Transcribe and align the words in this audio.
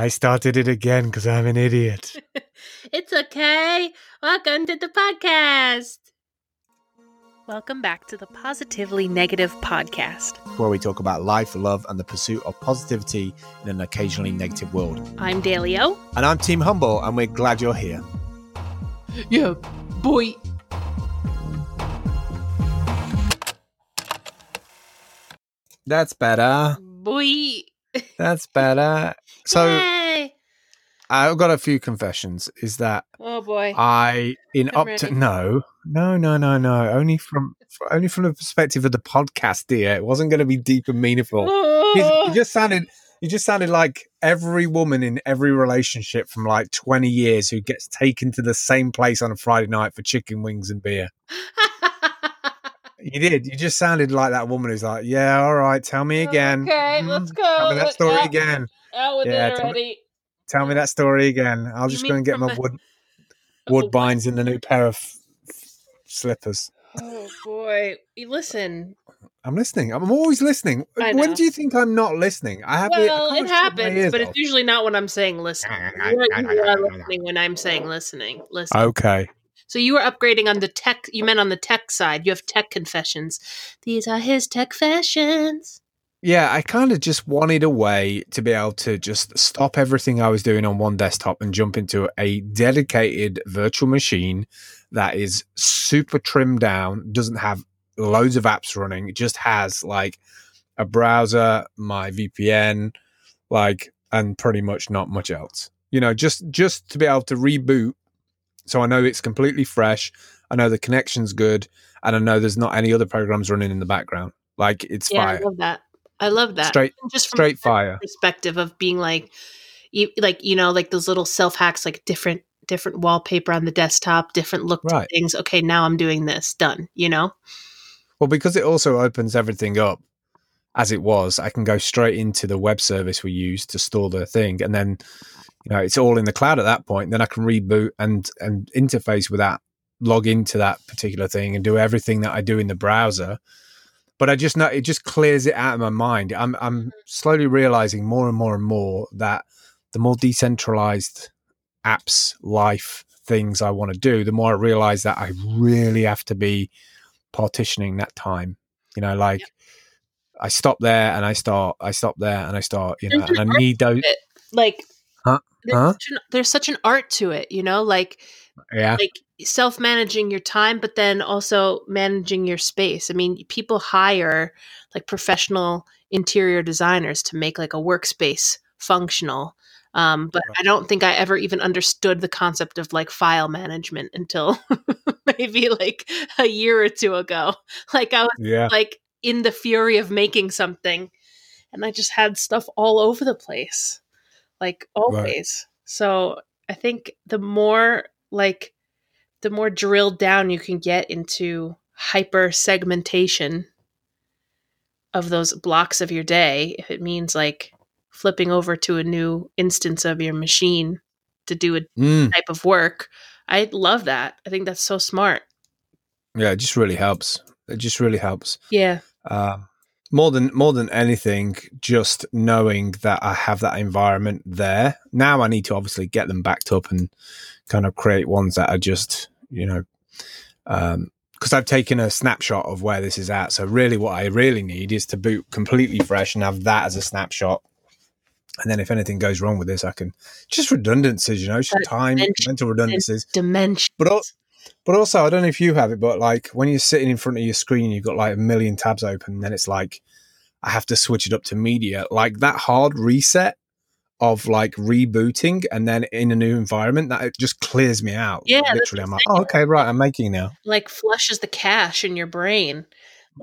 I 0.00 0.08
started 0.08 0.56
it 0.56 0.66
again 0.66 1.04
because 1.04 1.26
I'm 1.26 1.46
an 1.46 1.58
idiot. 1.58 2.16
it's 2.90 3.12
okay. 3.12 3.90
Welcome 4.22 4.64
to 4.64 4.74
the 4.74 4.88
podcast. 4.88 5.98
Welcome 7.46 7.82
back 7.82 8.06
to 8.06 8.16
the 8.16 8.26
Positively 8.26 9.08
Negative 9.08 9.54
Podcast, 9.56 10.38
where 10.58 10.70
we 10.70 10.78
talk 10.78 11.00
about 11.00 11.22
life, 11.24 11.54
love, 11.54 11.84
and 11.90 12.00
the 12.00 12.04
pursuit 12.04 12.42
of 12.46 12.58
positivity 12.62 13.34
in 13.62 13.68
an 13.68 13.82
occasionally 13.82 14.32
negative 14.32 14.72
world. 14.72 15.06
I'm 15.18 15.42
Dalio. 15.42 15.98
And 16.16 16.24
I'm 16.24 16.38
Team 16.38 16.62
Humble, 16.62 17.04
and 17.04 17.14
we're 17.14 17.26
glad 17.26 17.60
you're 17.60 17.74
here. 17.74 18.02
Yeah, 19.28 19.52
boy. 20.00 20.32
That's 25.84 26.14
better. 26.14 26.78
Boy. 26.80 27.64
That's 28.18 28.46
better. 28.46 29.14
So 29.46 29.66
Yay. 29.66 30.34
I've 31.08 31.38
got 31.38 31.50
a 31.50 31.58
few 31.58 31.80
confessions. 31.80 32.50
Is 32.62 32.76
that 32.76 33.04
oh 33.18 33.40
boy, 33.40 33.72
I 33.76 34.36
in 34.54 34.68
I'm 34.74 34.88
up 34.88 34.96
to 34.98 35.10
no, 35.10 35.62
no, 35.84 36.16
no, 36.16 36.36
no, 36.36 36.58
no. 36.58 36.88
Only 36.90 37.16
from 37.16 37.56
only 37.90 38.06
from 38.06 38.24
the 38.24 38.34
perspective 38.34 38.84
of 38.84 38.92
the 38.92 38.98
podcast, 38.98 39.66
dear. 39.66 39.96
It 39.96 40.04
wasn't 40.04 40.30
going 40.30 40.38
to 40.38 40.44
be 40.44 40.58
deep 40.58 40.88
and 40.88 41.00
meaningful. 41.00 41.46
Oh. 41.48 42.26
You 42.28 42.34
just 42.34 42.52
sounded 42.52 42.86
you 43.20 43.28
just 43.28 43.44
sounded 43.44 43.68
like 43.68 44.08
every 44.22 44.66
woman 44.66 45.02
in 45.02 45.20
every 45.26 45.52
relationship 45.52 46.28
from 46.28 46.44
like 46.44 46.70
20 46.70 47.08
years 47.08 47.50
who 47.50 47.60
gets 47.60 47.88
taken 47.88 48.32
to 48.32 48.42
the 48.42 48.54
same 48.54 48.92
place 48.92 49.20
on 49.20 49.32
a 49.32 49.36
Friday 49.36 49.66
night 49.66 49.94
for 49.94 50.02
chicken 50.02 50.42
wings 50.42 50.70
and 50.70 50.82
beer. 50.82 51.08
You 53.02 53.20
did. 53.20 53.46
You 53.46 53.56
just 53.56 53.78
sounded 53.78 54.12
like 54.12 54.32
that 54.32 54.48
woman 54.48 54.70
who's 54.70 54.82
like, 54.82 55.04
"Yeah, 55.04 55.42
all 55.42 55.54
right, 55.54 55.82
tell 55.82 56.04
me 56.04 56.22
again. 56.22 56.62
Okay, 56.62 57.00
mm, 57.02 57.08
let's 57.08 57.32
go. 57.32 57.42
Tell 57.42 57.70
me 57.70 57.76
that 57.76 57.92
story 57.92 58.16
out, 58.16 58.26
again. 58.26 58.66
Out 58.94 59.18
with 59.18 59.26
yeah, 59.26 59.48
it 59.48 59.60
already. 59.60 59.62
Tell 59.62 59.72
me, 59.72 59.98
tell 60.48 60.66
me, 60.66 60.74
that 60.74 60.88
story 60.88 61.28
again. 61.28 61.70
I'll 61.74 61.84
you 61.84 61.92
just 61.92 62.06
go 62.06 62.14
and 62.14 62.24
get 62.24 62.38
my 62.38 62.54
wood 62.54 62.78
woodbines 63.68 64.26
and 64.26 64.36
the 64.36 64.44
new 64.44 64.58
pair 64.58 64.86
of 64.86 64.98
slippers. 66.06 66.70
Oh 67.00 67.28
boy, 67.44 67.96
you 68.16 68.28
listen. 68.28 68.96
I'm 69.42 69.56
listening. 69.56 69.92
I'm 69.92 70.10
always 70.10 70.42
listening. 70.42 70.84
When 70.94 71.32
do 71.32 71.42
you 71.42 71.50
think 71.50 71.74
I'm 71.74 71.94
not 71.94 72.16
listening? 72.16 72.62
I 72.64 72.78
have. 72.78 72.90
Well, 72.90 73.32
it 73.32 73.46
happens, 73.46 74.10
but 74.12 74.20
off. 74.20 74.28
it's 74.28 74.36
usually 74.36 74.64
not 74.64 74.84
when 74.84 74.94
I'm 74.94 75.08
saying 75.08 75.38
listening. 75.38 75.78
listening 75.98 77.24
when 77.24 77.38
I'm 77.38 77.56
saying 77.56 77.86
listening. 77.86 78.42
Listen. 78.50 78.78
Okay. 78.78 79.28
So 79.70 79.78
you 79.78 79.94
were 79.94 80.00
upgrading 80.00 80.48
on 80.48 80.58
the 80.58 80.66
tech. 80.66 81.06
You 81.12 81.22
meant 81.22 81.38
on 81.38 81.48
the 81.48 81.56
tech 81.56 81.92
side. 81.92 82.26
You 82.26 82.32
have 82.32 82.44
tech 82.44 82.70
confessions. 82.70 83.38
These 83.82 84.08
are 84.08 84.18
his 84.18 84.48
tech 84.48 84.70
confessions. 84.70 85.80
Yeah, 86.22 86.52
I 86.52 86.60
kind 86.60 86.90
of 86.90 86.98
just 86.98 87.28
wanted 87.28 87.62
a 87.62 87.70
way 87.70 88.24
to 88.32 88.42
be 88.42 88.50
able 88.50 88.72
to 88.72 88.98
just 88.98 89.38
stop 89.38 89.78
everything 89.78 90.20
I 90.20 90.28
was 90.28 90.42
doing 90.42 90.66
on 90.66 90.78
one 90.78 90.96
desktop 90.96 91.40
and 91.40 91.54
jump 91.54 91.76
into 91.76 92.10
a 92.18 92.40
dedicated 92.40 93.40
virtual 93.46 93.88
machine 93.88 94.48
that 94.90 95.14
is 95.14 95.44
super 95.54 96.18
trimmed 96.18 96.58
down, 96.58 97.12
doesn't 97.12 97.36
have 97.36 97.64
loads 97.96 98.34
of 98.34 98.44
apps 98.44 98.76
running, 98.76 99.08
it 99.08 99.14
just 99.14 99.36
has 99.36 99.84
like 99.84 100.18
a 100.78 100.84
browser, 100.84 101.64
my 101.76 102.10
VPN, 102.10 102.92
like, 103.50 103.92
and 104.10 104.36
pretty 104.36 104.62
much 104.62 104.90
not 104.90 105.08
much 105.08 105.30
else. 105.30 105.70
You 105.92 106.00
know, 106.00 106.12
just 106.12 106.42
just 106.50 106.90
to 106.90 106.98
be 106.98 107.06
able 107.06 107.22
to 107.22 107.36
reboot 107.36 107.94
so 108.70 108.82
I 108.82 108.86
know 108.86 109.02
it's 109.02 109.20
completely 109.20 109.64
fresh. 109.64 110.12
I 110.50 110.56
know 110.56 110.68
the 110.68 110.78
connection's 110.78 111.32
good, 111.32 111.66
and 112.02 112.14
I 112.14 112.18
know 112.18 112.38
there's 112.38 112.56
not 112.56 112.74
any 112.74 112.92
other 112.92 113.06
programs 113.06 113.50
running 113.50 113.70
in 113.70 113.80
the 113.80 113.86
background. 113.86 114.32
Like 114.56 114.84
it's 114.84 115.10
yeah, 115.10 115.24
fire. 115.24 115.36
I 115.36 115.44
love 115.44 115.56
that. 115.58 115.80
I 116.20 116.28
love 116.28 116.54
that. 116.56 116.68
Straight, 116.68 116.92
just 117.10 117.28
from 117.28 117.38
straight 117.38 117.58
fire 117.58 117.98
perspective 118.00 118.58
of 118.58 118.78
being 118.78 118.98
like, 118.98 119.32
you 119.90 120.08
like 120.18 120.44
you 120.44 120.54
know 120.54 120.70
like 120.70 120.90
those 120.90 121.08
little 121.08 121.24
self 121.24 121.56
hacks, 121.56 121.84
like 121.84 122.04
different 122.04 122.42
different 122.68 123.00
wallpaper 123.00 123.52
on 123.52 123.64
the 123.64 123.72
desktop, 123.72 124.32
different 124.32 124.66
look 124.66 124.82
right. 124.84 125.08
things. 125.10 125.34
Okay, 125.34 125.60
now 125.60 125.84
I'm 125.84 125.96
doing 125.96 126.26
this. 126.26 126.54
Done. 126.54 126.88
You 126.94 127.08
know. 127.08 127.32
Well, 128.20 128.28
because 128.28 128.54
it 128.54 128.64
also 128.64 129.00
opens 129.00 129.34
everything 129.34 129.78
up 129.78 130.00
as 130.76 130.92
it 130.92 131.02
was, 131.02 131.38
I 131.38 131.50
can 131.50 131.64
go 131.64 131.78
straight 131.78 132.16
into 132.16 132.46
the 132.46 132.58
web 132.58 132.80
service 132.80 133.24
we 133.24 133.32
use 133.32 133.66
to 133.66 133.78
store 133.78 134.10
the 134.10 134.26
thing, 134.26 134.62
and 134.62 134.74
then 134.74 134.98
you 135.64 135.74
know 135.74 135.80
it's 135.80 135.98
all 135.98 136.18
in 136.18 136.24
the 136.24 136.32
cloud 136.32 136.58
at 136.58 136.64
that 136.64 136.86
point 136.86 137.10
then 137.10 137.20
i 137.20 137.26
can 137.26 137.44
reboot 137.44 137.90
and 137.98 138.30
and 138.40 138.70
interface 138.76 139.30
with 139.30 139.38
that 139.38 139.60
log 140.00 140.26
into 140.26 140.58
that 140.58 140.78
particular 140.86 141.28
thing 141.28 141.54
and 141.54 141.64
do 141.64 141.76
everything 141.76 142.20
that 142.20 142.32
i 142.32 142.40
do 142.40 142.58
in 142.58 142.68
the 142.68 142.74
browser 142.74 143.38
but 144.18 144.30
i 144.30 144.36
just 144.36 144.56
know 144.56 144.66
it 144.66 144.82
just 144.82 145.04
clears 145.04 145.46
it 145.46 145.54
out 145.54 145.74
of 145.74 145.80
my 145.80 145.90
mind 145.90 146.32
i'm 146.32 146.56
i'm 146.60 146.90
slowly 147.04 147.46
realizing 147.46 148.04
more 148.04 148.28
and 148.28 148.36
more 148.36 148.54
and 148.54 148.64
more 148.64 149.06
that 149.12 149.44
the 149.92 149.98
more 149.98 150.16
decentralized 150.16 151.30
apps 151.84 152.34
life 152.42 153.04
things 153.26 153.60
i 153.60 153.70
want 153.70 153.92
to 153.92 153.98
do 153.98 154.24
the 154.24 154.32
more 154.32 154.52
i 154.52 154.56
realize 154.56 155.02
that 155.02 155.18
i 155.18 155.30
really 155.46 156.02
have 156.02 156.24
to 156.24 156.34
be 156.34 156.70
partitioning 157.32 157.98
that 157.98 158.14
time 158.16 158.56
you 158.96 159.02
know 159.02 159.14
like 159.14 159.42
I 160.40 160.48
stop 160.48 160.78
there 160.80 161.12
and 161.12 161.24
I 161.24 161.34
start. 161.34 161.76
I 161.80 161.90
stop 161.90 162.14
there 162.16 162.46
and 162.46 162.56
I 162.56 162.60
start. 162.60 163.02
You 163.02 163.10
know, 163.10 163.26
and 163.28 163.38
I 163.38 163.44
need 163.58 163.78
those. 163.78 164.02
Like? 164.52 164.82
There's, 165.64 165.78
huh? 165.78 165.92
Such 165.92 166.08
an, 166.10 166.18
there's 166.30 166.48
such 166.48 166.68
an 166.68 166.78
art 166.84 167.10
to 167.10 167.30
it, 167.30 167.50
you 167.50 167.62
know, 167.62 167.82
like 167.82 168.20
yeah, 168.72 168.96
like 168.98 169.20
self 169.40 169.78
managing 169.78 170.30
your 170.30 170.40
time, 170.40 170.80
but 170.80 170.96
then 170.96 171.22
also 171.22 171.80
managing 171.88 172.46
your 172.46 172.58
space. 172.58 173.10
I 173.10 173.14
mean, 173.14 173.44
people 173.48 173.78
hire 173.78 174.54
like 174.94 175.06
professional 175.06 175.86
interior 176.10 176.62
designers 176.62 177.22
to 177.24 177.36
make 177.36 177.58
like 177.58 177.74
a 177.74 177.78
workspace 177.78 178.58
functional. 178.78 179.56
Um, 179.92 180.28
but 180.32 180.42
I 180.56 180.62
don't 180.62 180.88
think 180.88 181.02
I 181.02 181.14
ever 181.14 181.36
even 181.36 181.60
understood 181.60 182.20
the 182.20 182.28
concept 182.28 182.78
of 182.78 182.92
like 182.92 183.10
file 183.10 183.48
management 183.48 184.10
until 184.14 184.58
maybe 185.38 185.68
like 185.68 186.08
a 186.38 186.46
year 186.46 186.82
or 186.82 186.88
two 186.88 187.16
ago. 187.16 187.54
Like 187.92 188.14
I 188.14 188.22
was 188.22 188.30
yeah. 188.38 188.68
like 188.70 188.98
in 189.22 189.42
the 189.42 189.50
fury 189.52 189.96
of 189.96 190.10
making 190.10 190.52
something 190.52 191.10
and 191.72 191.84
I 191.84 191.90
just 191.90 192.12
had 192.12 192.38
stuff 192.38 192.66
all 192.76 193.00
over 193.00 193.24
the 193.24 193.34
place 193.34 194.00
like 194.60 194.86
always. 194.94 195.26
Right. 195.26 195.44
So 195.84 196.36
I 196.68 196.74
think 196.74 197.12
the 197.26 197.38
more 197.38 198.04
like 198.30 198.72
the 199.42 199.50
more 199.50 199.70
drilled 199.70 200.18
down 200.18 200.50
you 200.50 200.58
can 200.58 200.78
get 200.78 201.10
into 201.10 201.76
hyper 201.92 202.52
segmentation 202.52 203.66
of 205.12 205.28
those 205.28 205.52
blocks 205.52 206.00
of 206.00 206.12
your 206.12 206.24
day, 206.24 206.76
if 206.78 206.90
it 206.90 207.02
means 207.02 207.34
like 207.34 207.72
flipping 208.10 208.50
over 208.50 208.76
to 208.76 208.98
a 208.98 209.04
new 209.04 209.50
instance 209.56 210.04
of 210.04 210.20
your 210.20 210.34
machine 210.34 211.00
to 211.46 211.54
do 211.54 211.76
a 211.76 211.80
mm. 211.98 212.32
type 212.32 212.44
of 212.48 212.64
work, 212.64 213.08
I 213.48 213.68
love 213.72 214.04
that. 214.04 214.34
I 214.46 214.50
think 214.50 214.66
that's 214.66 214.82
so 214.82 214.98
smart. 214.98 215.42
Yeah, 216.36 216.52
it 216.52 216.56
just 216.56 216.76
really 216.76 216.94
helps. 216.94 217.40
It 217.68 217.78
just 217.78 217.98
really 217.98 218.18
helps. 218.18 218.58
Yeah. 218.70 219.00
Um, 219.28 219.68
more 220.10 220.30
than 220.30 220.50
more 220.52 220.72
than 220.72 220.90
anything 220.90 221.56
just 221.80 222.26
knowing 222.32 222.92
that 223.02 223.18
i 223.22 223.34
have 223.34 223.60
that 223.60 223.78
environment 223.78 224.42
there 224.44 224.98
now 225.12 225.40
i 225.40 225.48
need 225.48 225.64
to 225.64 225.74
obviously 225.74 226.06
get 226.06 226.28
them 226.28 226.42
backed 226.42 226.72
up 226.72 226.90
and 226.90 227.10
kind 227.68 227.86
of 227.86 227.94
create 227.94 228.28
ones 228.28 228.54
that 228.54 228.70
are 228.70 228.78
just 228.78 229.28
you 229.50 229.66
know 229.66 229.84
um 230.66 231.10
because 231.40 231.54
I've 231.54 231.64
taken 231.64 231.98
a 231.98 232.10
snapshot 232.10 232.66
of 232.66 232.82
where 232.82 233.00
this 233.00 233.16
is 233.16 233.30
at. 233.30 233.50
So 233.50 233.64
really, 233.64 233.96
what 233.96 234.12
I 234.12 234.26
really 234.26 234.62
need 234.62 234.92
is 234.92 235.06
to 235.06 235.16
boot 235.16 235.46
completely 235.50 235.98
fresh 236.00 236.34
and 236.34 236.44
have 236.44 236.64
that 236.64 236.84
as 236.84 236.96
a 236.96 237.02
snapshot. 237.02 237.62
And 238.62 238.70
then 238.70 238.78
if 238.78 238.90
anything 238.90 239.18
goes 239.18 239.40
wrong 239.40 239.58
with 239.58 239.66
this, 239.66 239.82
I 239.82 239.92
can 239.92 240.12
just 240.50 240.70
redundancies, 240.70 241.42
you 241.42 241.48
know, 241.48 241.62
just 241.62 241.74
time, 241.86 242.18
mental 242.46 242.68
redundancies, 242.68 243.24
dimension. 243.32 243.88
But 243.96 244.30
but 244.90 244.98
also, 244.98 245.24
I 245.24 245.30
don't 245.30 245.42
know 245.42 245.48
if 245.48 245.60
you 245.60 245.74
have 245.74 245.92
it, 245.92 246.00
but 246.00 246.18
like 246.18 246.48
when 246.48 246.68
you're 246.68 246.80
sitting 246.80 247.08
in 247.08 247.16
front 247.16 247.38
of 247.38 247.44
your 247.44 247.54
screen, 247.54 247.92
you've 247.92 248.02
got 248.02 248.16
like 248.16 248.34
a 248.34 248.36
million 248.36 248.74
tabs 248.74 249.04
open, 249.04 249.34
and 249.34 249.42
then 249.44 249.52
it's 249.52 249.68
like 249.68 250.00
I 250.64 250.70
have 250.70 250.84
to 250.86 250.96
switch 250.96 251.28
it 251.28 251.32
up 251.32 251.44
to 251.44 251.54
media. 251.54 252.06
Like 252.10 252.38
that 252.38 252.56
hard 252.56 252.98
reset 252.98 253.56
of 254.18 254.48
like 254.48 254.72
rebooting 254.74 255.62
and 255.70 255.86
then 255.86 256.06
in 256.10 256.32
a 256.32 256.34
new 256.34 256.56
environment 256.56 257.08
that 257.10 257.22
it 257.22 257.34
just 257.38 257.60
clears 257.60 258.02
me 258.02 258.16
out. 258.16 258.42
Yeah, 258.46 258.62
literally, 258.74 259.04
I'm 259.04 259.12
like, 259.12 259.22
oh, 259.28 259.42
okay, 259.42 259.64
right, 259.64 259.86
I'm 259.86 259.96
making 259.96 260.32
now. 260.32 260.50
Like 260.64 260.88
flushes 260.88 261.38
the 261.38 261.46
cache 261.46 262.02
in 262.02 262.16
your 262.16 262.26
brain. 262.26 262.84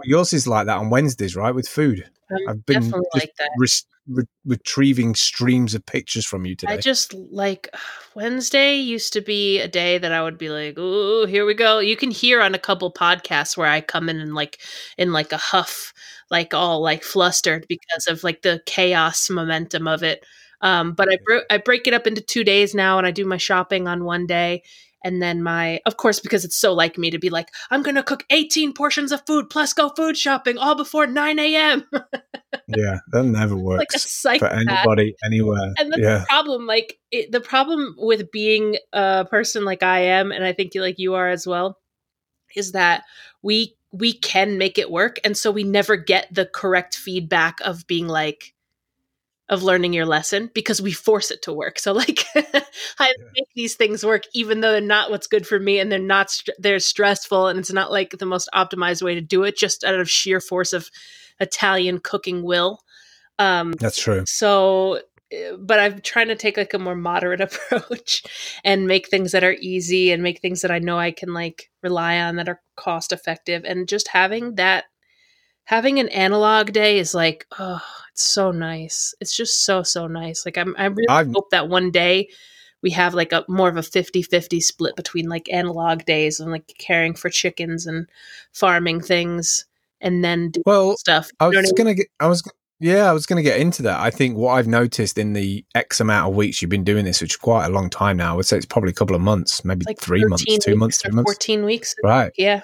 Yours 0.04 0.34
is 0.34 0.48
like 0.48 0.66
that 0.66 0.80
on 0.80 0.90
Wednesdays, 0.90 1.38
right? 1.38 1.56
With 1.56 1.70
food, 1.70 2.10
um, 2.30 2.38
I've 2.50 2.66
been 2.66 2.92
like 3.14 3.32
re- 3.58 3.68
re- 4.10 4.26
retrieving 4.46 5.16
streams 5.16 5.74
of 5.74 5.86
pictures 5.86 6.26
from 6.26 6.46
you 6.46 6.56
today. 6.56 6.74
I 6.74 6.78
just 6.78 7.14
like 7.14 7.70
Wednesday 8.16 8.76
used 8.76 9.14
to 9.14 9.22
be 9.22 9.60
a 9.60 9.68
day 9.68 9.98
that 9.98 10.12
I 10.12 10.24
would 10.24 10.38
be 10.38 10.50
like, 10.50 10.76
"Oh, 10.78 11.26
here 11.26 11.46
we 11.46 11.54
go." 11.54 11.80
You 11.80 11.96
can 11.96 12.12
hear 12.12 12.42
on 12.42 12.56
a 12.56 12.60
couple 12.60 12.92
podcasts 12.92 13.58
where 13.58 13.68
I 13.68 13.82
come 13.82 14.10
in 14.10 14.20
and 14.20 14.34
like 14.34 14.60
in 14.98 15.12
like 15.12 15.32
a 15.32 15.38
huff, 15.38 15.94
like 16.30 16.54
all 16.54 16.82
like 16.82 17.04
flustered 17.04 17.66
because 17.68 18.08
of 18.08 18.24
like 18.24 18.42
the 18.42 18.62
chaos 18.66 19.30
momentum 19.30 19.88
of 19.88 20.04
it. 20.04 20.26
Um, 20.62 20.94
but 20.94 21.12
I 21.12 21.18
bro- 21.26 21.42
I 21.50 21.58
break 21.58 21.88
it 21.88 21.94
up 21.94 22.08
into 22.08 22.22
two 22.22 22.44
days 22.44 22.74
now, 22.74 22.98
and 22.98 23.06
I 23.06 23.12
do 23.12 23.26
my 23.26 23.38
shopping 23.38 23.88
on 23.88 24.04
one 24.04 24.26
day, 24.26 24.64
And 25.04 25.22
then 25.22 25.44
my, 25.44 25.80
of 25.86 25.98
course, 25.98 26.20
because 26.20 26.44
it's 26.44 26.58
so 26.58 26.74
like 26.74 26.98
me 26.98 27.12
to 27.12 27.20
be 27.20 27.30
like, 27.30 27.50
I'm 27.70 27.84
going 27.84 27.96
to 27.96 28.04
cook 28.04 28.24
18 28.30 28.74
portions 28.74 29.12
of 29.12 29.26
food 29.28 29.50
plus 29.50 29.74
go 29.74 29.90
food 29.90 30.18
shopping 30.18 30.58
all 30.58 30.76
before 30.76 31.06
9 31.06 31.40
a.m. 31.40 31.86
yeah, 32.68 33.00
that 33.12 33.24
never 33.24 33.56
works 33.56 33.80
like 33.80 33.94
a 33.94 34.00
psychopath. 34.00 34.50
for 34.50 34.56
anybody 34.56 35.16
anywhere. 35.24 35.74
And 35.78 35.92
that's 35.92 36.02
yeah. 36.02 36.20
the 36.20 36.26
problem. 36.28 36.66
Like 36.66 36.98
it, 37.12 37.32
the 37.32 37.42
problem 37.42 37.96
with 37.98 38.32
being 38.32 38.78
a 38.92 39.26
person 39.26 39.66
like 39.66 39.84
I 39.84 40.00
am, 40.00 40.32
and 40.32 40.44
I 40.44 40.54
think 40.54 40.72
like 40.76 41.00
you 41.00 41.14
are 41.14 41.30
as 41.30 41.46
well, 41.46 41.78
is 42.56 42.72
that 42.72 43.04
we 43.42 43.76
we 43.92 44.14
can 44.14 44.58
make 44.58 44.78
it 44.78 44.92
work, 44.92 45.20
and 45.24 45.38
so 45.38 45.52
we 45.52 45.64
never 45.64 45.96
get 45.96 46.28
the 46.34 46.46
correct 46.46 46.96
feedback 46.96 47.60
of 47.62 47.86
being 47.88 48.08
like 48.08 48.54
of 49.50 49.64
learning 49.64 49.94
your 49.94 50.06
lesson 50.06 50.52
because 50.54 50.82
we 50.82 50.92
force 50.92 51.32
it 51.32 51.42
to 51.44 51.54
work. 51.54 51.80
So 51.80 51.94
like 51.94 52.26
I 52.36 53.14
make 53.34 53.48
these 53.56 53.76
things 53.76 54.06
work 54.06 54.24
even 54.34 54.62
though 54.62 54.74
they're 54.74 54.82
not 54.82 55.10
what's 55.10 55.28
good 55.28 55.48
for 55.48 55.60
me 55.60 55.80
and 55.80 55.92
they're 55.92 56.00
not 56.00 56.32
st- 56.32 56.58
they're 56.60 56.80
stressful 56.80 57.48
and 57.48 57.58
it's 57.58 57.72
not 57.72 57.92
like 57.92 58.12
the 58.12 58.26
most 58.26 58.50
optimized 58.54 59.02
way 59.02 59.16
to 59.16 59.22
do 59.22 59.44
it 59.44 59.58
just 59.58 59.84
out 59.84 59.96
of 59.96 60.10
sheer 60.10 60.42
force 60.42 60.74
of 60.74 60.90
Italian 61.40 62.00
cooking 62.00 62.44
will. 62.44 62.80
Um 63.40 63.72
That's 63.74 64.02
true. 64.02 64.24
So 64.28 65.02
eh, 65.32 65.54
but 65.58 65.80
I'm 65.80 66.02
trying 66.02 66.28
to 66.28 66.36
take 66.36 66.58
like 66.58 66.74
a 66.74 66.80
more 66.80 66.96
moderate 66.96 67.42
approach 67.72 68.24
and 68.66 68.86
make 68.86 69.08
things 69.08 69.32
that 69.32 69.46
are 69.46 69.56
easy 69.62 70.12
and 70.12 70.22
make 70.22 70.42
things 70.42 70.62
that 70.62 70.72
I 70.72 70.80
know 70.80 71.00
I 71.00 71.12
can 71.12 71.34
like 71.34 71.70
rely 71.82 72.20
on 72.20 72.36
that 72.36 72.50
are 72.50 72.62
cost 72.76 73.14
effective 73.14 73.64
and 73.64 73.88
just 73.88 74.10
having 74.10 74.56
that 74.56 74.86
having 75.68 76.00
an 76.00 76.08
analog 76.10 76.72
day 76.72 76.98
is 76.98 77.14
like 77.14 77.46
oh 77.60 77.82
it's 78.12 78.28
so 78.28 78.52
nice. 78.52 79.14
It's 79.20 79.36
just 79.36 79.64
so 79.64 79.84
so 79.84 80.08
nice. 80.08 80.44
Like 80.46 80.58
i'm 80.58 80.76
i 80.78 80.86
really 80.86 81.08
I've, 81.08 81.32
hope 81.32 81.52
that 81.52 81.70
one 81.70 81.92
day 81.92 82.30
we 82.82 82.90
have 82.92 83.14
like 83.14 83.32
a 83.32 83.46
more 83.48 83.70
of 83.70 83.78
a 83.78 83.82
50-50 83.82 84.62
split 84.62 84.96
between 84.96 85.30
like 85.30 85.52
analog 85.52 86.06
days 86.06 86.40
and 86.40 86.52
like 86.52 86.72
caring 86.80 87.14
for 87.14 87.30
chickens 87.30 87.86
and 87.86 88.08
farming 88.54 89.02
things 89.02 89.66
and 90.02 90.24
then 90.24 90.52
well 90.66 90.96
stuff. 90.98 91.30
I 91.40 91.48
was 91.48 91.74
gonna 91.74 91.96
get 91.96 92.08
i 92.20 92.28
was 92.28 92.44
yeah 92.80 93.10
i 93.10 93.14
was 93.14 93.26
gonna 93.26 93.42
get 93.42 93.60
into 93.60 93.82
that. 93.84 94.00
I 94.00 94.10
think 94.10 94.38
what 94.38 94.54
i've 94.54 94.68
noticed 94.68 95.18
in 95.18 95.34
the 95.34 95.66
x 95.76 96.00
amount 96.00 96.30
of 96.30 96.36
weeks 96.36 96.62
you've 96.62 96.70
been 96.70 96.84
doing 96.84 97.04
this 97.04 97.22
which 97.22 97.34
is 97.34 97.38
quite 97.38 97.66
a 97.66 97.70
long 97.70 97.90
time 97.90 98.18
now 98.18 98.34
i 98.34 98.36
would 98.36 98.46
say 98.46 98.58
it's 98.58 98.66
probably 98.66 98.92
a 98.92 98.94
couple 98.94 99.16
of 99.16 99.22
months 99.22 99.66
maybe 99.66 99.86
like 99.88 100.00
three 100.00 100.24
months 100.26 100.46
two 100.60 100.76
months 100.76 101.02
three 101.02 101.12
months. 101.12 101.32
14 101.32 101.66
weeks 101.66 101.96
right. 102.04 102.32
yeah 102.38 102.62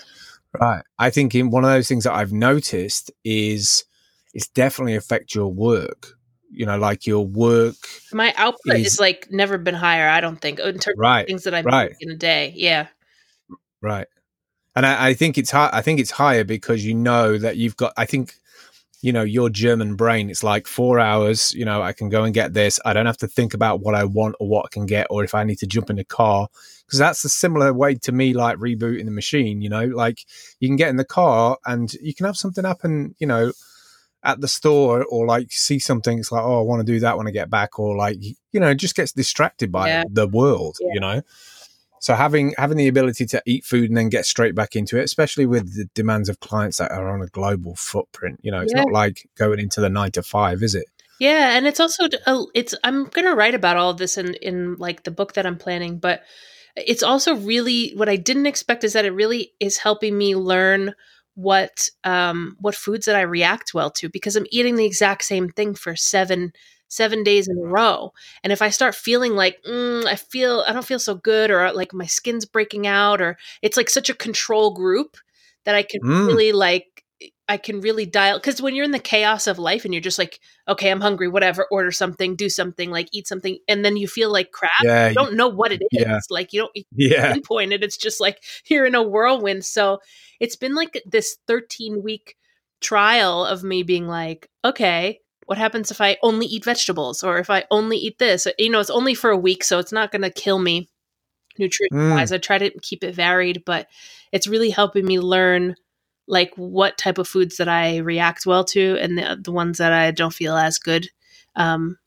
Right. 0.60 0.84
I 1.00 1.10
think 1.10 1.34
in 1.36 1.50
one 1.50 1.64
of 1.64 1.70
those 1.70 1.88
things 1.88 2.04
that 2.04 2.14
I've 2.14 2.34
noticed 2.34 3.12
is 3.24 3.84
it's 4.34 4.48
definitely 4.48 4.96
affect 4.96 5.34
your 5.34 5.52
work. 5.52 6.14
You 6.52 6.68
know, 6.68 6.78
like 6.78 7.08
your 7.08 7.26
work. 7.26 7.76
My 8.12 8.32
output 8.38 8.76
is, 8.76 8.94
is 8.94 9.00
like 9.00 9.28
never 9.32 9.58
been 9.58 9.74
higher. 9.74 10.08
I 10.08 10.22
don't 10.22 10.40
think 10.40 10.60
in 10.60 10.78
terms 10.78 10.98
right, 10.98 11.22
of 11.22 11.28
things 11.28 11.44
that 11.46 11.56
I 11.56 11.62
right. 11.62 11.90
make 11.92 11.98
in 12.02 12.12
a 12.12 12.16
day. 12.16 12.54
Yeah. 12.56 12.88
Right. 13.82 14.08
And 14.76 14.86
I, 14.86 15.10
I 15.10 15.14
think 15.16 15.40
it's 15.40 15.50
high. 15.50 15.72
I 15.74 15.82
think 15.82 16.00
it's 16.00 16.12
higher 16.12 16.44
because 16.44 16.86
you 16.86 16.94
know 16.94 17.40
that 17.40 17.58
you've 17.58 17.76
got. 17.76 17.94
I 17.98 18.06
think 18.06 18.36
you 19.04 19.12
know 19.12 19.22
your 19.22 19.50
german 19.50 19.96
brain 19.96 20.30
it's 20.30 20.44
like 20.44 20.66
four 20.66 20.98
hours 20.98 21.54
you 21.54 21.66
know 21.66 21.82
i 21.82 21.92
can 21.92 22.08
go 22.08 22.24
and 22.24 22.34
get 22.34 22.54
this 22.54 22.80
i 22.86 22.94
don't 22.94 23.06
have 23.06 23.18
to 23.18 23.28
think 23.28 23.54
about 23.54 23.82
what 23.82 23.94
i 23.94 24.04
want 24.04 24.34
or 24.40 24.48
what 24.48 24.66
i 24.66 24.70
can 24.72 24.86
get 24.86 25.06
or 25.10 25.24
if 25.24 25.36
i 25.36 25.44
need 25.44 25.58
to 25.58 25.68
jump 25.68 25.90
in 25.90 26.00
a 26.00 26.06
car 26.06 26.48
because 26.86 27.00
that's 27.00 27.24
a 27.24 27.30
similar 27.30 27.74
way 27.74 27.96
to 27.96 28.12
me 28.12 28.34
like 28.34 28.58
rebooting 28.58 29.06
the 29.06 29.12
machine 29.12 29.62
you 29.62 29.70
know 29.70 29.86
like 29.86 30.20
you 30.60 30.68
can 30.68 30.76
get 30.76 30.90
in 30.90 30.98
the 30.98 31.06
car 31.06 31.58
and 31.66 31.94
you 31.96 32.14
can 32.14 32.26
have 32.26 32.38
something 32.38 32.64
happen 32.64 33.16
you 33.20 33.28
know 33.28 33.52
at 34.24 34.40
the 34.40 34.48
store 34.48 35.06
or 35.10 35.26
like 35.26 35.52
see 35.52 35.80
something 35.80 36.20
it's 36.20 36.32
like 36.32 36.44
oh 36.44 36.60
i 36.60 36.64
want 36.64 36.80
to 36.80 36.92
do 36.92 37.00
that 37.00 37.18
when 37.18 37.28
i 37.28 37.32
get 37.32 37.50
back 37.50 37.78
or 37.80 37.96
like 37.96 38.18
you 38.22 38.60
know 38.60 38.74
just 38.74 38.96
gets 38.96 39.12
distracted 39.12 39.72
by 39.72 39.88
yeah. 39.88 40.04
the 40.10 40.28
world 40.28 40.78
yeah. 40.80 40.94
you 40.94 41.00
know 41.00 41.22
so 42.04 42.16
having 42.16 42.54
having 42.58 42.76
the 42.76 42.90
ability 42.90 43.26
to 43.28 43.42
eat 43.46 43.64
food 43.64 43.90
and 43.90 43.96
then 43.96 44.10
get 44.10 44.26
straight 44.26 44.56
back 44.56 44.76
into 44.76 45.00
it, 45.00 45.06
especially 45.06 45.46
with 45.46 45.74
the 45.78 45.86
demands 45.94 46.28
of 46.28 46.42
clients 46.42 46.80
that 46.80 46.92
are 46.92 47.08
on 47.08 47.22
a 47.22 47.28
global 47.28 47.76
footprint, 47.76 48.42
you 48.44 48.52
know, 48.52 48.60
it's 48.60 48.74
yeah. 48.76 48.84
not 48.84 48.92
like 48.92 49.30
going 49.38 49.58
into 49.58 49.80
the 49.80 49.88
nine 49.88 50.12
to 50.12 50.22
five, 50.22 50.62
is 50.62 50.76
it? 50.76 50.84
Yeah, 51.22 51.56
and 51.56 51.66
it's 51.66 51.80
also 51.80 52.10
oh, 52.28 52.50
it's 52.54 52.76
I'm 52.84 53.06
going 53.06 53.24
to 53.24 53.34
write 53.34 53.56
about 53.56 53.78
all 53.78 53.92
of 53.92 54.00
this 54.00 54.18
in 54.18 54.34
in 54.42 54.76
like 54.76 55.04
the 55.04 55.12
book 55.12 55.36
that 55.36 55.46
I'm 55.46 55.58
planning, 55.58 55.98
but 55.98 56.24
it's 56.76 57.04
also 57.04 57.36
really 57.36 57.92
what 57.96 58.10
I 58.10 58.16
didn't 58.16 58.48
expect 58.48 58.84
is 58.84 58.94
that 58.94 59.06
it 59.06 59.12
really 59.12 59.54
is 59.60 59.78
helping 59.78 60.18
me 60.18 60.36
learn 60.36 60.94
what 61.36 61.90
um 62.04 62.56
what 62.60 62.76
foods 62.76 63.08
that 63.08 63.16
I 63.16 63.22
react 63.22 63.74
well 63.74 63.90
to 63.92 64.08
because 64.10 64.36
I'm 64.36 64.46
eating 64.52 64.76
the 64.76 64.86
exact 64.86 65.24
same 65.24 65.50
thing 65.50 65.74
for 65.74 65.96
7 65.96 66.54
seven 66.94 67.24
days 67.24 67.48
in 67.48 67.58
a 67.58 67.68
row. 67.68 68.14
And 68.44 68.54
if 68.54 68.62
I 68.62 68.70
start 68.70 68.96
feeling 68.96 69.34
like, 69.34 69.58
mm, 69.68 70.06
I 70.06 70.16
feel, 70.16 70.64
I 70.68 70.74
don't 70.74 70.86
feel 70.86 71.00
so 71.00 71.16
good, 71.16 71.50
or 71.50 71.72
like 71.74 71.94
my 71.94 72.06
skin's 72.06 72.46
breaking 72.46 72.88
out, 72.88 73.20
or 73.20 73.38
it's 73.62 73.78
like 73.78 73.90
such 73.90 74.10
a 74.10 74.14
control 74.14 74.74
group 74.74 75.18
that 75.66 75.76
I 75.76 75.84
can 75.84 76.02
mm. 76.02 76.28
really 76.28 76.52
like, 76.52 76.93
I 77.48 77.58
can 77.58 77.82
really 77.82 78.06
dial. 78.06 78.40
Cause 78.40 78.62
when 78.62 78.74
you're 78.74 78.86
in 78.86 78.92
the 78.92 79.00
chaos 79.00 79.48
of 79.48 79.60
life 79.60 79.84
and 79.84 79.94
you're 79.94 80.02
just 80.02 80.18
like, 80.18 80.40
okay, 80.68 80.90
I'm 80.90 81.02
hungry, 81.02 81.28
whatever, 81.28 81.68
order 81.70 81.92
something, 81.92 82.36
do 82.36 82.48
something, 82.50 82.90
like 82.90 83.10
eat 83.12 83.28
something. 83.28 83.58
And 83.68 83.84
then 83.84 83.98
you 83.98 84.08
feel 84.08 84.32
like 84.32 84.52
crap. 84.52 84.72
Yeah, 84.82 85.10
you 85.10 85.14
don't 85.14 85.36
know 85.36 85.50
what 85.50 85.74
it 85.74 85.82
is. 85.82 85.88
Yeah. 85.92 86.20
Like 86.30 86.54
you 86.54 86.62
don't 86.62 86.72
you 86.76 86.84
yeah. 86.94 87.34
pinpoint 87.34 87.74
it. 87.74 87.84
It's 87.84 87.98
just 87.98 88.22
like 88.22 88.42
you're 88.68 88.86
in 88.86 88.96
a 88.96 89.04
whirlwind. 89.04 89.66
So 89.66 90.00
it's 90.40 90.56
been 90.56 90.74
like 90.74 91.02
this 91.06 91.38
13 91.48 92.02
week 92.02 92.36
trial 92.80 93.46
of 93.46 93.64
me 93.64 93.84
being 93.84 94.08
like, 94.08 94.50
okay, 94.64 95.20
what 95.46 95.58
happens 95.58 95.92
if 95.92 96.00
I 96.00 96.18
only 96.24 96.46
eat 96.46 96.64
vegetables 96.64 97.24
or 97.24 97.38
if 97.38 97.50
I 97.50 97.66
only 97.70 97.98
eat 97.98 98.20
this? 98.20 98.48
You 98.58 98.70
know, 98.70 98.80
it's 98.80 98.90
only 98.90 99.14
for 99.14 99.30
a 99.30 99.38
week, 99.38 99.64
so 99.64 99.80
it's 99.80 99.92
not 99.92 100.12
going 100.12 100.22
to 100.22 100.30
kill 100.30 100.60
me 100.60 100.90
nutrition 101.60 102.10
wise. 102.12 102.32
Mm. 102.32 102.36
I 102.36 102.38
try 102.38 102.58
to 102.58 102.72
keep 102.82 103.04
it 103.04 103.16
varied, 103.16 103.64
but 103.66 103.88
it's 104.32 104.48
really 104.48 104.70
helping 104.70 105.06
me 105.06 105.20
learn 105.20 105.76
like 106.28 106.52
what 106.56 106.98
type 106.98 107.18
of 107.18 107.28
foods 107.28 107.58
that 107.58 107.68
I 107.68 107.98
react 107.98 108.46
well 108.46 108.64
to 108.66 108.98
and 109.00 109.18
the, 109.18 109.38
the 109.42 109.52
ones 109.52 109.78
that 109.78 109.94
I 109.94 110.12
don't 110.12 110.34
feel 110.34 110.56
as 110.56 110.80
good. 110.80 111.10
Um, 111.56 111.98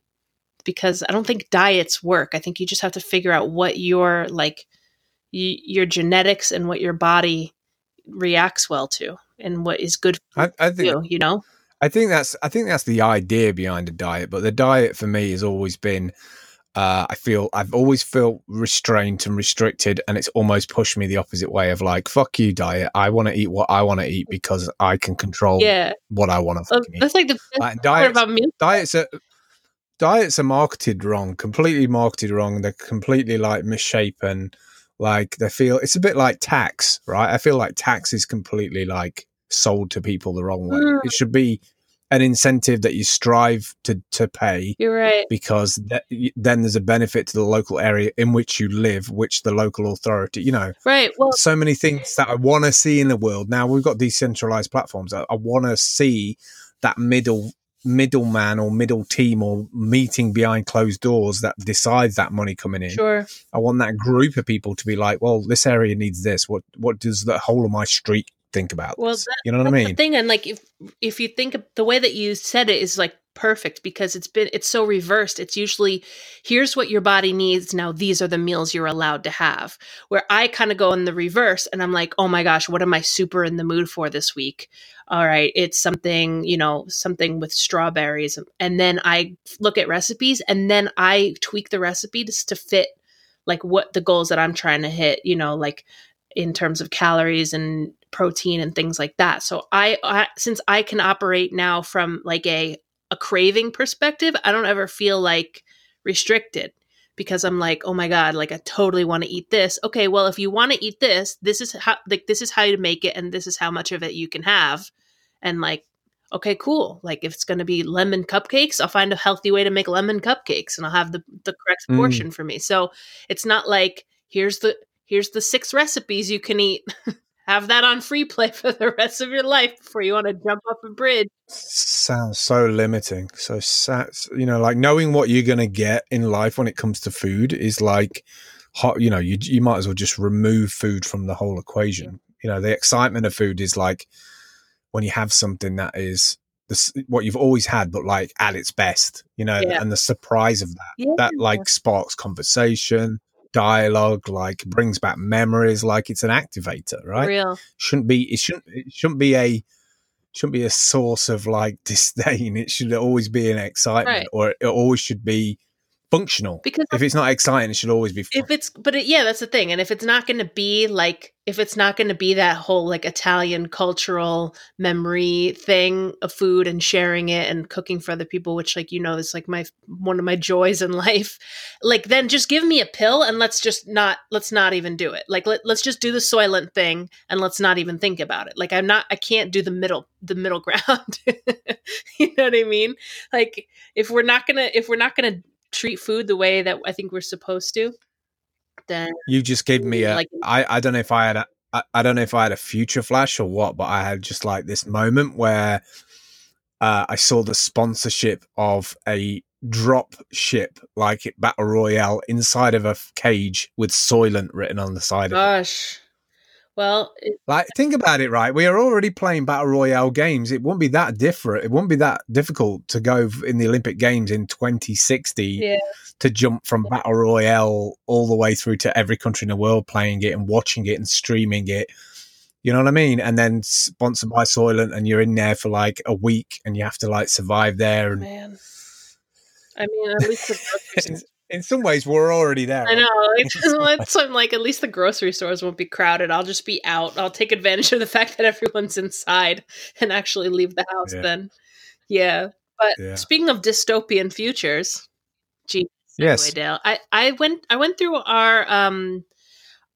because 0.64 1.02
I 1.08 1.12
don't 1.12 1.26
think 1.26 1.48
diets 1.50 2.02
work. 2.02 2.30
I 2.34 2.38
think 2.38 2.58
you 2.58 2.66
just 2.66 2.82
have 2.82 2.92
to 2.92 3.00
figure 3.00 3.32
out 3.32 3.50
what 3.50 3.78
your 3.78 4.26
like 4.28 4.66
y- 5.32 5.58
your 5.64 5.86
genetics 5.86 6.50
and 6.50 6.66
what 6.66 6.80
your 6.80 6.92
body 6.92 7.54
reacts 8.06 8.68
well 8.68 8.88
to 8.88 9.16
and 9.38 9.64
what 9.64 9.80
is 9.80 9.96
good 9.96 10.18
for 10.30 10.42
I, 10.42 10.66
I 10.66 10.70
think, 10.70 10.88
you, 10.88 11.02
you 11.04 11.18
know? 11.18 11.42
I 11.80 11.88
think 11.88 12.10
that's 12.10 12.34
I 12.42 12.48
think 12.48 12.66
that's 12.68 12.84
the 12.84 13.02
idea 13.02 13.54
behind 13.54 13.88
a 13.88 13.92
diet. 13.92 14.30
But 14.30 14.42
the 14.42 14.52
diet 14.52 14.96
for 14.96 15.06
me 15.06 15.30
has 15.30 15.42
always 15.42 15.76
been 15.76 16.12
uh, 16.76 17.06
I 17.08 17.14
feel 17.14 17.48
I've 17.54 17.72
always 17.72 18.02
felt 18.02 18.42
restrained 18.46 19.26
and 19.26 19.34
restricted, 19.34 20.02
and 20.06 20.18
it's 20.18 20.28
almost 20.28 20.68
pushed 20.68 20.98
me 20.98 21.06
the 21.06 21.16
opposite 21.16 21.50
way 21.50 21.70
of 21.70 21.80
like, 21.80 22.06
"Fuck 22.06 22.38
you, 22.38 22.52
diet! 22.52 22.90
I 22.94 23.08
want 23.08 23.28
to 23.28 23.34
eat 23.34 23.48
what 23.48 23.70
I 23.70 23.80
want 23.80 24.00
to 24.00 24.06
eat 24.06 24.26
because 24.28 24.70
I 24.78 24.98
can 24.98 25.16
control 25.16 25.62
yeah. 25.62 25.94
what 26.10 26.28
I 26.28 26.38
want 26.38 26.66
to." 26.66 26.76
Eat. 26.92 27.00
That's 27.00 27.14
like 27.14 27.28
the 27.28 27.38
like, 27.58 27.80
diets, 27.80 28.10
about 28.10 28.28
meal. 28.28 28.50
Diets 28.58 28.94
are 28.94 29.08
diets 29.98 30.38
are 30.38 30.44
marketed 30.44 31.02
wrong, 31.02 31.34
completely 31.34 31.86
marketed 31.86 32.30
wrong. 32.30 32.60
They're 32.60 32.74
completely 32.74 33.38
like 33.38 33.64
misshapen. 33.64 34.50
Like 34.98 35.36
they 35.38 35.48
feel 35.48 35.78
it's 35.78 35.96
a 35.96 36.00
bit 36.00 36.14
like 36.14 36.38
tax, 36.40 37.00
right? 37.06 37.32
I 37.32 37.38
feel 37.38 37.56
like 37.56 37.72
tax 37.76 38.12
is 38.12 38.26
completely 38.26 38.84
like 38.84 39.26
sold 39.48 39.90
to 39.92 40.02
people 40.02 40.34
the 40.34 40.44
wrong 40.44 40.68
way. 40.68 40.78
Mm. 40.78 41.00
It 41.04 41.12
should 41.12 41.32
be 41.32 41.62
an 42.10 42.22
incentive 42.22 42.82
that 42.82 42.94
you 42.94 43.04
strive 43.04 43.74
to 43.84 44.00
to 44.12 44.28
pay. 44.28 44.74
You're 44.78 44.94
right. 44.94 45.26
Because 45.28 45.80
th- 45.88 46.32
then 46.36 46.62
there's 46.62 46.76
a 46.76 46.80
benefit 46.80 47.26
to 47.28 47.36
the 47.36 47.44
local 47.44 47.80
area 47.80 48.10
in 48.16 48.32
which 48.32 48.60
you 48.60 48.68
live, 48.68 49.10
which 49.10 49.42
the 49.42 49.52
local 49.52 49.92
authority, 49.92 50.42
you 50.42 50.52
know. 50.52 50.72
Right. 50.84 51.10
Well, 51.18 51.32
so 51.32 51.56
many 51.56 51.74
things 51.74 52.14
that 52.16 52.28
I 52.28 52.34
want 52.34 52.64
to 52.64 52.72
see 52.72 53.00
in 53.00 53.08
the 53.08 53.16
world. 53.16 53.48
Now 53.48 53.66
we've 53.66 53.82
got 53.82 53.98
decentralized 53.98 54.70
platforms. 54.70 55.12
I, 55.12 55.24
I 55.28 55.34
want 55.34 55.64
to 55.66 55.76
see 55.76 56.38
that 56.82 56.98
middle 56.98 57.52
middleman 57.84 58.58
or 58.58 58.70
middle 58.70 59.04
team 59.04 59.42
or 59.42 59.68
meeting 59.72 60.32
behind 60.32 60.66
closed 60.66 61.00
doors 61.00 61.40
that 61.40 61.54
decides 61.58 62.16
that 62.16 62.32
money 62.32 62.54
coming 62.54 62.82
in. 62.82 62.90
Sure. 62.90 63.26
I 63.52 63.58
want 63.58 63.78
that 63.78 63.96
group 63.96 64.36
of 64.36 64.44
people 64.44 64.74
to 64.74 64.84
be 64.84 64.96
like, 64.96 65.22
well, 65.22 65.42
this 65.42 65.66
area 65.66 65.94
needs 65.94 66.22
this. 66.22 66.48
What 66.48 66.62
what 66.76 66.98
does 66.98 67.24
the 67.24 67.38
whole 67.38 67.64
of 67.64 67.70
my 67.70 67.84
street 67.84 68.30
think 68.52 68.72
about 68.72 68.98
well, 68.98 69.14
that, 69.14 69.36
you 69.44 69.52
know 69.52 69.58
what 69.58 69.66
I 69.66 69.70
mean? 69.70 69.96
thing, 69.96 70.16
and 70.16 70.28
like 70.28 70.46
if 70.46 70.60
if 71.00 71.20
you 71.20 71.28
think 71.28 71.56
the 71.74 71.84
way 71.84 71.98
that 71.98 72.14
you 72.14 72.34
said 72.34 72.70
it 72.70 72.80
is 72.80 72.98
like 72.98 73.14
perfect 73.36 73.82
because 73.82 74.16
it's 74.16 74.26
been 74.26 74.48
it's 74.52 74.68
so 74.68 74.84
reversed. 74.84 75.38
It's 75.38 75.56
usually 75.56 76.02
here's 76.42 76.74
what 76.74 76.90
your 76.90 77.02
body 77.02 77.32
needs. 77.32 77.72
Now 77.72 77.92
these 77.92 78.20
are 78.20 78.26
the 78.26 78.38
meals 78.38 78.74
you're 78.74 78.86
allowed 78.86 79.22
to 79.24 79.30
have. 79.30 79.78
Where 80.08 80.24
I 80.28 80.48
kind 80.48 80.72
of 80.72 80.78
go 80.78 80.92
in 80.92 81.04
the 81.04 81.14
reverse, 81.14 81.68
and 81.68 81.80
I'm 81.80 81.92
like, 81.92 82.14
oh 82.18 82.26
my 82.26 82.42
gosh, 82.42 82.68
what 82.68 82.82
am 82.82 82.94
I 82.94 83.02
super 83.02 83.44
in 83.44 83.56
the 83.56 83.64
mood 83.64 83.88
for 83.88 84.10
this 84.10 84.34
week? 84.34 84.68
All 85.06 85.24
right, 85.24 85.52
it's 85.54 85.78
something 85.78 86.42
you 86.44 86.56
know 86.56 86.86
something 86.88 87.38
with 87.38 87.52
strawberries, 87.52 88.38
and 88.58 88.80
then 88.80 88.98
I 89.04 89.36
look 89.60 89.78
at 89.78 89.86
recipes, 89.86 90.40
and 90.48 90.68
then 90.68 90.90
I 90.96 91.34
tweak 91.40 91.68
the 91.68 91.78
recipe 91.78 92.24
just 92.24 92.48
to 92.48 92.56
fit 92.56 92.88
like 93.46 93.62
what 93.62 93.92
the 93.92 94.00
goals 94.00 94.30
that 94.30 94.40
I'm 94.40 94.54
trying 94.54 94.82
to 94.82 94.88
hit. 94.88 95.20
You 95.24 95.36
know, 95.36 95.54
like 95.54 95.84
in 96.36 96.52
terms 96.52 96.80
of 96.80 96.90
calories 96.90 97.52
and 97.54 97.92
protein 98.12 98.60
and 98.60 98.74
things 98.74 98.98
like 98.98 99.16
that. 99.16 99.42
So 99.42 99.66
I, 99.72 99.98
I 100.04 100.28
since 100.38 100.60
I 100.68 100.82
can 100.84 101.00
operate 101.00 101.52
now 101.52 101.82
from 101.82 102.22
like 102.24 102.46
a 102.46 102.76
a 103.10 103.16
craving 103.16 103.72
perspective, 103.72 104.34
I 104.44 104.52
don't 104.52 104.66
ever 104.66 104.86
feel 104.88 105.20
like 105.20 105.64
restricted 106.04 106.72
because 107.16 107.44
I'm 107.44 107.58
like, 107.58 107.82
oh 107.84 107.94
my 107.94 108.08
god, 108.08 108.34
like 108.34 108.52
I 108.52 108.58
totally 108.64 109.04
want 109.04 109.24
to 109.24 109.30
eat 109.30 109.50
this. 109.50 109.78
Okay, 109.82 110.08
well 110.08 110.26
if 110.28 110.38
you 110.38 110.50
want 110.50 110.72
to 110.72 110.84
eat 110.84 111.00
this, 111.00 111.36
this 111.42 111.60
is 111.60 111.72
how 111.72 111.96
like 112.08 112.26
this 112.28 112.42
is 112.42 112.52
how 112.52 112.62
you 112.64 112.78
make 112.78 113.04
it, 113.04 113.16
and 113.16 113.32
this 113.32 113.46
is 113.46 113.56
how 113.58 113.70
much 113.72 113.90
of 113.92 114.02
it 114.02 114.14
you 114.14 114.28
can 114.28 114.42
have, 114.44 114.90
and 115.42 115.60
like. 115.60 115.84
Okay, 116.32 116.56
cool. 116.56 116.98
Like 117.04 117.20
if 117.22 117.34
it's 117.34 117.44
going 117.44 117.58
to 117.60 117.64
be 117.64 117.84
lemon 117.84 118.24
cupcakes, 118.24 118.80
I'll 118.80 118.88
find 118.88 119.12
a 119.12 119.16
healthy 119.16 119.52
way 119.52 119.62
to 119.62 119.70
make 119.70 119.86
lemon 119.86 120.18
cupcakes 120.18 120.76
and 120.76 120.84
I'll 120.84 120.90
have 120.92 121.12
the 121.12 121.22
the 121.44 121.54
correct 121.64 121.86
Mm. 121.88 121.96
portion 121.96 122.30
for 122.32 122.42
me. 122.42 122.58
So, 122.58 122.90
it's 123.28 123.46
not 123.46 123.68
like 123.68 124.04
here's 124.26 124.58
the 124.58 124.76
here's 125.06 125.30
the 125.30 125.40
six 125.40 125.72
recipes 125.72 126.30
you 126.30 126.40
can 126.40 126.60
eat. 126.60 126.82
have 127.46 127.68
that 127.68 127.84
on 127.84 128.00
free 128.00 128.24
play 128.24 128.50
for 128.50 128.72
the 128.72 128.92
rest 128.98 129.20
of 129.20 129.30
your 129.30 129.44
life 129.44 129.78
before 129.78 130.02
you 130.02 130.12
want 130.12 130.26
to 130.26 130.32
jump 130.32 130.60
off 130.68 130.78
a 130.84 130.90
bridge. 130.90 131.28
Sounds 131.46 132.38
so 132.38 132.66
limiting. 132.66 133.30
So, 133.34 133.60
you 134.36 134.46
know, 134.46 134.58
like 134.58 134.76
knowing 134.76 135.12
what 135.12 135.28
you're 135.28 135.44
going 135.44 135.58
to 135.58 135.68
get 135.68 136.02
in 136.10 136.30
life 136.30 136.58
when 136.58 136.66
it 136.66 136.76
comes 136.76 137.00
to 137.00 137.10
food 137.12 137.52
is 137.52 137.80
like, 137.80 138.24
hot, 138.74 139.00
you 139.00 139.10
know, 139.10 139.18
you, 139.18 139.38
you 139.40 139.60
might 139.60 139.78
as 139.78 139.86
well 139.86 139.94
just 139.94 140.18
remove 140.18 140.72
food 140.72 141.04
from 141.04 141.26
the 141.26 141.34
whole 141.34 141.58
equation. 141.58 142.18
You 142.42 142.50
know, 142.50 142.60
the 142.60 142.72
excitement 142.72 143.26
of 143.26 143.34
food 143.34 143.60
is 143.60 143.76
like 143.76 144.06
when 144.90 145.04
you 145.04 145.10
have 145.12 145.32
something 145.32 145.76
that 145.76 145.96
is 145.96 146.36
this, 146.68 146.92
what 147.06 147.24
you've 147.24 147.36
always 147.36 147.66
had, 147.66 147.92
but 147.92 148.04
like 148.04 148.32
at 148.40 148.56
its 148.56 148.72
best, 148.72 149.22
you 149.36 149.44
know, 149.44 149.60
Yeah. 149.64 149.80
and 149.80 149.92
the 149.92 149.96
surprise 149.96 150.62
of 150.62 150.74
that, 150.74 150.94
Yeah. 150.98 151.12
that 151.16 151.32
like 151.38 151.68
sparks 151.68 152.16
conversation, 152.16 153.20
dialogue, 153.56 154.28
like 154.28 154.64
brings 154.66 154.98
back 154.98 155.16
memories, 155.16 155.82
like 155.82 156.10
it's 156.10 156.22
an 156.22 156.30
activator, 156.30 157.02
right? 157.04 157.26
Real. 157.28 157.58
shouldn't 157.78 158.06
be 158.06 158.22
it 158.32 158.38
shouldn't 158.38 158.64
it 158.68 158.92
shouldn't 158.92 159.18
be 159.18 159.34
a 159.34 159.64
shouldn't 160.32 160.52
be 160.52 160.64
a 160.64 160.70
source 160.70 161.30
of 161.30 161.46
like 161.46 161.78
disdain 161.84 162.56
it 162.58 162.70
should 162.70 162.92
always 162.92 163.28
be 163.30 163.50
an 163.50 163.56
excitement 163.58 164.18
Right. 164.18 164.26
or 164.32 164.54
it 164.60 164.66
always 164.66 165.00
should 165.00 165.24
be 165.24 165.58
functional. 166.10 166.60
Because 166.62 166.86
if 166.92 167.02
it's 167.02 167.14
not 167.14 167.30
exciting 167.30 167.70
it 167.70 167.76
should 167.76 167.90
always 167.90 168.12
be 168.12 168.22
fun. 168.22 168.44
if 168.44 168.50
it's 168.50 168.70
but 168.70 168.94
it, 168.94 169.06
yeah 169.06 169.24
that's 169.24 169.40
the 169.40 169.46
thing 169.46 169.72
and 169.72 169.80
if 169.80 169.90
it's 169.90 170.04
not 170.04 170.26
going 170.26 170.38
to 170.38 170.50
be 170.54 170.86
like 170.86 171.34
if 171.46 171.58
it's 171.58 171.76
not 171.76 171.96
going 171.96 172.08
to 172.08 172.14
be 172.14 172.34
that 172.34 172.56
whole 172.56 172.88
like 172.88 173.04
italian 173.04 173.68
cultural 173.68 174.54
memory 174.78 175.54
thing 175.58 176.12
of 176.22 176.32
food 176.32 176.66
and 176.66 176.82
sharing 176.82 177.28
it 177.28 177.50
and 177.50 177.68
cooking 177.68 177.98
for 177.98 178.12
other 178.12 178.24
people 178.24 178.54
which 178.54 178.76
like 178.76 178.92
you 178.92 179.00
know 179.00 179.14
is 179.14 179.34
like 179.34 179.48
my 179.48 179.64
one 179.86 180.18
of 180.18 180.24
my 180.24 180.36
joys 180.36 180.80
in 180.80 180.92
life 181.06 181.38
like 181.82 182.04
then 182.04 182.28
just 182.28 182.48
give 182.48 182.64
me 182.64 182.80
a 182.80 182.86
pill 182.86 183.22
and 183.22 183.38
let's 183.38 183.60
just 183.60 183.86
not 183.86 184.18
let's 184.30 184.52
not 184.52 184.72
even 184.72 184.96
do 184.96 185.12
it. 185.12 185.24
Like 185.28 185.46
let, 185.46 185.60
let's 185.64 185.82
just 185.82 186.00
do 186.00 186.12
the 186.12 186.18
soylent 186.18 186.72
thing 186.72 187.08
and 187.28 187.40
let's 187.40 187.60
not 187.60 187.78
even 187.78 187.98
think 187.98 188.20
about 188.20 188.48
it. 188.48 188.54
Like 188.56 188.72
i'm 188.72 188.86
not 188.86 189.06
i 189.10 189.16
can't 189.16 189.52
do 189.52 189.62
the 189.62 189.70
middle 189.70 190.08
the 190.22 190.34
middle 190.34 190.60
ground. 190.66 191.20
You 192.18 192.32
know 192.36 192.44
what 192.44 192.54
i 192.54 192.64
mean? 192.64 192.94
Like 193.32 193.68
if 193.94 194.10
we're 194.10 194.22
not 194.22 194.46
gonna 194.46 194.70
if 194.74 194.88
we're 194.88 194.96
not 194.96 195.14
gonna 195.16 195.42
treat 195.72 195.98
food 195.98 196.26
the 196.26 196.36
way 196.36 196.62
that 196.62 196.78
i 196.86 196.92
think 196.92 197.12
we're 197.12 197.20
supposed 197.20 197.74
to 197.74 197.92
then 198.88 199.10
you 199.28 199.42
just 199.42 199.66
gave 199.66 199.82
me 199.84 200.04
a 200.04 200.14
like- 200.14 200.28
I, 200.42 200.76
I 200.76 200.80
don't 200.80 200.92
know 200.92 200.98
if 200.98 201.12
i 201.12 201.26
had 201.26 201.36
a 201.36 201.46
I, 201.72 201.82
I 201.94 202.02
don't 202.02 202.14
know 202.16 202.22
if 202.22 202.34
i 202.34 202.44
had 202.44 202.52
a 202.52 202.56
future 202.56 203.02
flash 203.02 203.40
or 203.40 203.48
what 203.48 203.76
but 203.76 203.84
i 203.84 204.02
had 204.02 204.22
just 204.22 204.44
like 204.44 204.66
this 204.66 204.86
moment 204.86 205.36
where 205.36 205.82
uh, 206.80 207.06
i 207.08 207.16
saw 207.16 207.42
the 207.42 207.54
sponsorship 207.54 208.44
of 208.56 208.94
a 209.08 209.42
drop 209.68 210.14
ship 210.32 210.78
like 210.94 211.26
it 211.26 211.40
battle 211.40 211.64
royale 211.64 212.20
inside 212.28 212.74
of 212.74 212.84
a 212.84 212.94
cage 213.16 213.72
with 213.76 213.90
soylent 213.90 214.48
written 214.52 214.78
on 214.78 214.94
the 214.94 215.00
side 215.00 215.32
of 215.32 215.38
it 215.38 215.40
Gosh. 215.40 216.00
Well, 216.76 217.14
it, 217.18 217.40
Like, 217.46 217.66
think 217.74 217.94
about 217.94 218.20
it, 218.20 218.30
right? 218.30 218.54
We 218.54 218.66
are 218.66 218.78
already 218.78 219.08
playing 219.08 219.46
battle 219.46 219.66
royale 219.66 220.10
games. 220.10 220.52
It 220.52 220.62
won't 220.62 220.78
be 220.78 220.88
that 220.88 221.16
different. 221.16 221.64
It 221.64 221.70
won't 221.70 221.88
be 221.88 221.96
that 221.96 222.20
difficult 222.30 222.86
to 222.88 223.00
go 223.00 223.30
in 223.46 223.56
the 223.56 223.66
Olympic 223.66 223.96
Games 223.96 224.30
in 224.30 224.46
2060 224.46 225.44
yeah, 225.44 225.78
to 226.18 226.28
jump 226.28 226.66
from 226.66 226.82
battle 226.82 227.14
royale 227.14 227.94
all 228.06 228.26
the 228.28 228.36
way 228.36 228.54
through 228.54 228.76
to 228.78 228.96
every 228.96 229.16
country 229.16 229.46
in 229.46 229.48
the 229.48 229.56
world 229.56 229.86
playing 229.86 230.22
it 230.22 230.32
and 230.32 230.48
watching 230.48 230.84
it 230.84 230.96
and 230.96 231.08
streaming 231.08 231.66
it. 231.68 231.88
You 232.62 232.72
know 232.72 232.78
what 232.78 232.88
I 232.88 232.92
mean? 232.92 233.20
And 233.20 233.38
then 233.38 233.62
sponsored 233.62 234.28
by 234.28 234.42
Soylent, 234.42 234.94
and 234.94 235.08
you're 235.08 235.20
in 235.20 235.34
there 235.34 235.54
for 235.54 235.70
like 235.70 236.02
a 236.04 236.14
week, 236.14 236.60
and 236.64 236.76
you 236.76 236.84
have 236.84 236.98
to 236.98 237.08
like 237.08 237.28
survive 237.28 237.78
there. 237.78 238.12
And 238.12 238.20
man. 238.20 238.58
I 239.78 239.86
mean, 239.86 240.10
at 240.10 240.28
least 240.28 240.48
the 240.48 241.22
in, 241.50 241.62
some 241.62 241.82
ways, 241.82 242.06
we're 242.06 242.34
already 242.34 242.64
there. 242.64 242.86
I 242.86 242.94
know. 242.94 243.08
It's, 243.36 243.54
it's, 243.56 244.16
I'm 244.16 244.32
like, 244.32 244.52
at 244.52 244.60
least 244.60 244.80
the 244.80 244.88
grocery 244.88 245.32
stores 245.32 245.62
won't 245.62 245.76
be 245.76 245.84
crowded. 245.86 246.30
I'll 246.30 246.42
just 246.42 246.66
be 246.66 246.80
out. 246.84 247.16
I'll 247.18 247.30
take 247.30 247.52
advantage 247.52 247.92
of 247.92 248.00
the 248.00 248.06
fact 248.16 248.36
that 248.36 248.46
everyone's 248.46 248.98
inside 248.98 249.64
and 250.00 250.12
actually 250.12 250.48
leave 250.48 250.74
the 250.74 250.86
house 250.90 251.14
Yeah. 251.14 251.22
then. 251.22 251.50
Yeah. 252.08 252.48
But 252.78 252.94
Yeah. 252.98 253.14
speaking 253.14 253.48
of 253.48 253.62
dystopian 253.62 254.32
futures, 254.32 255.08
gee, 255.68 255.88
Yes. 256.18 256.50
Dale. 256.52 256.78
I, 256.84 256.98
I 257.12 257.32
went 257.32 257.66
I 257.68 257.76
went 257.76 257.98
through 257.98 258.16
our 258.16 258.70
um 258.70 259.24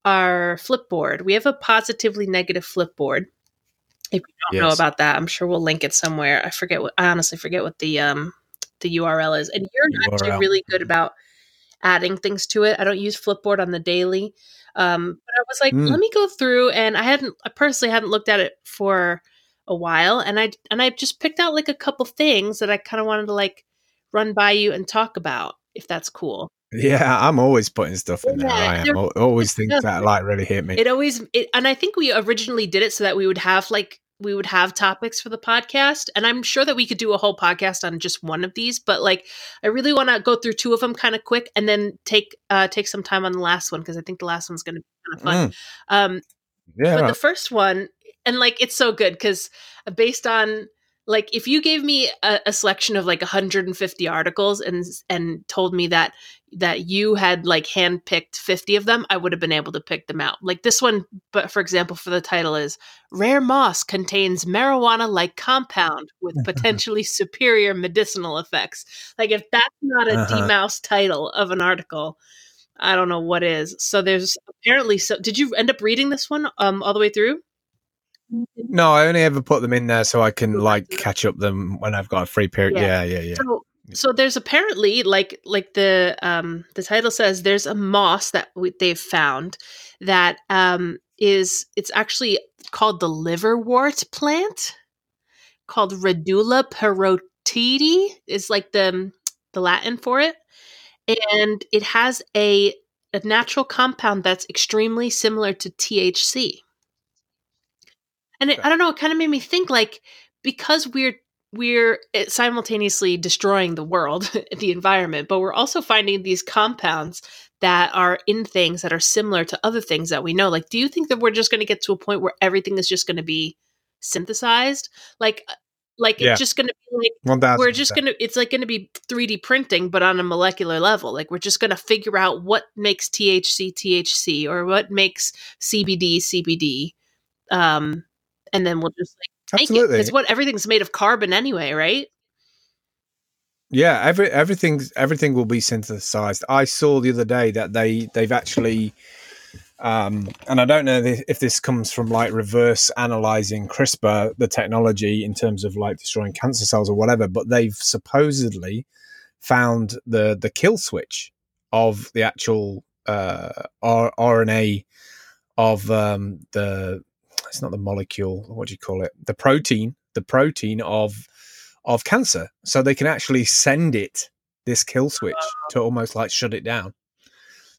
our 0.05 0.57
Flipboard. 0.57 1.23
We 1.23 1.33
have 1.33 1.45
a 1.45 1.53
positively 1.53 2.27
negative 2.27 2.65
Flipboard. 2.65 3.25
If 4.11 4.21
you 4.27 4.35
don't 4.51 4.61
know 4.61 4.73
about 4.73 4.97
that, 4.97 5.15
I'm 5.15 5.27
sure 5.27 5.47
we'll 5.47 5.61
link 5.63 5.83
it 5.83 5.93
somewhere. 5.93 6.45
I 6.45 6.49
forget 6.49 6.81
what 6.81 6.93
I 6.97 7.07
honestly 7.07 7.37
forget 7.37 7.63
what 7.63 7.79
the 7.79 7.99
um 7.99 8.33
the 8.81 8.97
URL 8.97 9.39
is. 9.39 9.49
And 9.49 9.67
you're 9.73 10.13
actually 10.13 10.37
really 10.37 10.63
good 10.69 10.81
about 10.81 11.13
adding 11.83 12.17
things 12.17 12.47
to 12.47 12.63
it. 12.63 12.79
I 12.79 12.83
don't 12.83 12.99
use 12.99 13.19
Flipboard 13.19 13.59
on 13.59 13.71
the 13.71 13.79
daily. 13.79 14.33
Um, 14.75 15.19
but 15.25 15.33
I 15.37 15.43
was 15.49 15.59
like, 15.61 15.73
Mm. 15.73 15.89
let 15.89 15.99
me 15.99 16.09
go 16.13 16.27
through 16.27 16.69
and 16.71 16.97
I 16.97 17.03
hadn't 17.03 17.35
I 17.45 17.49
personally 17.49 17.91
hadn't 17.91 18.09
looked 18.09 18.29
at 18.29 18.39
it 18.39 18.53
for 18.63 19.21
a 19.67 19.75
while 19.75 20.19
and 20.19 20.39
I 20.39 20.51
and 20.69 20.81
I 20.81 20.89
just 20.89 21.19
picked 21.19 21.39
out 21.39 21.53
like 21.53 21.69
a 21.69 21.73
couple 21.73 22.05
things 22.05 22.59
that 22.59 22.69
I 22.69 22.77
kind 22.77 22.99
of 22.99 23.05
wanted 23.07 23.27
to 23.27 23.33
like 23.33 23.65
run 24.13 24.33
by 24.33 24.51
you 24.51 24.71
and 24.73 24.87
talk 24.87 25.17
about 25.17 25.55
if 25.75 25.87
that's 25.87 26.09
cool. 26.09 26.47
Yeah, 26.73 27.17
I'm 27.19 27.37
always 27.37 27.67
putting 27.69 27.95
stuff 27.97 28.23
in 28.23 28.37
there. 28.37 28.49
I 28.49 28.77
am. 28.77 28.97
Always 29.17 29.53
things 29.53 29.83
that 29.83 30.03
like 30.03 30.23
really 30.23 30.45
hit 30.45 30.65
me. 30.65 30.75
It 30.77 30.87
always 30.87 31.21
it, 31.33 31.49
and 31.53 31.67
I 31.67 31.73
think 31.73 31.97
we 31.97 32.13
originally 32.13 32.65
did 32.65 32.81
it 32.81 32.93
so 32.93 33.03
that 33.03 33.17
we 33.17 33.27
would 33.27 33.39
have 33.39 33.69
like 33.71 33.99
we 34.21 34.35
would 34.35 34.45
have 34.45 34.73
topics 34.73 35.19
for 35.19 35.29
the 35.29 35.37
podcast 35.37 36.09
and 36.15 36.25
I'm 36.25 36.43
sure 36.43 36.63
that 36.63 36.75
we 36.75 36.85
could 36.85 36.97
do 36.97 37.13
a 37.13 37.17
whole 37.17 37.35
podcast 37.35 37.83
on 37.83 37.99
just 37.99 38.23
one 38.23 38.43
of 38.43 38.53
these 38.53 38.79
but 38.79 39.01
like 39.01 39.25
I 39.63 39.67
really 39.67 39.93
want 39.93 40.09
to 40.09 40.19
go 40.19 40.35
through 40.35 40.53
two 40.53 40.73
of 40.73 40.79
them 40.79 40.93
kind 40.93 41.15
of 41.15 41.23
quick 41.23 41.49
and 41.55 41.67
then 41.67 41.97
take 42.05 42.35
uh 42.49 42.67
take 42.67 42.87
some 42.87 43.03
time 43.03 43.25
on 43.25 43.31
the 43.31 43.39
last 43.39 43.71
one 43.71 43.81
because 43.81 43.97
I 43.97 44.01
think 44.01 44.19
the 44.19 44.25
last 44.25 44.49
one's 44.49 44.63
going 44.63 44.75
to 44.75 44.81
be 44.81 44.85
kind 45.09 45.17
of 45.17 45.23
fun. 45.23 45.49
Mm, 45.49 46.15
Um 46.15 46.21
yeah, 46.75 46.95
but 46.95 47.07
the 47.07 47.15
first 47.15 47.51
one 47.51 47.89
and 48.25 48.39
like 48.39 48.61
it's 48.61 48.75
so 48.75 48.91
good 48.91 49.13
because 49.13 49.49
based 49.95 50.27
on 50.27 50.67
like 51.07 51.29
if 51.33 51.47
you 51.47 51.61
gave 51.61 51.83
me 51.83 52.09
a, 52.23 52.39
a 52.47 52.53
selection 52.53 52.95
of 52.95 53.05
like 53.05 53.21
150 53.21 54.07
articles 54.07 54.61
and 54.61 54.83
and 55.09 55.47
told 55.47 55.73
me 55.73 55.87
that 55.87 56.13
that 56.53 56.81
you 56.87 57.15
had 57.15 57.45
like 57.45 57.65
handpicked 57.65 58.35
50 58.35 58.75
of 58.75 58.85
them 58.85 59.05
i 59.09 59.17
would 59.17 59.31
have 59.31 59.39
been 59.39 59.51
able 59.51 59.71
to 59.71 59.81
pick 59.81 60.07
them 60.07 60.21
out. 60.21 60.37
Like 60.41 60.63
this 60.63 60.81
one 60.81 61.05
but 61.31 61.51
for 61.51 61.59
example 61.59 61.95
for 61.95 62.09
the 62.09 62.21
title 62.21 62.55
is 62.55 62.77
rare 63.11 63.41
moss 63.41 63.83
contains 63.83 64.45
marijuana 64.45 65.09
like 65.09 65.35
compound 65.35 66.09
with 66.21 66.35
potentially 66.43 67.03
superior 67.03 67.73
medicinal 67.73 68.37
effects. 68.37 68.85
Like 69.17 69.31
if 69.31 69.43
that's 69.51 69.65
not 69.81 70.07
a 70.07 70.17
Uh-huh. 70.17 70.47
mouse 70.47 70.79
title 70.79 71.29
of 71.31 71.51
an 71.51 71.61
article 71.61 72.17
i 72.79 72.95
don't 72.95 73.09
know 73.09 73.19
what 73.19 73.43
is. 73.43 73.75
So 73.79 74.01
there's 74.01 74.37
apparently 74.49 74.97
so 74.97 75.17
did 75.19 75.37
you 75.37 75.53
end 75.55 75.69
up 75.69 75.81
reading 75.81 76.09
this 76.09 76.29
one 76.29 76.49
um 76.57 76.83
all 76.83 76.93
the 76.93 76.99
way 76.99 77.09
through 77.09 77.39
No, 78.55 78.93
I 78.93 79.07
only 79.07 79.21
ever 79.21 79.41
put 79.41 79.61
them 79.61 79.73
in 79.73 79.87
there 79.87 80.03
so 80.03 80.21
I 80.21 80.31
can 80.31 80.59
like 80.59 80.89
catch 80.89 81.25
up 81.25 81.37
them 81.37 81.77
when 81.79 81.93
I've 81.93 82.09
got 82.09 82.23
a 82.23 82.25
free 82.25 82.47
period. 82.47 82.77
Yeah. 82.77 83.03
Yeah, 83.03 83.19
yeah, 83.19 83.19
yeah. 83.19 83.35
So, 83.35 83.65
so 83.93 84.13
there's 84.13 84.37
apparently 84.37 85.03
like 85.03 85.39
like 85.45 85.73
the 85.73 86.17
um 86.21 86.63
the 86.75 86.83
title 86.83 87.11
says 87.11 87.43
there's 87.43 87.65
a 87.65 87.75
moss 87.75 88.31
that 88.31 88.49
we, 88.55 88.73
they've 88.79 88.99
found 88.99 89.57
that 89.99 90.37
um 90.49 90.97
is 91.17 91.65
it's 91.75 91.91
actually 91.93 92.39
called 92.71 92.99
the 92.99 93.09
liverwort 93.09 94.09
plant 94.11 94.75
called 95.67 95.93
Radula 95.93 96.63
perrottetii 96.69 98.07
is 98.27 98.49
like 98.49 98.71
the 98.71 99.11
the 99.53 99.61
Latin 99.61 99.97
for 99.97 100.21
it 100.21 100.35
and 101.07 101.63
it 101.71 101.83
has 101.83 102.21
a 102.35 102.73
a 103.13 103.25
natural 103.27 103.65
compound 103.65 104.23
that's 104.23 104.45
extremely 104.49 105.09
similar 105.09 105.53
to 105.53 105.69
THC. 105.69 106.59
And 108.41 108.49
it, 108.49 108.59
I 108.63 108.69
don't 108.69 108.79
know, 108.79 108.89
it 108.89 108.97
kind 108.97 109.13
of 109.13 109.19
made 109.19 109.29
me 109.29 109.39
think 109.39 109.69
like 109.69 110.01
because 110.43 110.87
we're 110.87 111.15
we're 111.53 111.99
eh, 112.13 112.25
simultaneously 112.27 113.17
destroying 113.17 113.75
the 113.75 113.83
world, 113.83 114.31
the 114.57 114.71
environment, 114.71 115.27
but 115.27 115.39
we're 115.39 115.53
also 115.53 115.81
finding 115.81 116.23
these 116.23 116.41
compounds 116.41 117.21
that 117.61 117.91
are 117.93 118.19
in 118.25 118.43
things 118.43 118.81
that 118.81 118.93
are 118.93 118.99
similar 118.99 119.45
to 119.45 119.59
other 119.63 119.81
things 119.81 120.09
that 120.09 120.23
we 120.23 120.33
know. 120.33 120.49
Like, 120.49 120.69
do 120.69 120.79
you 120.79 120.87
think 120.87 121.09
that 121.09 121.19
we're 121.19 121.31
just 121.31 121.51
going 121.51 121.59
to 121.59 121.65
get 121.65 121.81
to 121.83 121.93
a 121.93 121.97
point 121.97 122.21
where 122.21 122.33
everything 122.41 122.77
is 122.77 122.87
just 122.87 123.05
going 123.05 123.17
to 123.17 123.23
be 123.23 123.57
synthesized? 123.99 124.89
Like, 125.19 125.43
uh, 125.47 125.53
like 125.99 126.19
Yeah. 126.19 126.31
it's 126.31 126.39
just 126.39 126.55
going 126.55 126.67
to 126.67 126.73
be 126.89 127.11
like 127.27 127.41
thousand. 127.41 127.59
we're 127.59 127.71
just 127.71 127.93
gonna 127.93 128.13
it's 128.19 128.35
like 128.35 128.49
gonna 128.49 128.65
be 128.65 128.89
3d 129.07 129.43
printing 129.43 129.89
but 129.89 130.01
on 130.01 130.19
a 130.19 130.23
molecular 130.23 130.79
level 130.79 131.13
like 131.13 131.29
we're 131.29 131.37
just 131.37 131.59
gonna 131.59 131.77
figure 131.77 132.17
out 132.17 132.43
what 132.43 132.63
makes 132.75 133.07
thc 133.09 133.71
thc 133.73 134.47
or 134.47 134.65
what 134.65 134.89
makes 134.89 135.31
cbd 135.61 136.17
cbd 136.17 136.91
um 137.51 138.03
and 138.53 138.65
then 138.65 138.79
we'll 138.79 138.93
just 138.97 139.15
like 139.53 139.61
absolutely. 139.61 139.97
because 139.97 140.11
what 140.11 140.29
everything's 140.29 140.67
made 140.67 140.81
of 140.81 140.91
carbon 140.91 141.33
anyway 141.33 141.71
right 141.71 142.07
Yeah, 143.73 144.01
every 144.03 144.29
everything 144.29 144.81
everything 144.97 145.33
will 145.33 145.45
be 145.45 145.61
synthesized. 145.61 146.43
I 146.49 146.65
saw 146.65 146.99
the 146.99 147.11
other 147.11 147.23
day 147.23 147.51
that 147.51 147.71
they 147.71 148.09
they've 148.13 148.31
actually, 148.31 148.93
um, 149.79 150.27
and 150.49 150.59
I 150.59 150.65
don't 150.65 150.83
know 150.83 151.01
if 151.01 151.39
this 151.39 151.61
comes 151.61 151.93
from 151.93 152.07
like 152.07 152.33
reverse 152.33 152.91
analyzing 152.97 153.69
CRISPR, 153.69 154.33
the 154.37 154.49
technology 154.49 155.23
in 155.23 155.33
terms 155.33 155.63
of 155.63 155.77
like 155.77 155.99
destroying 155.99 156.33
cancer 156.33 156.65
cells 156.65 156.89
or 156.89 156.97
whatever, 156.97 157.29
but 157.29 157.47
they've 157.47 157.73
supposedly 157.73 158.85
found 159.39 159.95
the 160.05 160.37
the 160.37 160.49
kill 160.49 160.77
switch 160.77 161.31
of 161.71 162.11
the 162.13 162.23
actual 162.23 162.83
uh, 163.07 163.53
R- 163.81 164.13
RNA 164.19 164.83
of 165.57 165.89
um, 165.89 166.39
the 166.51 167.03
it's 167.51 167.61
not 167.61 167.71
the 167.71 167.77
molecule 167.77 168.45
what 168.47 168.69
do 168.69 168.73
you 168.73 168.77
call 168.77 169.03
it? 169.03 169.11
The 169.25 169.33
protein 169.33 169.95
the 170.13 170.21
protein 170.21 170.81
of 170.81 171.27
of 171.83 172.03
cancer. 172.03 172.49
So 172.63 172.81
they 172.81 172.95
can 172.95 173.07
actually 173.07 173.45
send 173.45 173.95
it 173.95 174.29
this 174.65 174.83
kill 174.83 175.09
switch 175.09 175.35
to 175.71 175.79
almost 175.79 176.15
like 176.15 176.31
shut 176.31 176.53
it 176.53 176.63
down. 176.63 176.93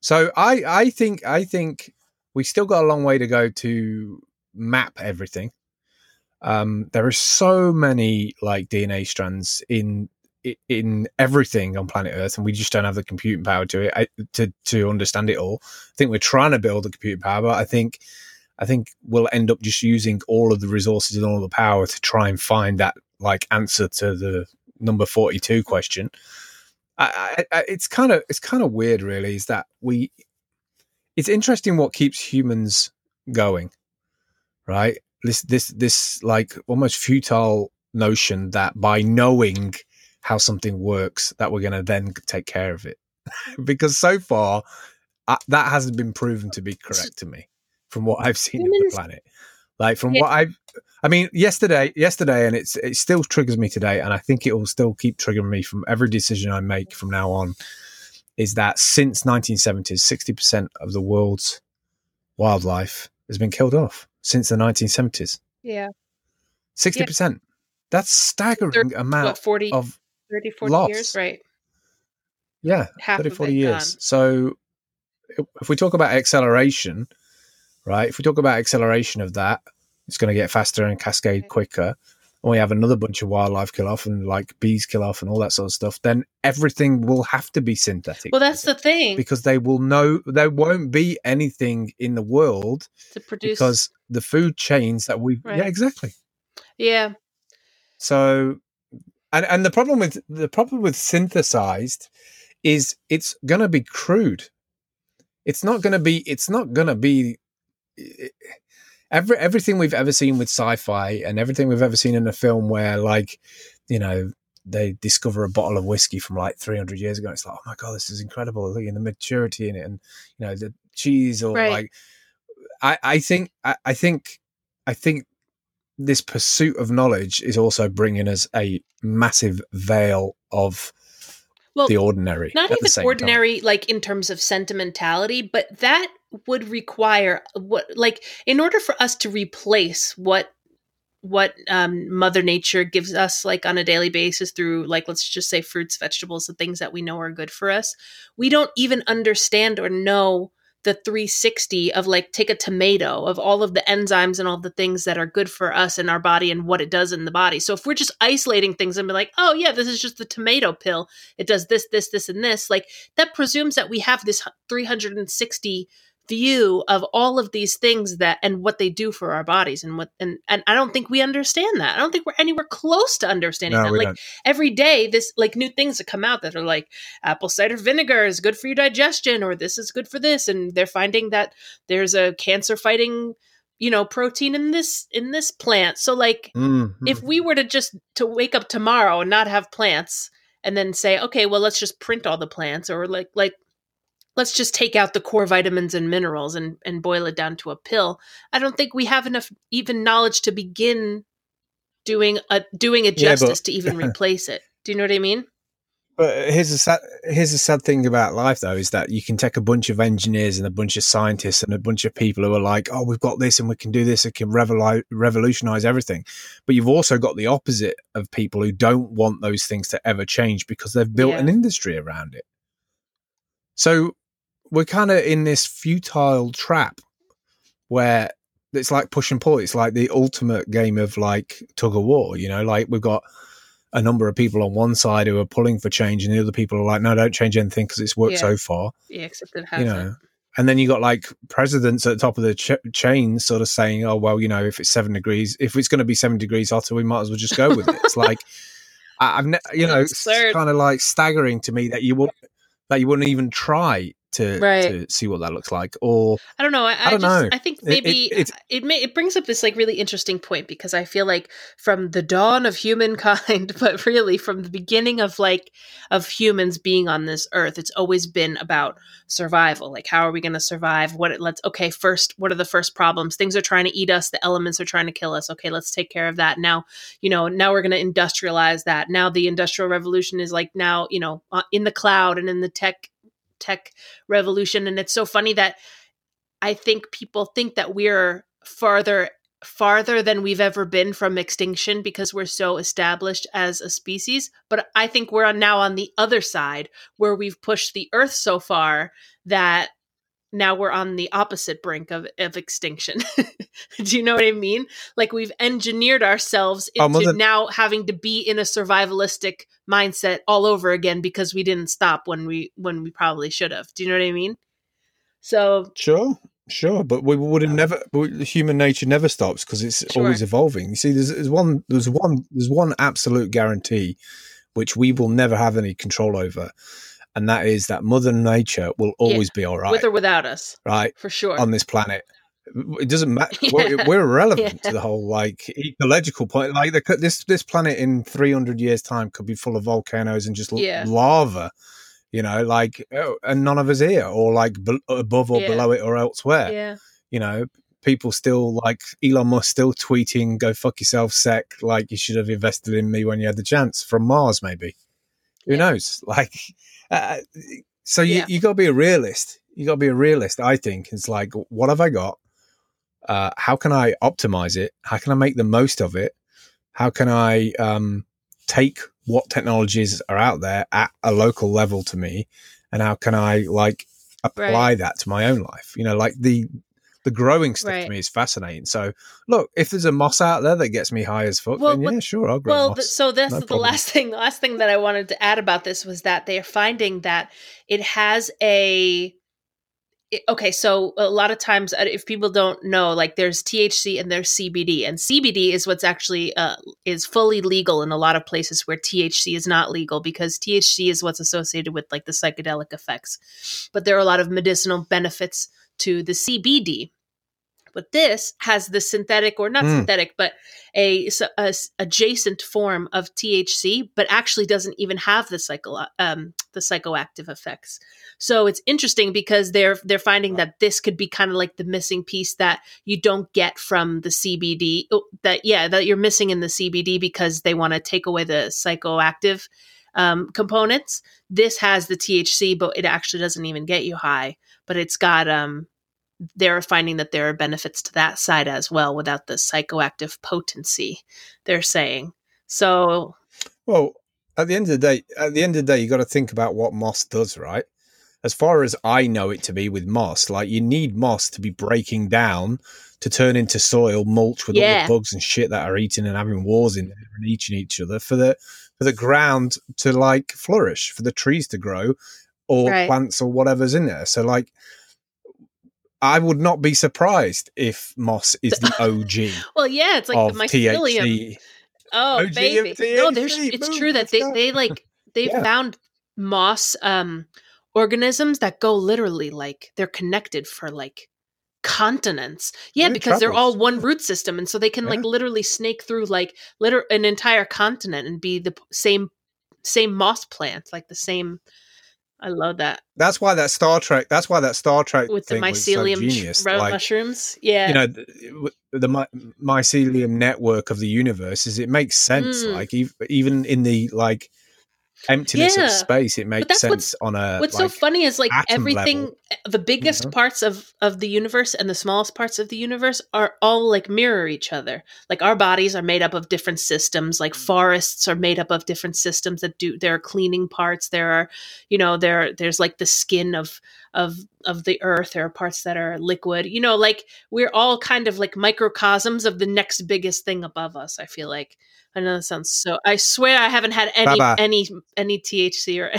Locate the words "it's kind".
27.67-28.13, 28.29-28.63, 250.01-250.71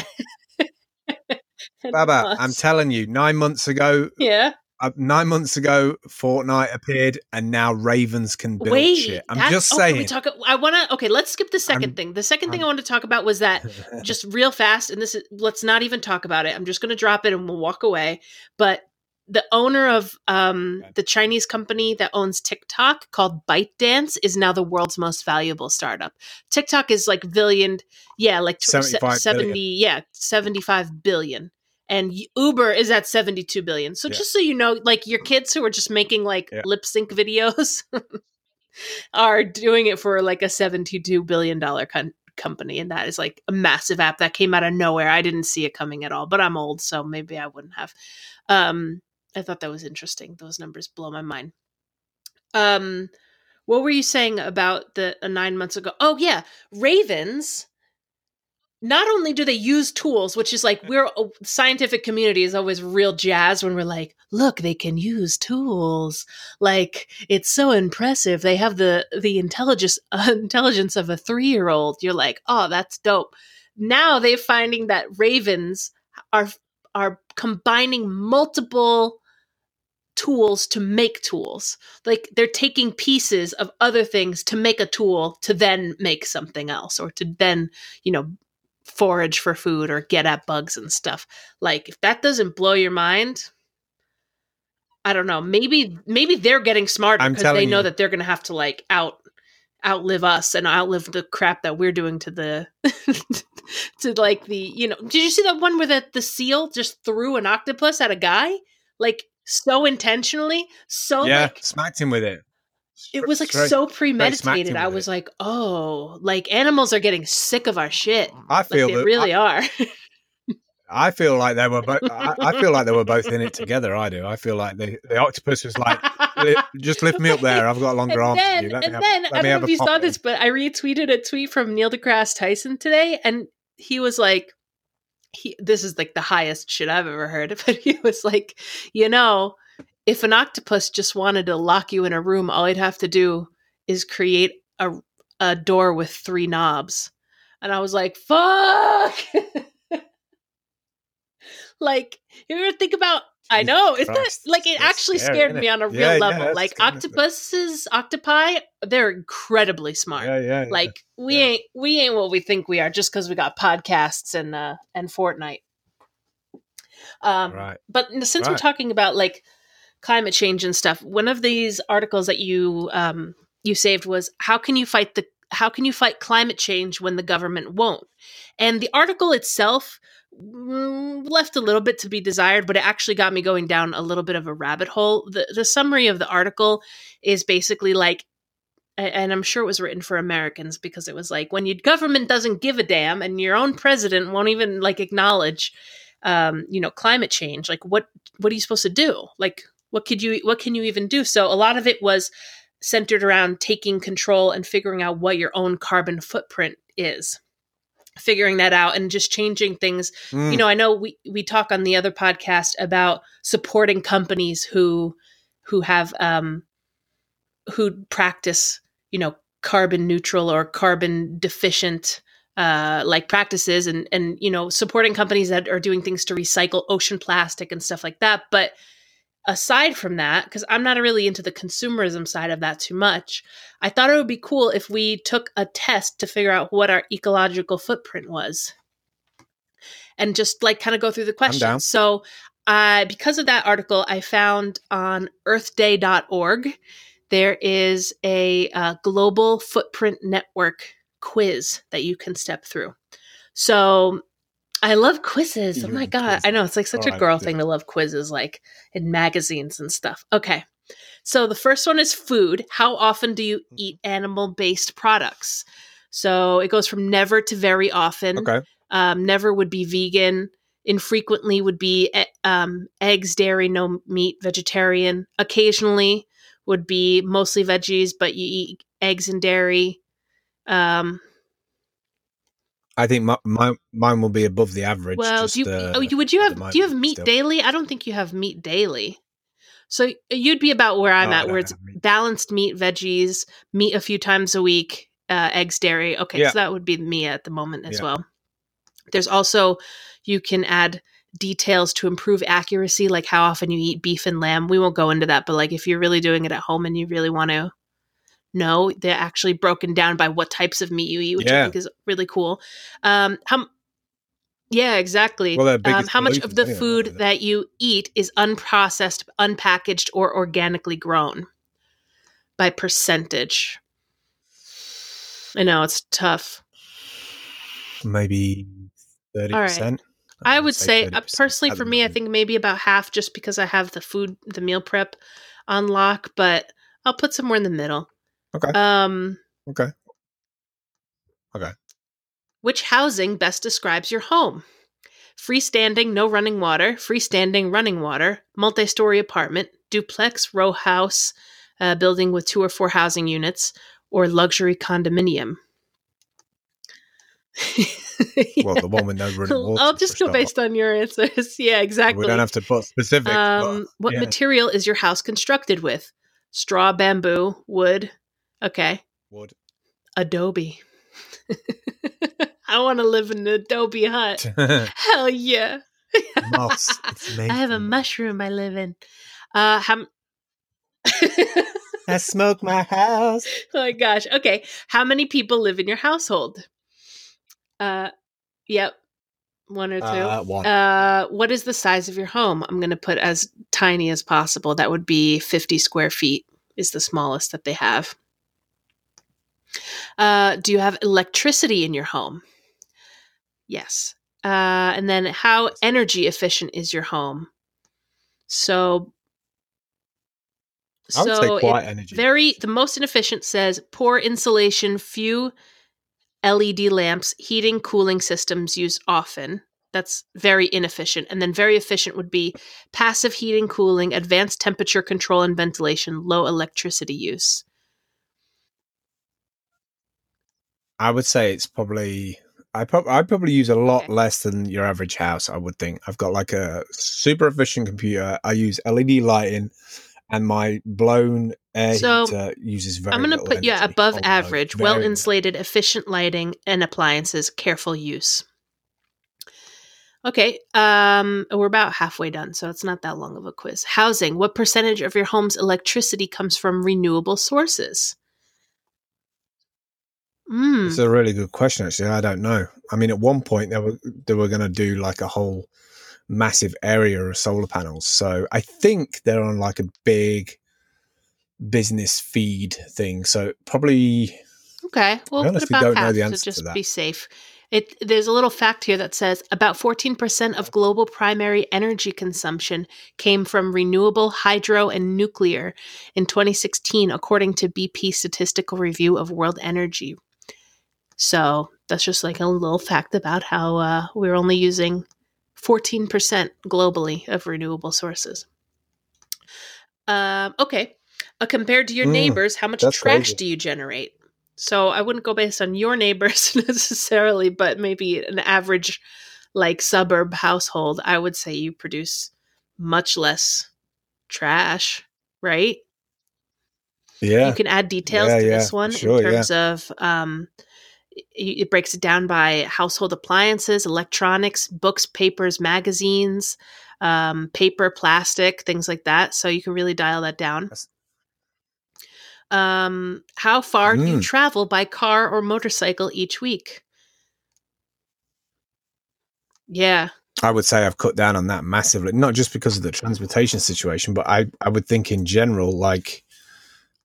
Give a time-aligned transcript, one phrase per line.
[1.91, 4.53] Baba, I'm telling you, nine months ago, yeah.
[4.83, 9.23] Uh, nine months ago, Fortnite appeared, and now Ravens can build Wait, shit.
[9.29, 9.97] I'm just oh, saying.
[9.97, 10.27] we talk.
[10.45, 10.93] I want to.
[10.93, 12.13] Okay, let's skip the 2nd I'm- thing.
[12.13, 13.65] The second thing I'm- I want to talk about was that
[14.03, 16.55] just real fast, and this is let's not even talk about it.
[16.55, 18.21] I'm just going to drop it and we'll walk away.
[18.57, 18.81] But
[19.29, 20.91] the owner of um, Okay.
[20.95, 26.11] the Chinese company that owns TikTok called ByteDance is now the world's most valuable startup.
[26.51, 27.77] TikTok is like billion,
[28.17, 29.79] yeah, like tw- se- 70, billion.
[29.79, 31.51] yeah, 75 billion.
[31.93, 33.93] And Uber is at 72 billion.
[33.95, 34.15] So Yeah.
[34.15, 36.63] just so you know, like your kids who are just making like Yeah.
[36.65, 37.83] lip sync videos
[39.13, 42.79] are doing it for like a 72 billion dollar con- company.
[42.79, 45.07] And that is like a massive app that came out of nowhere.
[45.07, 47.93] I didn't see it coming at all but i'm old so maybe i wouldn't have.
[48.49, 49.01] Um
[49.35, 50.35] i thought that was interesting.
[50.39, 51.51] Those numbers blow my mind.
[52.55, 53.09] Um
[53.65, 55.91] what were you saying about the uh, nine months ago?
[55.99, 56.41] Oh yeah.
[56.71, 57.67] Ravens
[58.83, 62.83] not only do they use tools, which is like we're uh, scientific community is always
[62.83, 66.25] real jazz when we're like, look, they can use tools.
[66.59, 68.41] Like it's so impressive.
[68.41, 71.99] They have the the intelligence uh, intelligence of a three year old.
[72.01, 73.33] You're like, oh, that's dope.
[73.77, 75.91] Now they're finding that ravens
[76.33, 76.49] are
[76.93, 79.21] are combining multiple
[80.15, 81.77] tools to make tools.
[82.05, 86.69] Like they're taking pieces of other things to make a tool to then make something
[86.69, 87.69] else or to then,
[88.03, 88.27] you know,
[88.97, 91.27] forage for food or get at bugs and stuff.
[91.61, 93.43] Like if that doesn't blow your mind,
[95.05, 95.41] I don't know.
[95.41, 97.83] Maybe maybe they're getting smarter because they know you.
[97.83, 99.17] that they're going to have to like out
[99.85, 102.67] outlive us and outlive the crap that we're doing to the
[103.99, 107.03] to like the you know did you see that one where the, the seal just
[107.03, 108.53] threw an octopus at a guy
[108.97, 112.43] like so intentionally so yeah, like smacked him with it.
[113.13, 117.77] It was like so premeditated i was like oh like animals are getting sick of
[117.77, 119.63] our shit mm, I like feel they really I, are
[120.93, 121.99] I feel like they were both.
[122.11, 123.95] I, I feel like they were both in it together.
[123.95, 124.25] I do.
[124.25, 125.99] I feel like the the octopus was like,
[126.77, 127.67] just lift me up there.
[127.67, 128.69] I've got a longer and arms then, than you.
[128.69, 130.49] Let me and have, then I don't know if you saw pop this, but I
[130.49, 134.51] retweeted a tweet from Neil deGrasse Tyson today, and he was like,
[135.31, 138.59] he, "This is like the highest shit I've ever heard." But he was like,
[138.93, 139.55] "You know,
[140.05, 143.07] if an octopus just wanted to lock you in a room, all he'd have to
[143.07, 143.47] do
[143.87, 144.93] is create a
[145.39, 147.11] a door with three knobs."
[147.61, 149.15] And I was like, "Fuck!"
[151.79, 153.23] like, you ever think about?
[153.49, 155.71] I know, isn't that like it actually scary, scared me it?
[155.71, 156.45] on a real Yeah, yeah, level?
[156.45, 160.25] that's like octopuses, octopi, they're incredibly smart.
[160.25, 160.63] Yeah, yeah.
[160.63, 160.69] yeah.
[160.71, 161.45] Like we Yeah.
[161.45, 164.75] ain't we ain't what we think we are just because we got podcasts and uh
[164.95, 165.61] and Fortnite.
[167.21, 167.77] Um, right.
[167.89, 169.43] but since we're talking about like
[170.03, 174.57] climate change and stuff, one of these articles that you um you saved was how
[174.57, 178.05] can you fight the how can you fight climate change when the government won't?
[178.59, 179.99] And the article itself
[180.39, 183.93] mm, left a little bit to be desired, but it actually got me going down
[183.93, 185.27] a little bit of a rabbit hole.
[185.31, 186.83] The the summary of the article
[187.23, 188.25] is basically like
[188.95, 192.29] and I'm sure it was written for Americans because it was like when your government
[192.29, 195.73] doesn't give a damn and your own president won't even like acknowledge
[196.23, 198.07] um, you know, climate change, like what
[198.39, 199.27] what are you supposed to do?
[199.37, 201.23] Like what could you what can you even do?
[201.23, 202.31] So a lot of it was
[202.81, 207.39] centered around taking control and figuring out what your own carbon footprint is.
[208.17, 210.51] Figuring that out and just changing things Mm.
[210.51, 215.15] you know i know we we talk on the other podcast about supporting companies who
[215.65, 216.61] who have um
[217.73, 222.21] who practice you know carbon neutral or carbon deficient
[222.55, 226.83] uh like practices and and you know supporting companies that are doing things to recycle
[226.89, 228.73] ocean plastic and stuff like that but
[229.47, 233.43] aside from that because i'm not really into the consumerism side of that too much
[233.81, 236.89] i thought it would be cool if we took a test to figure out what
[236.89, 238.73] our ecological footprint was
[240.17, 241.85] and just like kind of go through the questions.
[241.85, 242.23] So,
[242.65, 246.77] uh, because of that article, I found on earthday.org
[247.29, 252.95] there is a uh, global footprint network quiz that you can step through.
[253.53, 254.21] So,
[254.83, 255.83] I love quizzes.
[255.83, 256.25] Oh my God.
[256.25, 256.45] quizzes.
[256.45, 258.61] I know it's like such Oh, a girl thing to love quizzes, like
[258.93, 260.25] in magazines and stuff.
[260.31, 260.65] Okay.
[261.23, 262.65] So, the first one is food.
[262.69, 265.63] How often do you eat animal based products?
[266.11, 268.59] So, it goes from never to very often Okay.
[268.91, 270.49] um, never would be vegan
[270.85, 276.27] infrequently would be um, eggs dairy no meat vegetarian occasionally
[276.65, 280.01] would be mostly veggies but you eat eggs and dairy
[280.67, 281.21] um,
[282.95, 285.17] I think my, my mine will be above the average.
[285.17, 287.25] well just, do you, uh, oh, you- would you have do you have meat still.
[287.25, 289.17] daily i don't think you have meat daily
[289.87, 292.01] so you'd be about where i'm No, at where it's meat.
[292.01, 296.49] balanced meat veggies meat a few times a week uh, eggs dairy okay Yeah.
[296.51, 298.03] so that would be me at the moment as Yeah.
[298.03, 298.25] well
[299.11, 299.77] there's also
[300.23, 301.01] you can add
[301.39, 304.67] details to improve accuracy, like how often you eat beef and lamb.
[304.67, 306.95] We won't go into that, but like if you're really doing it at home and
[306.95, 307.71] you really want to
[308.53, 311.75] know, they're actually broken down by what types of meat you eat, which I think
[311.75, 312.61] is really cool.
[313.03, 313.67] Um, how
[314.73, 315.55] yeah, exactly.
[315.55, 320.35] Well, um, how much of the food aren't that you eat is unprocessed, unpackaged, or
[320.35, 321.45] organically grown
[322.57, 323.77] by percentage?
[325.55, 326.63] I know it's tough.
[328.03, 328.67] maybe
[329.35, 330.01] thirty percent.
[330.45, 333.65] I would say, uh, personally, for me, I think maybe about half, just because I
[333.65, 335.15] have the food, the meal prep
[335.67, 336.31] on lock.
[336.35, 336.73] But
[337.05, 338.09] I'll put somewhere in the middle.
[338.55, 338.69] Okay.
[338.73, 339.37] Um,
[339.69, 339.89] Okay.
[342.61, 344.63] which housing best describes your home?
[345.37, 346.93] Freestanding, no running water.
[346.93, 348.43] Freestanding, running water.
[348.55, 349.69] Multi-story apartment.
[349.89, 351.33] Duplex, row house,
[351.79, 353.73] uh, building with two or four housing units,
[354.11, 355.55] or luxury condominium.
[358.63, 359.81] Well, the one with no running water.
[359.83, 361.55] I'll just go a based on your answers.
[361.59, 362.21] Yeah, exactly.
[362.23, 363.25] We don't have to put specifics.
[363.33, 364.19] but- Um, what yeah.
[364.21, 366.11] material is your house constructed with?
[366.51, 368.11] Straw, bamboo, wood.
[368.63, 369.53] Okay, Wood.
[370.15, 370.79] adobe.
[372.67, 374.41] I want to live in an adobe hut.
[374.95, 375.79] Hell yeah!
[376.51, 376.99] Moss.
[377.09, 378.95] It's I have a mushroom I live in.
[379.53, 380.05] Uh, how?
[382.07, 383.45] I smoke my house.
[383.73, 384.27] oh my gosh.
[384.31, 386.67] Okay, how many people live in your household?
[387.79, 388.09] Uh,
[388.67, 388.93] yep,
[389.67, 390.05] one or two.
[390.05, 390.65] Uh, one.
[390.65, 392.63] Uh, what is the size of your home?
[392.67, 394.75] I'm going to put as tiny as possible.
[394.75, 396.45] That would be 50 square feet,
[396.77, 398.15] is the smallest that they have.
[400.17, 402.41] Uh, do you have electricity in your home?
[403.67, 404.15] Yes.
[404.43, 407.47] Uh, and then, how energy efficient is your home?
[408.47, 409.13] So,
[411.15, 412.15] I would so say quite energy.
[412.15, 415.53] very the most inefficient says poor insulation, few
[416.43, 419.61] LED lamps, heating, cooling systems used often.
[419.93, 421.27] That's very inefficient.
[421.29, 422.53] And then very efficient would be
[422.91, 427.63] passive heating, cooling, advanced temperature control and ventilation, low electricity use.
[431.07, 432.37] I would say it's probably.
[432.75, 434.13] I prob- I probably use a lot Okay.
[434.13, 435.47] less than your average house.
[435.49, 435.99] I would think.
[436.07, 438.39] I've got like a super efficient computer.
[438.43, 439.69] I use LED lighting,
[440.31, 443.13] and my blown air So, heater uses very.
[443.15, 443.91] I'm going to put yeah energy.
[443.93, 448.43] above Oh, average, well insulated, efficient lighting and appliances, careful use.
[450.25, 453.83] Okay, um, we're about halfway done, so it's not that long of a quiz.
[453.83, 458.15] Housing: What percentage of your home's electricity comes from renewable sources?
[460.51, 460.87] Mm.
[460.87, 461.87] It's a really good question.
[461.87, 462.67] Actually, I don't know.
[462.91, 465.67] I mean, at one point they were they were going to do like a whole
[466.29, 468.07] massive area of solar panels.
[468.07, 470.51] So I think they're on like a big
[471.69, 473.23] business feed thing.
[473.23, 474.37] So probably
[474.85, 476.73] Okay, we'll put honestly don't know the answer to just that.
[476.73, 477.27] be safe.
[477.71, 482.85] It there's a little fact here that says about 14% of global primary energy consumption
[483.17, 485.73] came from renewable hydro and nuclear
[486.13, 490.15] in 2016 according to BP statistical review of world energy.
[491.23, 495.05] So, that's just like a little fact about how uh, we're only using
[495.55, 498.45] 14% globally of renewable sources.
[500.07, 500.95] Um, okay.
[501.39, 503.35] Uh, compared to your Mm, neighbors, how much trash crazy.
[503.35, 504.13] do you generate?
[504.57, 509.01] So I wouldn't go based on your neighbors necessarily, but maybe an average
[509.53, 512.31] like suburb household, I would say you produce
[512.77, 513.69] much less
[514.27, 515.05] trash,
[515.41, 515.77] right?
[517.21, 517.47] yeah.
[517.47, 519.31] You can add details Yeah, to yeah, this one sure, in yeah.
[519.31, 520.47] terms of um
[521.31, 526.57] it, breaks it down by household appliances, electronics, books, papers, magazines,
[527.01, 529.33] um, paper, plastic, things like that.
[529.33, 530.69] So you can really dial that down.
[532.51, 534.23] Um, how far do you Mm.
[534.23, 536.83] travel by car or motorcycle each week?
[539.67, 540.09] Yeah.
[540.41, 543.59] I would say I've cut down on that massively, not just because of the transportation
[543.59, 546.23] situation, but I, I would think in general, like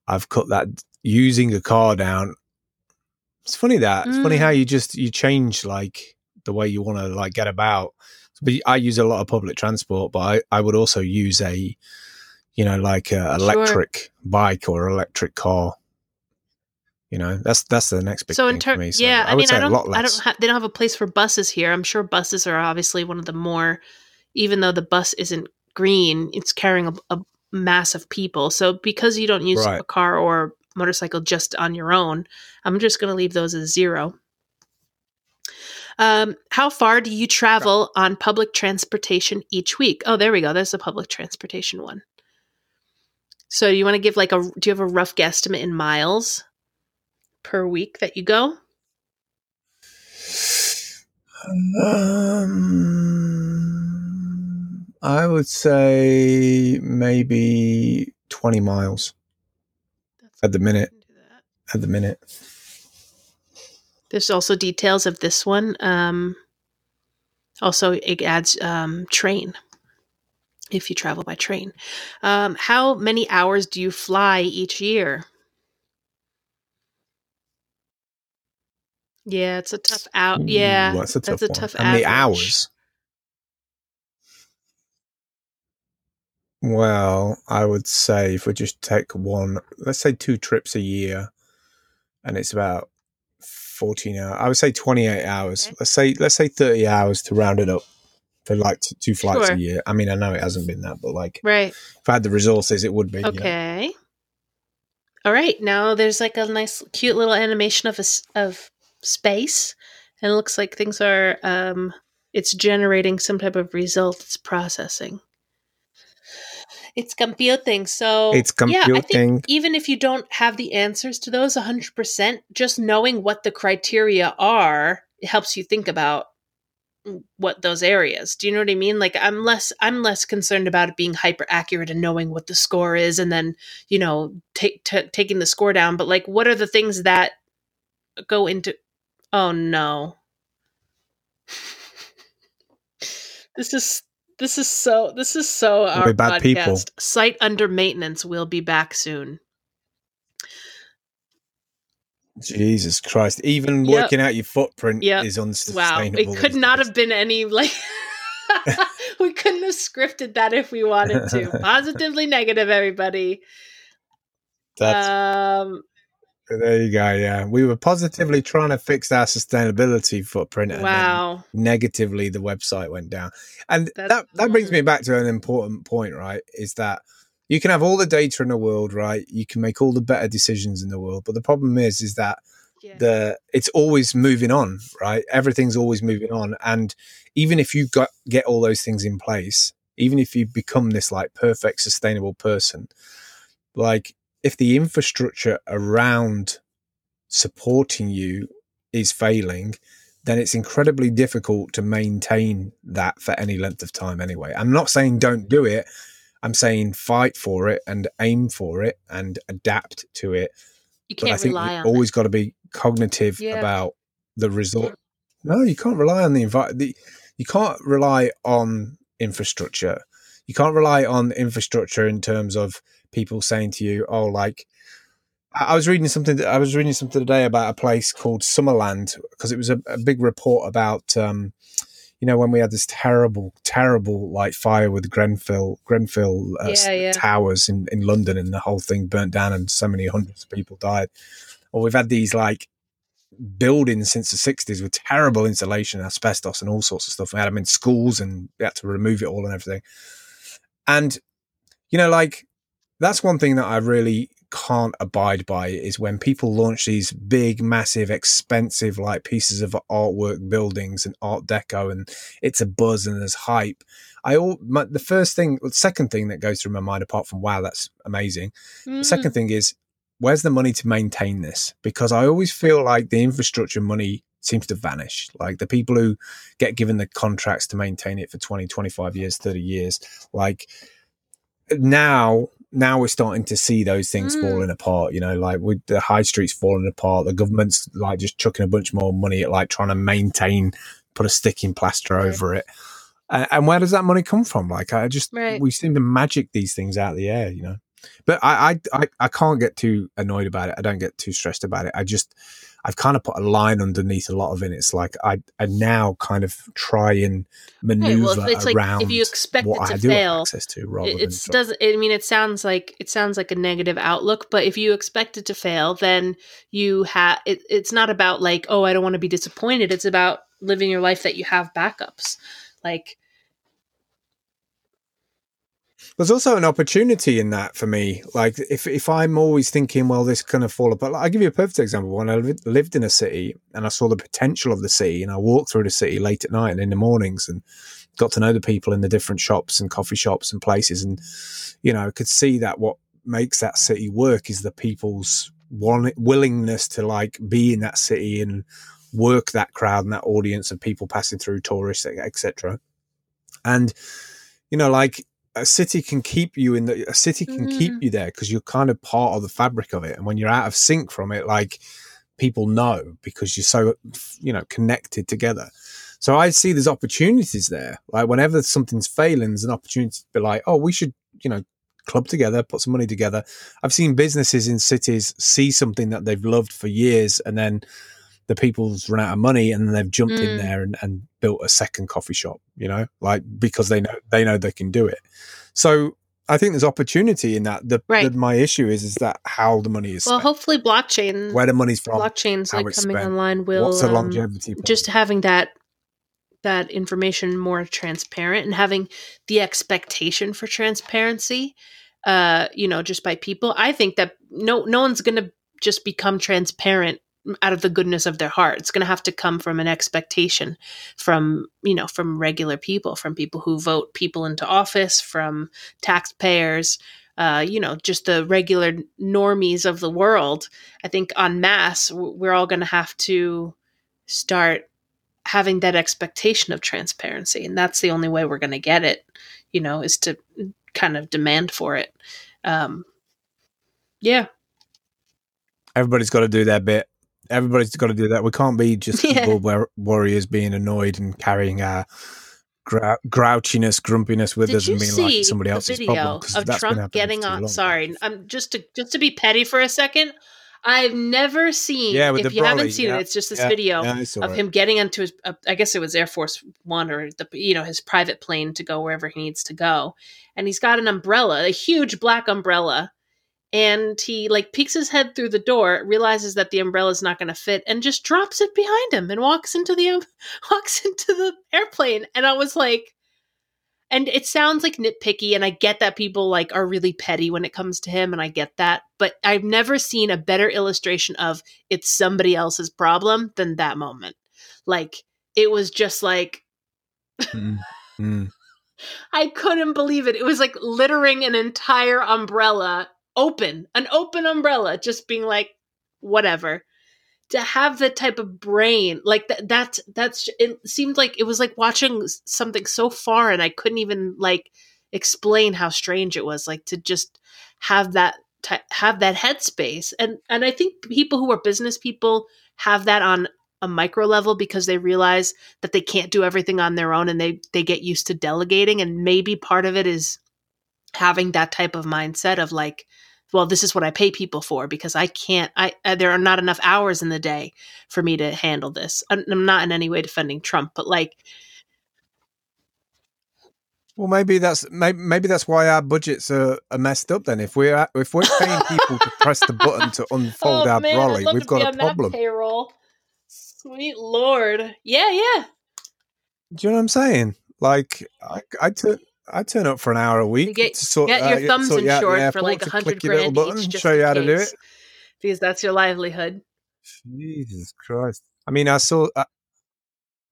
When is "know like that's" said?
251.97-253.23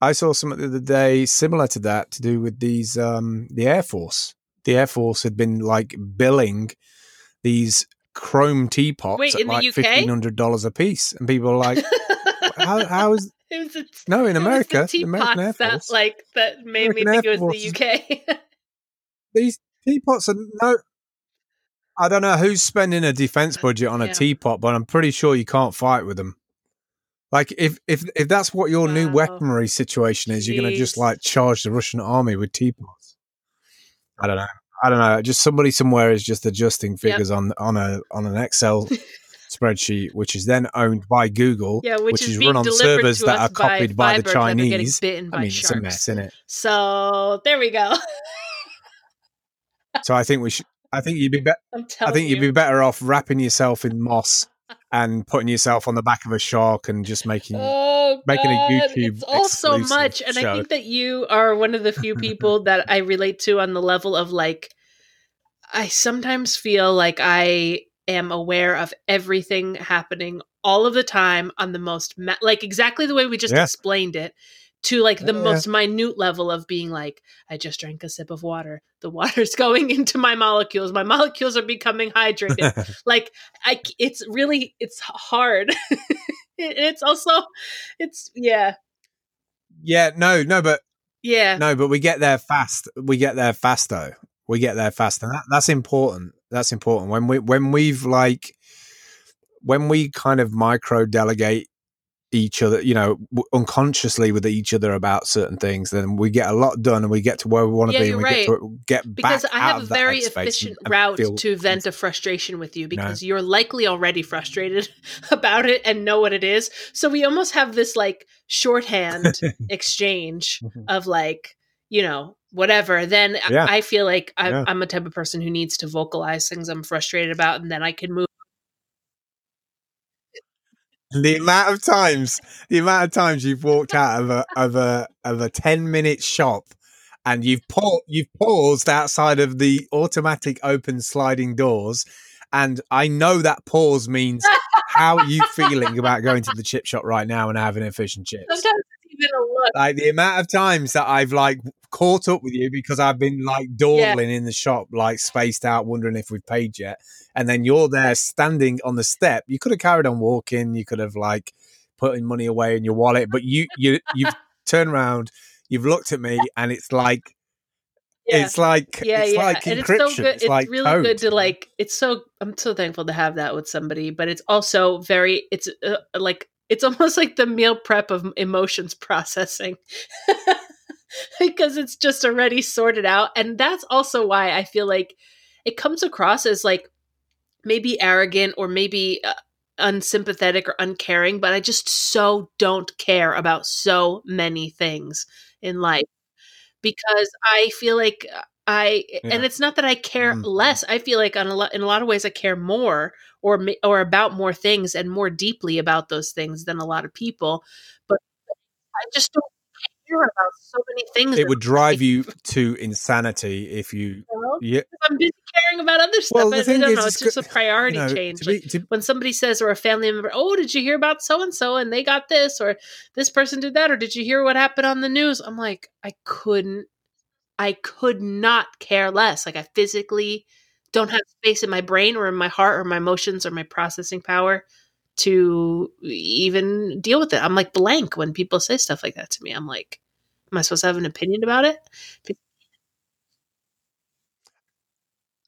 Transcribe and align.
I 0.01 0.11
saw 0.11 0.33
something 0.33 0.59
the 0.59 0.67
other 0.67 0.79
day 0.79 1.25
similar 1.25 1.67
to 1.67 1.79
that 1.79 2.11
to 2.11 2.21
do 2.21 2.39
with 2.39 2.59
these 2.59 2.97
um 2.97 3.47
the 3.51 3.67
Air 3.67 3.83
Force. 3.83 4.33
The 4.63 4.77
Air 4.77 4.87
Force 4.87 5.23
had 5.23 5.37
been 5.37 5.59
like 5.59 5.95
billing 6.15 6.71
these 7.43 7.87
chrome 8.13 8.67
teapots 8.67 9.19
Wait, 9.19 9.35
at 9.35 9.45
like 9.45 9.73
fifteen 9.73 10.09
hundred 10.09 10.35
dollars 10.35 10.65
a 10.65 10.71
piece, 10.71 11.13
and 11.13 11.27
people 11.27 11.49
are 11.49 11.57
like, 11.57 11.83
"How 12.57 12.85
how 12.85 13.13
is?" 13.13 13.31
It 13.49 13.63
was 13.63 13.75
a, 13.77 13.85
no, 14.09 14.25
in 14.25 14.35
America, 14.35 14.89
the 14.91 15.03
American 15.03 15.39
Air 15.39 15.53
Force. 15.53 15.87
That, 15.87 15.93
like 15.93 16.21
that 16.35 16.65
made 16.65 16.91
American 16.91 16.95
me 16.95 17.11
think 17.13 17.25
Air 17.25 17.31
it 17.31 17.39
was 17.39 17.39
Force 17.39 17.71
the 17.71 18.25
UK. 18.27 18.37
these 19.37 19.59
teapots 19.87 20.29
are 20.29 20.35
no. 20.61 20.77
I 21.99 22.09
don't 22.09 22.21
know 22.21 22.37
who's 22.37 22.61
spending 22.61 23.03
a 23.03 23.13
defense 23.13 23.57
budget 23.61 23.87
on 23.87 24.01
a 24.01 24.07
yeah. 24.07 24.13
teapot, 24.13 24.61
but 24.61 24.75
I'm 24.75 24.85
pretty 24.85 25.11
sure 25.11 25.35
you 25.35 25.45
can't 25.45 25.73
fight 25.73 26.05
with 26.05 26.17
them. 26.17 26.35
Like 27.31 27.53
if 27.57 27.79
if 27.87 28.03
if 28.15 28.27
that's 28.27 28.53
what 28.53 28.69
your 28.69 28.87
wow. 28.87 28.93
new 28.93 29.09
weaponry 29.09 29.67
situation 29.67 30.31
is, 30.31 30.45
Jeez. 30.45 30.53
you're 30.53 30.61
going 30.61 30.71
to 30.71 30.77
just 30.77 30.97
like 30.97 31.19
charge 31.21 31.63
the 31.63 31.71
Russian 31.71 31.99
army 31.99 32.35
with 32.35 32.51
teapots. 32.51 33.17
I 34.19 34.27
don't 34.27 34.37
know. 34.37 34.47
I 34.83 34.89
don't 34.89 34.99
know. 34.99 35.21
Just 35.21 35.41
somebody 35.41 35.71
somewhere 35.71 36.11
is 36.11 36.23
just 36.23 36.45
adjusting 36.45 36.97
figures 36.97 37.29
yep. 37.29 37.37
on 37.37 37.53
on 37.57 37.77
a 37.77 37.99
on 38.11 38.25
an 38.25 38.37
Excel 38.37 38.87
spreadsheet, 39.49 40.13
which 40.13 40.35
is 40.35 40.45
then 40.45 40.67
owned 40.73 41.07
by 41.09 41.27
Google, 41.27 41.81
yeah, 41.83 41.97
which, 41.97 42.13
which 42.13 42.21
is, 42.23 42.29
is 42.29 42.37
run 42.39 42.55
on 42.55 42.71
servers 42.71 43.19
that 43.19 43.39
are 43.39 43.49
copied 43.49 43.97
by, 43.97 44.13
by 44.13 44.21
the 44.21 44.31
Chinese. 44.31 44.99
I 45.03 45.11
mean, 45.21 45.49
sharks. 45.49 45.59
it's 45.59 45.71
a 45.71 45.81
mess, 45.81 46.07
isn't 46.07 46.23
it? 46.25 46.33
So 46.45 47.41
there 47.43 47.59
we 47.59 47.71
go. 47.71 47.93
So 50.03 50.15
I 50.15 50.23
think 50.23 50.41
we 50.41 50.49
should. 50.49 50.65
I 50.91 51.01
think 51.01 51.17
you'd 51.17 51.31
be 51.31 51.41
better. 51.41 51.59
I 52.01 52.11
think 52.11 52.29
you'd 52.29 52.39
be 52.39 52.51
better 52.51 52.81
off 52.81 52.99
wrapping 53.01 53.39
yourself 53.39 53.83
in 53.83 54.01
moss 54.01 54.47
and 54.91 55.27
putting 55.27 55.47
yourself 55.47 55.87
on 55.87 55.95
the 55.95 56.03
back 56.03 56.25
of 56.25 56.31
a 56.31 56.39
shark 56.39 56.87
and 56.87 57.05
just 57.05 57.25
making 57.25 57.57
oh, 57.59 58.21
making 58.25 58.51
a 58.51 58.69
YouTube. 58.69 59.15
It's 59.15 59.23
all 59.23 59.49
so 59.49 59.77
much, 59.77 60.21
and 60.21 60.35
show. 60.35 60.51
I 60.51 60.55
think 60.55 60.69
that 60.69 60.83
you 60.83 61.27
are 61.29 61.55
one 61.55 61.75
of 61.75 61.83
the 61.83 61.91
few 61.91 62.15
people 62.15 62.63
that 62.63 62.89
I 62.89 62.97
relate 62.97 63.39
to 63.39 63.59
on 63.59 63.73
the 63.73 63.81
level 63.81 64.15
of 64.15 64.31
like. 64.31 64.73
I 65.73 65.89
sometimes 65.89 66.55
feel 66.55 66.93
like 66.93 67.19
I 67.21 67.81
am 68.07 68.31
aware 68.31 68.77
of 68.77 68.93
everything 69.07 69.75
happening 69.75 70.41
all 70.63 70.85
of 70.85 70.93
the 70.93 71.03
time 71.03 71.51
on 71.57 71.73
the 71.73 71.79
most 71.79 72.17
ma- 72.17 72.35
like 72.41 72.63
exactly 72.63 73.05
the 73.05 73.13
way 73.13 73.25
we 73.25 73.37
just 73.37 73.53
yeah. 73.53 73.63
explained 73.63 74.15
it 74.15 74.33
to 74.87 75.03
like 75.03 75.19
the 75.19 75.33
most 75.33 75.67
minute 75.67 76.17
level 76.17 76.49
of 76.49 76.65
being 76.65 76.89
like, 76.89 77.21
I 77.49 77.57
just 77.57 77.77
drank 77.77 78.03
a 78.03 78.09
sip 78.09 78.31
of 78.31 78.41
water. 78.41 78.81
The 79.01 79.09
water's 79.09 79.53
going 79.57 79.89
into 79.89 80.17
my 80.17 80.35
molecules. 80.35 80.93
My 80.93 81.03
molecules 81.03 81.57
are 81.57 81.61
becoming 81.61 82.11
hydrated. 82.11 82.95
like 83.05 83.31
I, 83.65 83.81
it's 83.99 84.25
really, 84.29 84.75
it's 84.79 84.99
hard. 85.01 85.75
it's 86.57 87.03
also, 87.03 87.31
it's 87.99 88.31
yeah. 88.33 88.75
Yeah, 89.83 90.11
no, 90.15 90.41
no, 90.43 90.61
but 90.61 90.79
Yeah. 91.21 91.57
No, 91.57 91.75
but 91.75 91.89
we 91.89 91.99
get 91.99 92.21
there 92.21 92.37
fast. 92.37 92.87
We 92.95 93.17
get 93.17 93.35
there 93.35 93.53
fast 93.53 93.89
though. 93.89 94.11
We 94.47 94.59
get 94.59 94.75
there 94.75 94.91
fast, 94.91 95.21
and 95.21 95.33
that, 95.33 95.43
that's 95.51 95.67
important. 95.67 96.33
That's 96.49 96.71
important 96.71 97.11
when 97.11 97.27
we 97.27 97.39
when 97.39 97.73
we've 97.73 98.05
like 98.05 98.55
when 99.61 99.89
we 99.89 100.09
kind 100.09 100.39
of 100.39 100.53
micro 100.53 101.05
delegate 101.05 101.67
each 102.31 102.61
other, 102.61 102.81
you 102.81 102.93
know, 102.93 103.17
unconsciously 103.53 104.31
with 104.31 104.45
each 104.45 104.73
other 104.73 104.91
about 104.93 105.27
certain 105.27 105.55
things, 105.57 105.91
then 105.91 106.17
we 106.17 106.29
get 106.29 106.49
a 106.49 106.53
lot 106.53 106.81
done 106.81 107.03
and 107.03 107.09
we 107.11 107.21
get 107.21 107.39
to 107.39 107.47
where 107.47 107.65
we 107.65 107.73
want 107.73 107.89
to 107.91 107.93
Yeah, 107.93 108.01
be 108.01 108.07
you're 108.07 108.17
and 108.17 108.23
we 108.23 108.29
get 108.29 108.49
right. 108.49 108.59
to 108.59 108.79
get 108.85 109.15
because 109.15 109.43
back 109.43 109.53
I 109.53 109.59
out 109.59 109.73
have 109.75 109.83
a 109.83 109.85
very 109.85 110.17
efficient 110.19 110.77
and 110.83 110.91
route 110.91 111.17
feel- 111.17 111.35
to 111.35 111.55
vent 111.55 111.85
a 111.85 111.91
frustration 111.91 112.59
with 112.59 112.75
you 112.75 112.87
because 112.89 113.23
you're 113.23 113.41
likely 113.41 113.87
already 113.87 114.21
frustrated 114.23 114.89
about 115.31 115.65
it 115.69 115.81
and 115.85 116.03
know 116.03 116.19
what 116.19 116.33
it 116.33 116.43
is. 116.43 116.69
So 116.93 117.07
we 117.09 117.23
almost 117.23 117.53
have 117.53 117.75
this 117.75 117.95
like 117.95 118.27
shorthand 118.47 119.39
exchange 119.69 120.59
Mhm. 120.61 120.83
of 120.89 121.07
like, 121.07 121.55
you 121.89 122.01
know, 122.01 122.35
whatever. 122.51 123.05
Then 123.05 123.37
I- 123.37 123.51
Yeah. 123.53 123.65
I 123.69 123.81
feel 123.81 124.03
like 124.05 124.33
I'm, 124.35 124.51
Yeah. 124.53 124.63
I'm 124.67 124.81
a 124.81 124.85
type 124.87 125.05
of 125.05 125.13
person 125.13 125.41
who 125.41 125.49
needs 125.49 125.77
to 125.77 125.87
vocalize 125.87 126.49
things 126.49 126.67
I'm 126.67 126.83
frustrated 126.83 127.31
about, 127.31 127.61
and 127.61 127.71
then 127.71 127.83
I 127.83 127.93
can 127.93 128.11
move. 128.13 128.27
The 131.11 131.37
amount 131.37 131.73
of 131.73 131.81
times 131.81 132.39
the 132.69 132.77
amount 132.77 133.05
of 133.05 133.11
times 133.11 133.45
you've 133.45 133.63
walked 133.63 133.95
out 133.95 134.21
of 134.21 134.29
a 134.29 134.45
of 134.55 134.75
a 134.75 135.07
of 135.23 135.41
a 135.41 135.49
10 135.49 135.89
minute 135.89 136.21
shop 136.21 136.65
and 137.25 137.45
you've 137.45 137.67
pa- 137.69 137.99
you've 138.07 138.31
paused 138.41 138.89
outside 138.89 139.39
of 139.39 139.57
the 139.57 139.87
automatic 139.93 140.59
open 140.63 141.01
sliding 141.01 141.55
doors 141.55 142.05
and 142.51 142.81
i 142.91 143.07
know 143.07 143.39
that 143.39 143.65
pause 143.65 144.09
means 144.09 144.45
how 144.97 145.17
are 145.17 145.25
you 145.25 145.41
feeling 145.53 145.97
about 145.99 146.23
going 146.23 146.41
to 146.41 146.51
the 146.55 146.63
chip 146.63 146.85
shop 146.85 147.03
right 147.03 147.27
now 147.27 147.49
and 147.49 147.57
having 147.57 147.83
a 147.83 147.91
fish 147.91 148.17
and 148.17 148.25
chips. 148.25 148.45
Sometimes 148.49 148.83
even 149.19 149.29
a 149.35 149.41
look. 149.41 149.71
like 149.75 149.95
the 149.95 150.09
amount 150.09 150.39
of 150.41 150.47
times 150.47 150.93
that 150.93 151.07
I've 151.07 151.31
like 151.33 151.59
caught 151.91 152.27
up 152.27 152.43
with 152.43 152.53
you 152.53 152.69
because 152.71 152.99
I've 152.99 153.17
been 153.19 153.43
like 153.45 153.75
dawdling 153.75 154.29
in 154.31 154.43
the 154.45 154.51
shop, 154.51 154.87
like 154.91 155.19
spaced 155.19 155.65
out, 155.65 155.85
wondering 155.85 156.15
if 156.15 156.29
we've 156.31 156.45
paid 156.45 156.77
yet. 156.77 156.99
And 157.35 157.47
then 157.47 157.63
you're 157.63 157.87
there 157.89 158.15
standing 158.15 158.79
on 158.83 158.95
the 158.95 159.03
step. 159.03 159.43
You 159.47 159.59
could 159.59 159.71
have 159.71 159.79
carried 159.79 160.05
on 160.07 160.19
walking. 160.19 160.73
You 160.75 160.85
could 160.85 160.99
have 160.99 161.15
like 161.15 161.53
putting 161.97 162.25
money 162.25 162.45
away 162.45 162.75
in 162.77 162.83
your 162.83 162.93
wallet, 162.95 163.29
but 163.31 163.43
you 163.43 163.67
you 163.77 163.99
you've 164.15 164.33
turned 164.65 164.89
around, 164.89 165.31
you've 165.69 165.85
looked 165.85 166.11
at 166.11 166.19
me, 166.19 166.39
and 166.55 166.71
it's 166.71 166.91
like 166.91 167.35
Yeah. 168.27 168.45
it's 168.45 168.57
like 168.57 169.01
yeah, 169.03 169.21
it's 169.23 169.33
yeah, 169.33 169.43
like 169.45 169.65
and 169.67 169.79
encryption. 169.81 170.05
it's 170.07 170.15
so 170.15 170.23
good. 170.23 170.35
It's, 170.35 170.45
like 170.47 170.69
really 170.69 170.85
code. 170.85 171.05
good 171.05 171.17
to 171.19 171.31
like. 171.31 171.69
It's 171.77 171.95
so. 171.95 172.23
I'm 172.41 172.57
so 172.57 172.73
thankful 172.73 173.05
to 173.05 173.13
have 173.13 173.35
that 173.35 173.55
with 173.55 173.67
somebody, 173.67 174.09
but 174.09 174.27
it's 174.27 174.41
also 174.47 174.99
very. 174.99 175.47
It's 175.51 175.67
uh, 175.85 175.97
like 176.15 176.49
it's 176.69 176.83
almost 176.83 177.17
like 177.17 177.35
the 177.35 177.45
meal 177.45 177.75
prep 177.75 178.11
of 178.11 178.31
emotions 178.37 178.93
processing, 178.93 179.77
because 181.39 181.77
it's 181.77 181.95
just 181.95 182.25
already 182.25 182.61
sorted 182.61 183.05
out, 183.05 183.29
and 183.35 183.57
that's 183.57 183.85
also 183.89 184.25
why 184.25 184.51
I 184.57 184.63
feel 184.63 184.87
like 184.87 185.15
it 185.65 185.77
comes 185.77 186.03
across 186.03 186.45
as 186.45 186.63
like 186.63 186.89
maybe 187.65 188.01
arrogant 188.01 188.55
or 188.57 188.67
maybe. 188.67 189.21
Uh, 189.23 189.33
unsympathetic 189.79 190.69
or 190.69 190.75
uncaring 190.79 191.39
but 191.39 191.53
i 191.53 191.59
just 191.59 191.89
so 191.89 192.49
don't 192.59 192.97
care 192.97 193.33
about 193.33 193.65
so 193.65 194.21
many 194.25 194.69
things 194.71 195.25
in 195.61 195.79
life 195.81 196.03
because 196.81 197.29
i 197.45 197.69
feel 197.79 197.97
like 197.97 198.25
I 198.67 199.05
Yeah. 199.11 199.19
and 199.35 199.45
it's 199.45 199.59
not 199.59 199.77
that 199.77 199.85
I 199.85 199.95
care 199.95 200.35
Mhm. 200.35 200.43
less. 200.45 200.83
I 200.89 200.99
feel 200.99 201.19
like 201.19 201.37
on 201.37 201.47
a 201.47 201.55
lot 201.55 201.73
in 201.73 201.81
a 201.81 201.85
lot 201.85 202.01
of 202.01 202.07
ways 202.07 202.25
I 202.25 202.29
care 202.31 202.55
more 202.55 203.13
or 203.41 203.65
or 203.83 204.01
about 204.01 204.33
more 204.33 204.53
things 204.53 204.95
and 204.95 205.09
more 205.09 205.29
deeply 205.29 205.77
about 205.77 206.09
those 206.09 206.31
things 206.31 206.65
than 206.65 206.77
a 206.77 206.85
lot 206.85 207.05
of 207.05 207.13
people. 207.13 207.63
But 208.07 208.19
I 208.95 209.03
just 209.13 209.31
don't 209.33 209.43
care 210.07 210.21
about 210.21 210.51
so 210.61 210.79
many 210.89 211.03
things. 211.13 211.37
it 211.37 211.47
would 211.47 211.59
drive 211.59 212.01
you 212.01 212.23
to 212.43 212.75
insanity 212.75 213.69
if 213.71 213.93
you 213.93 214.23
yeah 214.61 214.81
I'm 215.03 215.17
busy 215.17 215.31
caring 215.53 215.81
about 215.81 215.99
other 215.99 216.21
stuff. 216.21 216.35
Well, 216.35 216.49
the 216.49 216.57
I, 216.57 216.63
thing 216.63 216.81
don't 216.81 216.91
is, 216.91 216.97
know. 216.97 217.05
it's 217.05 217.19
just 217.19 217.37
a 217.37 217.43
priority 217.43 217.97
you 217.97 218.07
know, 218.07 218.13
change. 218.13 218.39
to 218.41 218.51
Like, 218.51 218.63
be, 218.63 218.69
to, 218.69 218.79
when 218.87 219.01
somebody 219.01 219.33
says 219.33 219.61
or 219.61 219.69
a 219.69 219.75
family 219.75 220.11
member, 220.11 220.31
"Oh, 220.33 220.55
did 220.55 220.73
you 220.73 220.81
hear 220.81 220.95
about 220.95 221.21
so 221.21 221.41
and 221.43 221.53
so 221.53 221.75
and 221.75 221.91
they 221.91 222.03
got 222.03 222.29
this 222.29 222.59
or 222.61 222.77
this 223.15 223.29
person 223.29 223.59
did 223.59 223.73
that 223.75 223.91
or 223.91 223.97
did 223.97 224.15
you 224.15 224.23
hear 224.23 224.43
what 224.43 224.55
happened 224.55 224.87
on 224.87 225.01
the 225.01 225.09
news?" 225.09 225.41
I'm 225.41 225.57
like, 225.57 225.89
I 226.03 226.11
couldn't 226.23 226.87
I 227.59 227.73
could 227.73 228.21
not 228.21 228.79
care 228.79 229.11
less. 229.11 229.45
Like 229.45 229.55
I 229.55 229.63
physically 229.75 230.45
don't 230.91 231.09
have 231.11 231.21
space 231.43 231.63
in 231.63 231.69
my 231.69 231.81
brain 231.81 232.15
or 232.15 232.27
in 232.27 232.35
my 232.35 232.47
heart 232.47 232.79
or 232.79 232.83
my 232.83 232.97
emotions 232.97 233.45
or 233.45 233.51
my 233.51 233.63
processing 233.63 234.21
power 234.21 234.65
to 235.17 235.91
even 236.03 237.01
deal 237.01 237.19
with 237.19 237.33
it. 237.33 237.43
I'm 237.43 237.55
like 237.55 237.73
blank 237.73 238.17
when 238.17 238.33
people 238.33 238.59
say 238.59 238.77
stuff 238.77 239.03
like 239.03 239.15
that 239.15 239.31
to 239.31 239.43
me. 239.43 239.51
I'm 239.51 239.67
like, 239.67 239.99
am 240.51 240.57
I 240.59 240.61
supposed 240.61 240.81
to 240.81 240.87
have 240.87 240.97
an 240.97 241.05
opinion 241.05 241.43
about 241.43 241.65
it? 241.65 241.77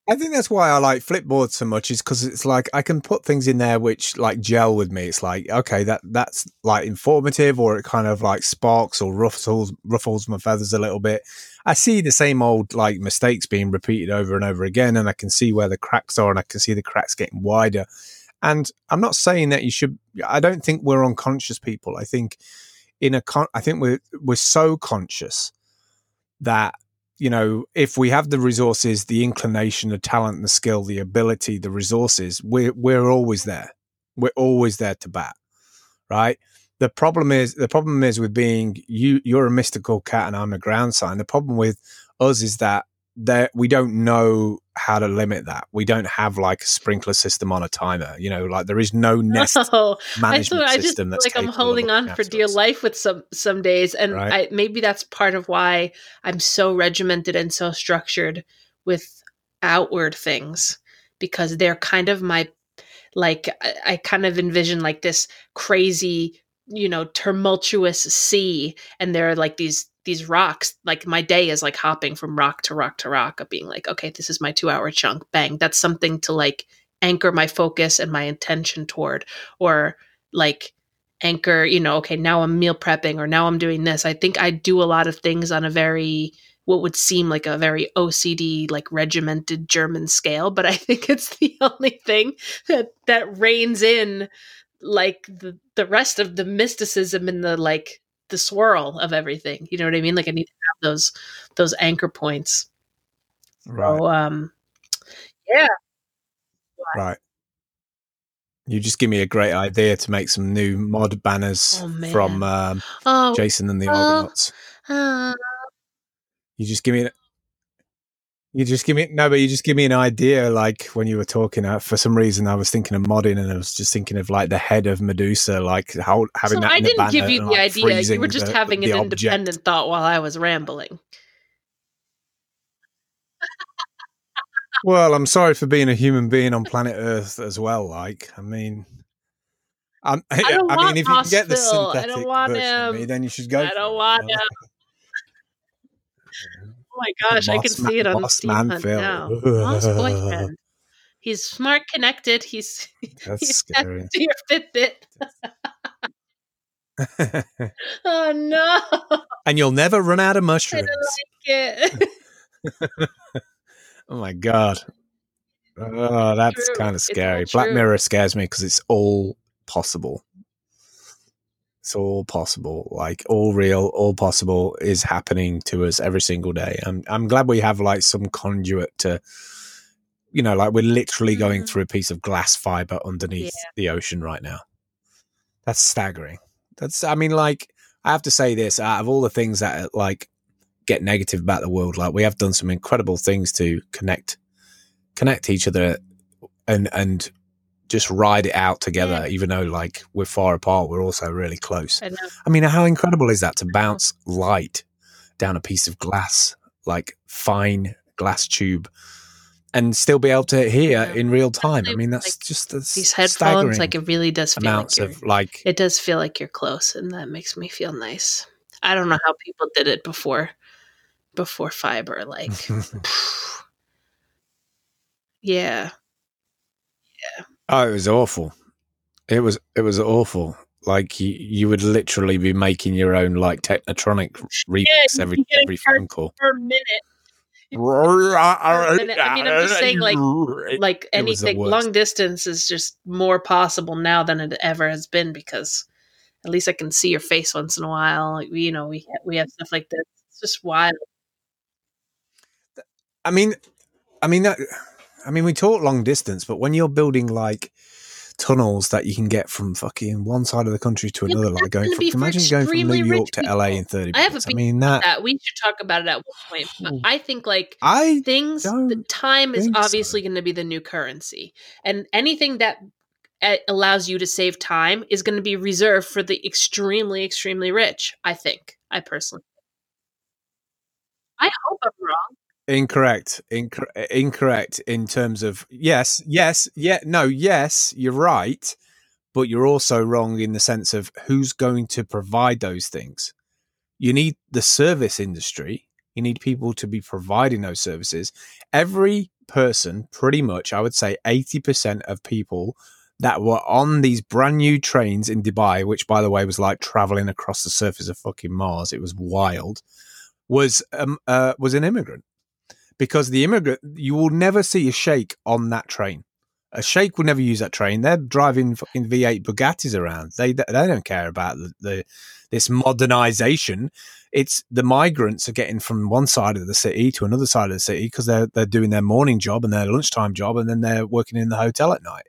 I 0.10 0.16
think 0.16 0.34
that's 0.34 0.50
why 0.50 0.70
I 0.70 0.78
like 0.80 1.04
Flipboard 1.04 1.52
so 1.52 1.66
much 1.66 1.92
is 1.92 2.02
because 2.02 2.24
it's 2.24 2.44
like 2.44 2.68
I 2.74 2.82
can 2.82 3.00
put 3.00 3.24
things 3.24 3.48
in 3.48 3.60
there 3.60 3.80
which 3.80 4.18
like 4.18 4.40
gel 4.40 4.76
with 4.76 4.92
me. 4.92 5.08
It's 5.08 5.22
like 5.22 5.48
okay, 5.50 5.84
that 5.84 6.02
that's 6.04 6.48
like 6.64 6.88
informative, 6.88 7.60
or 7.60 7.78
it 7.78 7.84
kind 7.84 8.08
of 8.08 8.24
like 8.24 8.42
sparks 8.42 9.02
or 9.02 9.14
ruffles 9.14 9.72
ruffles 9.84 10.28
my 10.28 10.40
feathers 10.40 10.74
a 10.74 10.80
little 10.80 11.00
bit. 11.00 11.22
I 11.66 11.76
see 11.76 12.02
the 12.02 12.12
same 12.12 12.42
old 12.42 12.74
like 12.74 13.00
mistakes 13.00 13.46
being 13.46 13.70
repeated 13.70 14.10
over 14.10 14.36
and 14.36 14.44
over 14.44 14.64
again, 14.64 14.98
and 14.98 15.08
I 15.08 15.14
can 15.14 15.30
see 15.30 15.54
where 15.54 15.70
the 15.70 15.78
cracks 15.78 16.18
are, 16.18 16.32
and 16.32 16.40
I 16.40 16.44
can 16.44 16.60
see 16.60 16.74
the 16.74 16.82
cracks 16.82 17.14
getting 17.14 17.44
wider. 17.44 17.86
And 18.42 18.68
I'm 18.90 19.02
not 19.02 19.16
saying 19.16 19.50
that 19.50 19.64
you 19.64 19.72
should. 19.72 20.00
I 20.28 20.40
don't 20.40 20.64
think 20.64 20.82
we're 20.82 21.06
unconscious 21.06 21.60
people. 21.60 21.98
I 21.98 22.04
think 22.04 22.38
in 23.00 23.14
a 23.14 23.22
con- 23.22 23.48
I 23.54 23.62
think 23.62 23.80
we're 23.80 24.00
we're 24.22 24.36
so 24.36 24.76
conscious 24.76 25.52
that 26.42 26.74
you 27.20 27.30
know, 27.30 27.66
if 27.76 27.98
we 27.98 28.10
have 28.10 28.30
the 28.30 28.40
resources, 28.40 29.06
the 29.06 29.24
inclination, 29.24 29.90
the 29.90 29.98
talent, 30.00 30.42
the 30.42 30.48
skill, 30.48 30.84
the 30.84 31.00
ability, 31.00 31.60
the 31.60 31.72
resources, 31.72 32.42
we're 32.44 32.74
we're 32.74 33.10
always 33.10 33.44
there. 33.44 33.72
We're 34.16 34.32
always 34.36 34.78
there 34.78 34.96
to 34.96 35.10
bat, 35.10 35.36
right? 36.10 36.40
The 36.80 36.90
problem 36.90 37.32
is 37.32 37.56
the 37.56 37.68
problem 37.68 38.04
is 38.04 38.20
with 38.20 38.34
being 38.34 38.78
you. 38.88 39.22
You're 39.26 39.48
a 39.48 39.52
mystical 39.52 40.02
cat, 40.02 40.28
and 40.28 40.36
I'm 40.36 40.54
a 40.54 40.60
ground 40.60 40.96
sign. 40.96 41.18
The 41.18 41.26
problem 41.26 41.58
with 41.58 41.80
us 42.20 42.42
is 42.42 42.58
that 42.58 42.86
that 43.18 43.52
we 43.54 43.68
don't 43.68 44.04
know 44.04 44.60
how 44.76 45.00
to 45.00 45.08
limit 45.08 45.46
that. 45.46 45.68
We 45.72 45.84
don't 45.86 46.08
have 46.08 46.38
like 46.38 46.62
a 46.62 46.66
sprinkler 46.68 47.14
system 47.14 47.52
on 47.52 47.64
a 47.64 47.70
timer. 47.70 48.16
You 48.18 48.30
know, 48.30 48.46
like 48.46 48.66
there 48.68 48.80
is 48.80 48.94
no 48.94 49.16
nest 49.22 49.58
Oh, 49.74 49.98
I, 50.18 50.22
management 50.22 50.64
thought, 50.64 50.70
I 50.70 50.76
just 50.78 50.88
system 50.90 51.10
that's 51.10 51.26
like 51.26 51.36
I'm 51.38 51.48
holding 51.52 51.90
on 51.90 52.08
for 52.10 52.24
dear 52.24 52.46
us. 52.46 52.56
life 52.56 52.84
with 52.84 52.96
some 52.96 53.24
some 53.34 53.62
days, 53.62 53.94
and 53.94 54.14
Right. 54.14 54.34
I, 54.34 54.48
maybe 54.52 54.80
that's 54.82 55.04
part 55.04 55.36
of 55.36 55.48
why 55.50 55.92
I'm 56.24 56.40
so 56.40 56.74
regimented 56.74 57.36
and 57.36 57.52
so 57.54 57.72
structured 57.72 58.46
with 58.86 59.22
outward 59.62 60.16
things 60.16 60.78
because 61.20 61.58
they're 61.58 61.76
kind 61.76 62.08
of 62.10 62.22
my 62.22 62.48
like 63.16 63.50
I, 63.62 63.74
I 63.94 63.98
kind 63.98 64.26
of 64.26 64.40
envision 64.40 64.80
like 64.82 65.02
this 65.02 65.28
crazy 65.56 66.42
you 66.68 66.88
know 66.88 67.06
tumultuous 67.06 68.02
sea 68.02 68.76
and 69.00 69.14
there 69.14 69.30
are 69.30 69.36
like 69.36 69.58
these 69.58 69.88
these 70.10 70.28
rocks 70.28 70.74
like 70.84 71.06
my 71.06 71.22
day 71.22 71.52
is 71.52 71.62
like 71.62 71.76
hopping 71.76 72.16
from 72.16 72.36
rock 72.36 72.64
to 72.64 72.74
rock 72.74 72.98
to 72.98 73.08
rock 73.08 73.40
of 73.40 73.48
being 73.48 73.68
like 73.68 73.88
okay 73.88 74.10
this 74.10 74.28
is 74.28 74.42
my 74.42 74.52
two 74.52 74.68
hour 74.68 74.90
chunk 74.90 75.24
bang 75.32 75.56
that's 75.60 75.78
something 75.78 76.20
to 76.20 76.34
like 76.34 76.66
anchor 77.04 77.32
my 77.32 77.46
focus 77.46 78.00
and 78.00 78.12
my 78.12 78.24
intention 78.24 78.88
toward 78.88 79.24
or 79.60 79.98
like 80.34 80.74
anchor 81.22 81.64
you 81.64 81.80
know 81.80 81.98
okay 81.98 82.16
now 82.16 82.42
i'm 82.42 82.58
meal 82.58 82.74
prepping 82.74 83.20
or 83.20 83.28
now 83.28 83.46
i'm 83.46 83.60
doing 83.60 83.84
this. 83.84 84.04
I 84.04 84.14
think 84.16 84.42
i 84.42 84.50
do 84.50 84.82
a 84.82 84.90
lot 84.96 85.06
of 85.06 85.18
things 85.18 85.52
on 85.52 85.64
a 85.64 85.70
very 85.70 86.34
what 86.66 86.82
would 86.82 86.96
seem 86.96 87.30
like 87.30 87.46
a 87.46 87.60
very 87.60 87.92
ocd 87.96 88.72
like 88.72 88.92
regimented 88.92 89.70
german 89.70 90.08
scale 90.08 90.50
but 90.50 90.66
i 90.66 90.74
think 90.88 91.08
it's 91.08 91.38
the 91.38 91.56
only 91.62 92.02
thing 92.04 92.34
that 92.68 92.94
that 93.06 93.38
reins 93.38 93.84
in 93.84 94.28
like 94.82 95.28
the 95.28 95.60
the 95.76 95.86
rest 95.86 96.18
of 96.18 96.36
the 96.36 96.46
mysticism 96.46 97.30
and 97.30 97.44
the 97.44 97.58
like 97.58 98.02
the 98.30 98.38
swirl 98.38 99.00
of 99.00 99.14
everything 99.14 99.68
you 99.72 99.78
know 99.78 99.86
what 99.86 99.96
i 99.96 100.02
mean 100.02 100.16
like 100.16 100.28
i 100.28 100.32
need 100.32 100.46
to 100.46 100.52
have 100.54 100.92
those 100.92 101.12
those 101.56 101.74
anchor 101.80 102.08
points 102.10 102.70
Right, 103.68 103.98
so 104.00 104.06
um 104.08 104.52
yeah 105.48 105.68
right. 106.96 107.18
You 108.68 108.80
just 108.80 109.00
give 109.00 109.10
me 109.10 109.22
a 109.22 109.26
great 109.26 109.52
idea 109.54 109.98
to 109.98 110.12
make 110.12 110.30
some 110.30 110.54
new 110.54 110.78
mod 110.78 111.24
banners 111.24 111.82
Oh, 111.82 112.12
from 112.12 112.44
um, 112.44 112.84
oh 113.06 113.34
Jason 113.36 113.68
and 113.70 113.82
the 113.82 113.88
Oh. 113.88 113.94
Argonauts. 113.96 114.52
uh, 114.88 115.34
You 116.58 116.68
just 116.68 116.84
give 116.84 116.94
me 116.94 117.10
you 118.54 118.66
just 118.66 118.86
give 118.86 118.96
me 118.96 119.08
no, 119.12 119.30
but 119.30 119.40
you 119.40 119.48
just 119.48 119.64
give 119.64 119.78
me 119.78 119.86
an 119.86 119.92
idea. 119.92 120.50
Like 120.50 120.86
when 120.94 121.08
you 121.08 121.18
were 121.18 121.26
talking, 121.26 121.66
uh, 121.66 121.80
for 121.80 121.98
some 121.98 122.18
reason 122.18 122.48
I 122.48 122.56
was 122.56 122.70
thinking 122.70 122.96
of 122.96 123.04
modding, 123.04 123.40
and 123.40 123.52
I 123.52 123.56
was 123.56 123.74
just 123.74 123.94
thinking 123.94 124.18
of 124.18 124.30
like 124.30 124.50
the 124.50 124.58
head 124.58 124.88
of 124.88 125.02
Medusa, 125.02 125.60
like 125.60 125.94
how 125.96 126.26
having 126.36 126.58
so 126.58 126.62
that. 126.62 126.72
I 126.72 126.80
didn't 126.80 127.12
give 127.12 127.30
you 127.30 127.42
and, 127.42 127.48
the 127.48 127.52
like, 127.52 127.60
idea. 127.60 128.02
You 128.02 128.20
were 128.20 128.28
just 128.28 128.48
the- 128.48 128.54
having 128.54 128.80
the 128.82 128.92
an 128.92 129.00
object. 129.00 129.24
independent 129.24 129.64
thought 129.64 129.90
while 129.90 130.04
I 130.04 130.20
was 130.20 130.38
rambling. 130.38 131.00
Well, 134.84 135.14
I'm 135.14 135.26
sorry 135.26 135.56
for 135.56 135.66
being 135.66 135.90
a 135.90 135.94
human 135.94 136.30
being 136.30 136.54
on 136.54 136.64
planet 136.64 136.96
Earth 136.98 137.38
as 137.40 137.60
well. 137.60 137.88
Like, 137.90 138.32
I 138.38 138.42
mean, 138.42 138.86
I'm, 140.04 140.24
I, 140.32 140.42
don't 140.42 140.68
mean, 140.68 140.98
if 140.98 141.08
you 141.08 141.14
can 141.14 141.30
get 141.30 141.50
the. 141.50 141.56
I 141.56 141.92
synthetic 141.94 142.26
want 142.26 142.54
version 142.54 142.76
of 142.76 142.96
me, 142.96 143.02
him. 143.02 143.08
then 143.08 143.24
you 143.24 143.30
should 143.30 143.50
go. 143.50 143.62
I 143.62 143.70
don't 143.70 143.96
want 143.96 144.30
him. 144.30 144.40
My 147.00 147.12
gosh, 147.30 147.50
I 147.50 147.54
can 147.56 147.62
Boss 147.64 147.76
see 147.76 148.00
it 148.00 148.08
on 148.08 148.22
boss 148.22 148.36
Steve 148.36 148.48
man 148.50 148.70
Hunt 148.70 148.84
Phil. 148.84 149.02
now. 149.02 149.30
Mom's 149.44 149.86
boyfriend. 149.88 150.58
He's 151.22 151.44
smart, 151.44 151.82
connected. 151.94 152.44
He's 152.46 152.88
That's 153.26 153.42
he's 153.42 153.58
scary. 153.58 154.08
to 154.14 154.24
your 154.24 154.34
Fitbit. 154.50 154.94
Oh 158.04 158.34
no, 158.36 159.22
and 159.46 159.58
you'll 159.58 159.72
never 159.72 160.02
run 160.02 160.20
out 160.20 160.36
of 160.36 160.44
mushrooms. 160.44 160.86
like. 161.48 162.10
Oh 164.10 164.18
my 164.20 164.34
god. 164.34 164.80
Oh, 165.78 166.36
that's 166.36 166.70
kind 166.78 166.96
of 166.96 167.02
scary. 167.02 167.46
Black. 167.52 167.72
Mirror 167.72 167.98
scares 168.00 168.36
me 168.36 168.44
because 168.44 168.64
it's 168.64 168.82
all 168.90 169.38
possible. 169.66 170.26
It's 171.82 171.96
all 171.96 172.26
possible. 172.26 172.88
Like 172.92 173.24
all 173.30 173.54
real, 173.54 173.88
all 173.94 174.14
possible 174.14 174.76
is 174.82 175.02
happening 175.04 175.62
to 175.66 175.86
us 175.86 176.00
every 176.00 176.22
single 176.22 176.52
day. 176.54 176.80
I'm 176.86 177.04
I'm 177.08 177.28
glad 177.28 177.48
we 177.48 177.60
have 177.62 177.80
like 177.80 178.02
some 178.02 178.26
conduit 178.28 178.98
to 179.00 179.22
you 180.32 180.44
know, 180.44 180.56
like 180.56 180.74
we're 180.74 180.84
literally 180.84 181.36
going 181.36 181.64
Mhm. 181.64 181.70
through 181.70 181.82
a 181.84 181.88
piece 181.88 182.12
of 182.12 182.22
glass 182.22 182.56
fiber 182.56 183.00
underneath 183.04 183.54
the 183.76 183.90
ocean 183.90 184.22
right 184.22 184.44
now. 184.44 184.60
That's 185.66 185.80
staggering. 185.82 186.38
That's 186.78 187.04
I 187.04 187.16
mean, 187.16 187.32
like, 187.32 187.68
I 188.04 188.12
have 188.12 188.22
to 188.24 188.32
say 188.32 188.54
this, 188.56 188.80
out 188.80 189.02
of 189.02 189.10
all 189.10 189.22
the 189.22 189.30
things 189.30 189.60
that 189.62 189.96
like 189.96 190.30
get 190.86 191.02
negative 191.02 191.40
about 191.40 191.62
the 191.62 191.70
world. 191.70 191.98
Like 191.98 192.14
we 192.14 192.24
have 192.24 192.38
done 192.38 192.54
some 192.54 192.70
incredible 192.70 193.18
things 193.18 193.52
to 193.54 193.82
connect 193.92 194.38
connect 195.16 195.50
each 195.50 195.68
other 195.68 195.98
and 196.68 196.90
and 196.94 197.32
just 197.90 198.10
ride 198.10 198.46
it 198.46 198.56
out 198.56 198.82
together, 198.82 199.22
Yeah. 199.26 199.28
even 199.28 199.50
though 199.50 199.64
like 199.64 200.02
we're 200.14 200.26
far 200.26 200.56
apart, 200.56 200.90
we're 200.90 201.04
also 201.04 201.30
really 201.30 201.58
close. 201.58 202.02
I. 202.02 202.12
I 202.46 202.50
mean, 202.50 202.64
how 202.64 202.86
incredible 202.86 203.30
is 203.30 203.40
that 203.42 203.56
to 203.58 203.66
bounce 203.74 204.14
light 204.26 204.84
down 205.38 205.56
a 205.56 205.62
piece 205.62 205.88
of 205.88 205.98
glass, 206.00 206.56
like 206.86 207.18
fine 207.28 207.96
glass 208.16 208.48
tube, 208.48 208.90
and 209.74 209.96
still 209.96 210.20
be 210.20 210.30
able 210.30 210.44
to 210.46 210.70
hear 210.70 210.92
Yeah. 211.04 211.14
in 211.14 211.30
real 211.30 211.52
time? 211.52 211.86
I 211.88 211.96
mean, 211.96 212.10
that's 212.12 212.28
like, 212.38 212.46
just 212.46 212.72
These 212.72 213.12
headphones, 213.14 213.80
like 213.80 213.96
it 213.96 214.08
really 214.08 214.32
does 214.32 214.54
feel 214.54 214.64
amounts 214.64 215.00
like 215.00 215.10
of 215.10 215.24
like 215.24 215.62
it 215.66 215.78
does 215.78 216.00
feel 216.00 216.18
like 216.18 216.40
you're 216.40 216.50
close, 216.50 216.96
and 216.96 217.12
that 217.12 217.30
makes 217.30 217.58
me 217.58 217.68
feel 217.70 217.94
nice. 217.94 218.46
I 218.84 218.96
don't 218.96 219.10
know 219.10 219.20
how 219.26 219.34
people 219.46 219.68
did 219.76 219.88
it 219.88 220.04
before, 220.04 220.52
before 221.36 221.72
fiber. 221.72 222.24
Like, 222.26 222.52
yeah, 225.42 225.92
Oh, 227.70 227.88
it 227.88 227.92
was 227.92 228.08
awful. 228.08 228.54
It 229.28 229.42
was 229.42 229.60
it 229.76 229.82
was 229.82 230.00
awful. 230.00 230.58
Like 230.86 231.20
you, 231.20 231.30
you 231.38 231.70
would 231.70 231.84
literally 231.84 232.38
be 232.38 232.54
making 232.54 232.94
your 232.96 233.16
own 233.16 233.36
like 233.36 233.62
Technotronic 233.62 234.32
remix 234.68 234.86
you'd 235.14 235.22
every 235.22 235.46
every 235.64 235.78
phone 235.78 236.08
call. 236.08 236.34
for 236.40 236.50
a 236.52 236.56
minute. 238.98 239.20
I 239.20 239.36
mean, 239.36 239.46
I'm 239.48 239.68
just 239.68 239.78
saying, 239.80 240.00
like- 240.00 240.18
Like 240.80 241.08
It 241.14 241.24
was 241.26 241.42
the 241.42 241.50
anything, 241.50 241.66
long 241.66 241.92
distance 241.92 242.48
is 242.48 242.68
just 242.68 242.98
more 243.06 243.40
possible 243.40 243.96
now 243.96 244.24
than 244.24 244.40
it 244.40 244.58
ever 244.62 244.90
has 244.90 245.06
been 245.06 245.32
because 245.34 245.86
at 246.46 246.52
least 246.52 246.68
I 246.68 246.74
can 246.74 246.90
see 246.90 247.10
your 247.10 247.20
face 247.20 247.54
once 247.54 247.78
in 247.78 247.84
a 247.84 247.90
while. 247.90 248.34
Like, 248.34 248.50
you 248.52 248.72
know, 248.72 248.88
we 248.88 249.06
we 249.26 249.36
have 249.38 249.50
stuff 249.50 249.72
like 249.72 249.90
this. 249.90 250.02
It's 250.30 250.40
just 250.40 250.64
wild. 250.64 250.96
I 253.26 253.32
mean, 253.32 253.54
I 254.22 254.28
mean 254.28 254.44
that. 254.44 254.58
I 255.26 255.32
mean, 255.32 255.44
we 255.44 255.54
talk 255.54 255.82
long 255.82 256.04
distance, 256.04 256.46
but 256.46 256.58
when 256.58 256.74
you're 256.74 256.90
building 256.90 257.28
like 257.28 257.72
tunnels 258.38 258.90
that 258.90 259.06
you 259.06 259.14
can 259.14 259.26
get 259.26 259.50
from 259.50 259.76
fucking 259.76 260.24
one 260.24 260.46
side 260.46 260.66
of 260.66 260.72
the 260.72 260.80
country 260.80 261.10
to 261.12 261.28
Yeah, 261.28 261.36
another, 261.36 261.52
like 261.52 261.72
going 261.72 261.92
from 261.92 262.06
imagine 262.14 262.50
going 262.50 262.66
from 262.66 262.88
New 262.88 263.04
York 263.16 263.30
to 263.32 263.44
LA 263.44 263.66
in 263.66 263.84
people. 263.84 264.00
thirty 264.00 264.12
I 264.14 264.22
have 264.22 264.32
a 264.32 264.34
minutes. 264.34 264.48
I 264.48 264.54
mean 264.54 264.80
that 264.80 265.04
That 265.04 265.24
we 265.24 265.38
should 265.42 265.56
talk 265.62 265.76
about 265.82 266.02
it 266.02 266.08
at 266.08 266.18
one 266.18 266.24
point. 266.50 266.68
But 266.82 266.94
I 267.04 267.18
think 267.18 267.46
like 267.46 267.76
I 267.82 268.22
things 268.24 268.64
the 268.64 269.04
time 269.08 269.54
is 269.56 269.66
think 269.66 269.76
so. 269.76 269.82
obviously 269.82 270.22
going 270.22 270.36
to 270.36 270.42
be 270.42 270.54
the 270.54 270.64
new 270.64 270.82
currency 270.82 271.54
and 271.84 272.08
anything 272.14 272.60
that 272.60 272.78
uh, 273.42 273.58
allows 273.68 274.10
you 274.10 274.20
to 274.20 274.28
save 274.28 274.60
time 274.60 275.04
is 275.10 275.22
going 275.22 275.36
to 275.36 275.42
be 275.42 275.56
reserved 275.56 276.08
for 276.08 276.24
the 276.24 276.46
extremely 276.46 277.24
extremely 277.24 277.72
rich 277.72 278.14
i 278.26 278.34
think 278.34 278.78
i 278.92 279.00
personally 279.00 279.44
i 281.40 281.50
hope 281.70 281.80
i'm 281.84 281.92
wrong 282.02 282.39
Incorrect. 282.70 283.42
Incor- 283.52 284.06
incorrect 284.12 284.78
in 284.86 285.08
terms 285.08 285.42
of 285.42 285.66
yes, 285.72 286.22
yes, 286.28 286.70
yeah, 286.76 287.00
no, 287.04 287.24
yes, 287.24 287.96
you're 287.98 288.14
right, 288.14 288.76
but 289.34 289.50
you're 289.50 289.66
also 289.66 290.04
wrong 290.04 290.40
in 290.40 290.54
the 290.54 290.60
sense 290.60 290.94
of 290.94 291.12
who's 291.26 291.52
going 291.52 291.88
to 291.88 292.04
provide 292.04 292.60
those 292.60 292.88
things. 292.88 293.34
You 293.98 294.14
need 294.14 294.36
the 294.52 294.62
service 294.62 295.20
industry. 295.20 295.88
You 296.14 296.22
need 296.22 296.42
people 296.42 296.74
to 296.74 296.86
be 296.86 297.02
providing 297.02 297.62
those 297.62 297.82
services. 297.82 298.32
Every 298.72 299.32
person, 299.48 300.08
pretty 300.12 300.44
much, 300.44 300.72
I 300.72 300.80
would 300.80 300.94
say 300.94 301.18
80% 301.26 302.02
of 302.02 302.22
people 302.22 302.78
that 303.20 303.42
were 303.42 303.68
on 303.68 304.02
these 304.02 304.22
brand 304.22 304.58
new 304.58 304.80
trains 304.80 305.28
in 305.28 305.42
Dubai, 305.42 305.86
which 305.86 306.06
by 306.06 306.22
the 306.22 306.30
way 306.30 306.46
was 306.46 306.60
like 306.60 306.82
traveling 306.82 307.30
across 307.30 307.64
the 307.64 307.72
surface 307.72 308.10
of 308.10 308.18
fucking 308.20 308.54
Mars. 308.54 308.94
It 308.94 309.02
was 309.02 309.16
wild. 309.16 309.82
Was 310.48 310.84
um, 310.94 311.18
uh, 311.28 311.54
was 311.60 311.74
an 311.74 311.84
immigrant 311.84 312.24
because 313.00 313.32
the 313.32 313.44
immigrant 313.44 313.80
you 313.96 314.14
will 314.14 314.30
never 314.30 314.62
see 314.62 314.88
a 314.88 314.92
sheikh 314.92 315.36
on 315.46 315.70
that 315.70 315.88
train. 315.88 316.24
A 316.72 316.84
sheikh 316.84 317.18
will 317.18 317.26
never 317.26 317.42
use 317.42 317.58
that 317.60 317.72
train. 317.72 318.02
They're 318.02 318.18
driving 318.18 318.76
fucking 318.76 319.10
V8 319.10 319.42
Bugattis 319.42 319.98
around. 319.98 320.34
They 320.38 320.54
they 320.54 320.66
don't 320.68 321.06
care 321.06 321.28
about 321.28 321.58
the, 321.58 321.74
the 321.80 322.04
this 322.52 322.70
modernization. 322.70 323.90
It's 324.32 324.64
the 324.70 324.84
migrants 324.84 325.50
are 325.50 325.54
getting 325.54 325.80
from 325.80 326.10
one 326.10 326.28
side 326.28 326.58
of 326.58 326.68
the 326.68 326.76
city 326.76 327.12
to 327.14 327.26
another 327.26 327.48
side 327.48 327.72
of 327.72 327.76
the 327.76 327.80
city 327.80 328.06
because 328.06 328.28
they're 328.28 328.48
they're 328.54 328.68
doing 328.68 328.92
their 328.92 329.02
morning 329.02 329.40
job 329.40 329.64
and 329.64 329.74
their 329.74 329.88
lunchtime 329.88 330.36
job, 330.36 330.58
and 330.58 330.70
then 330.70 330.82
they're 330.82 331.08
working 331.08 331.40
in 331.40 331.50
the 331.50 331.56
hotel 331.56 331.94
at 331.94 332.04
night. 332.04 332.28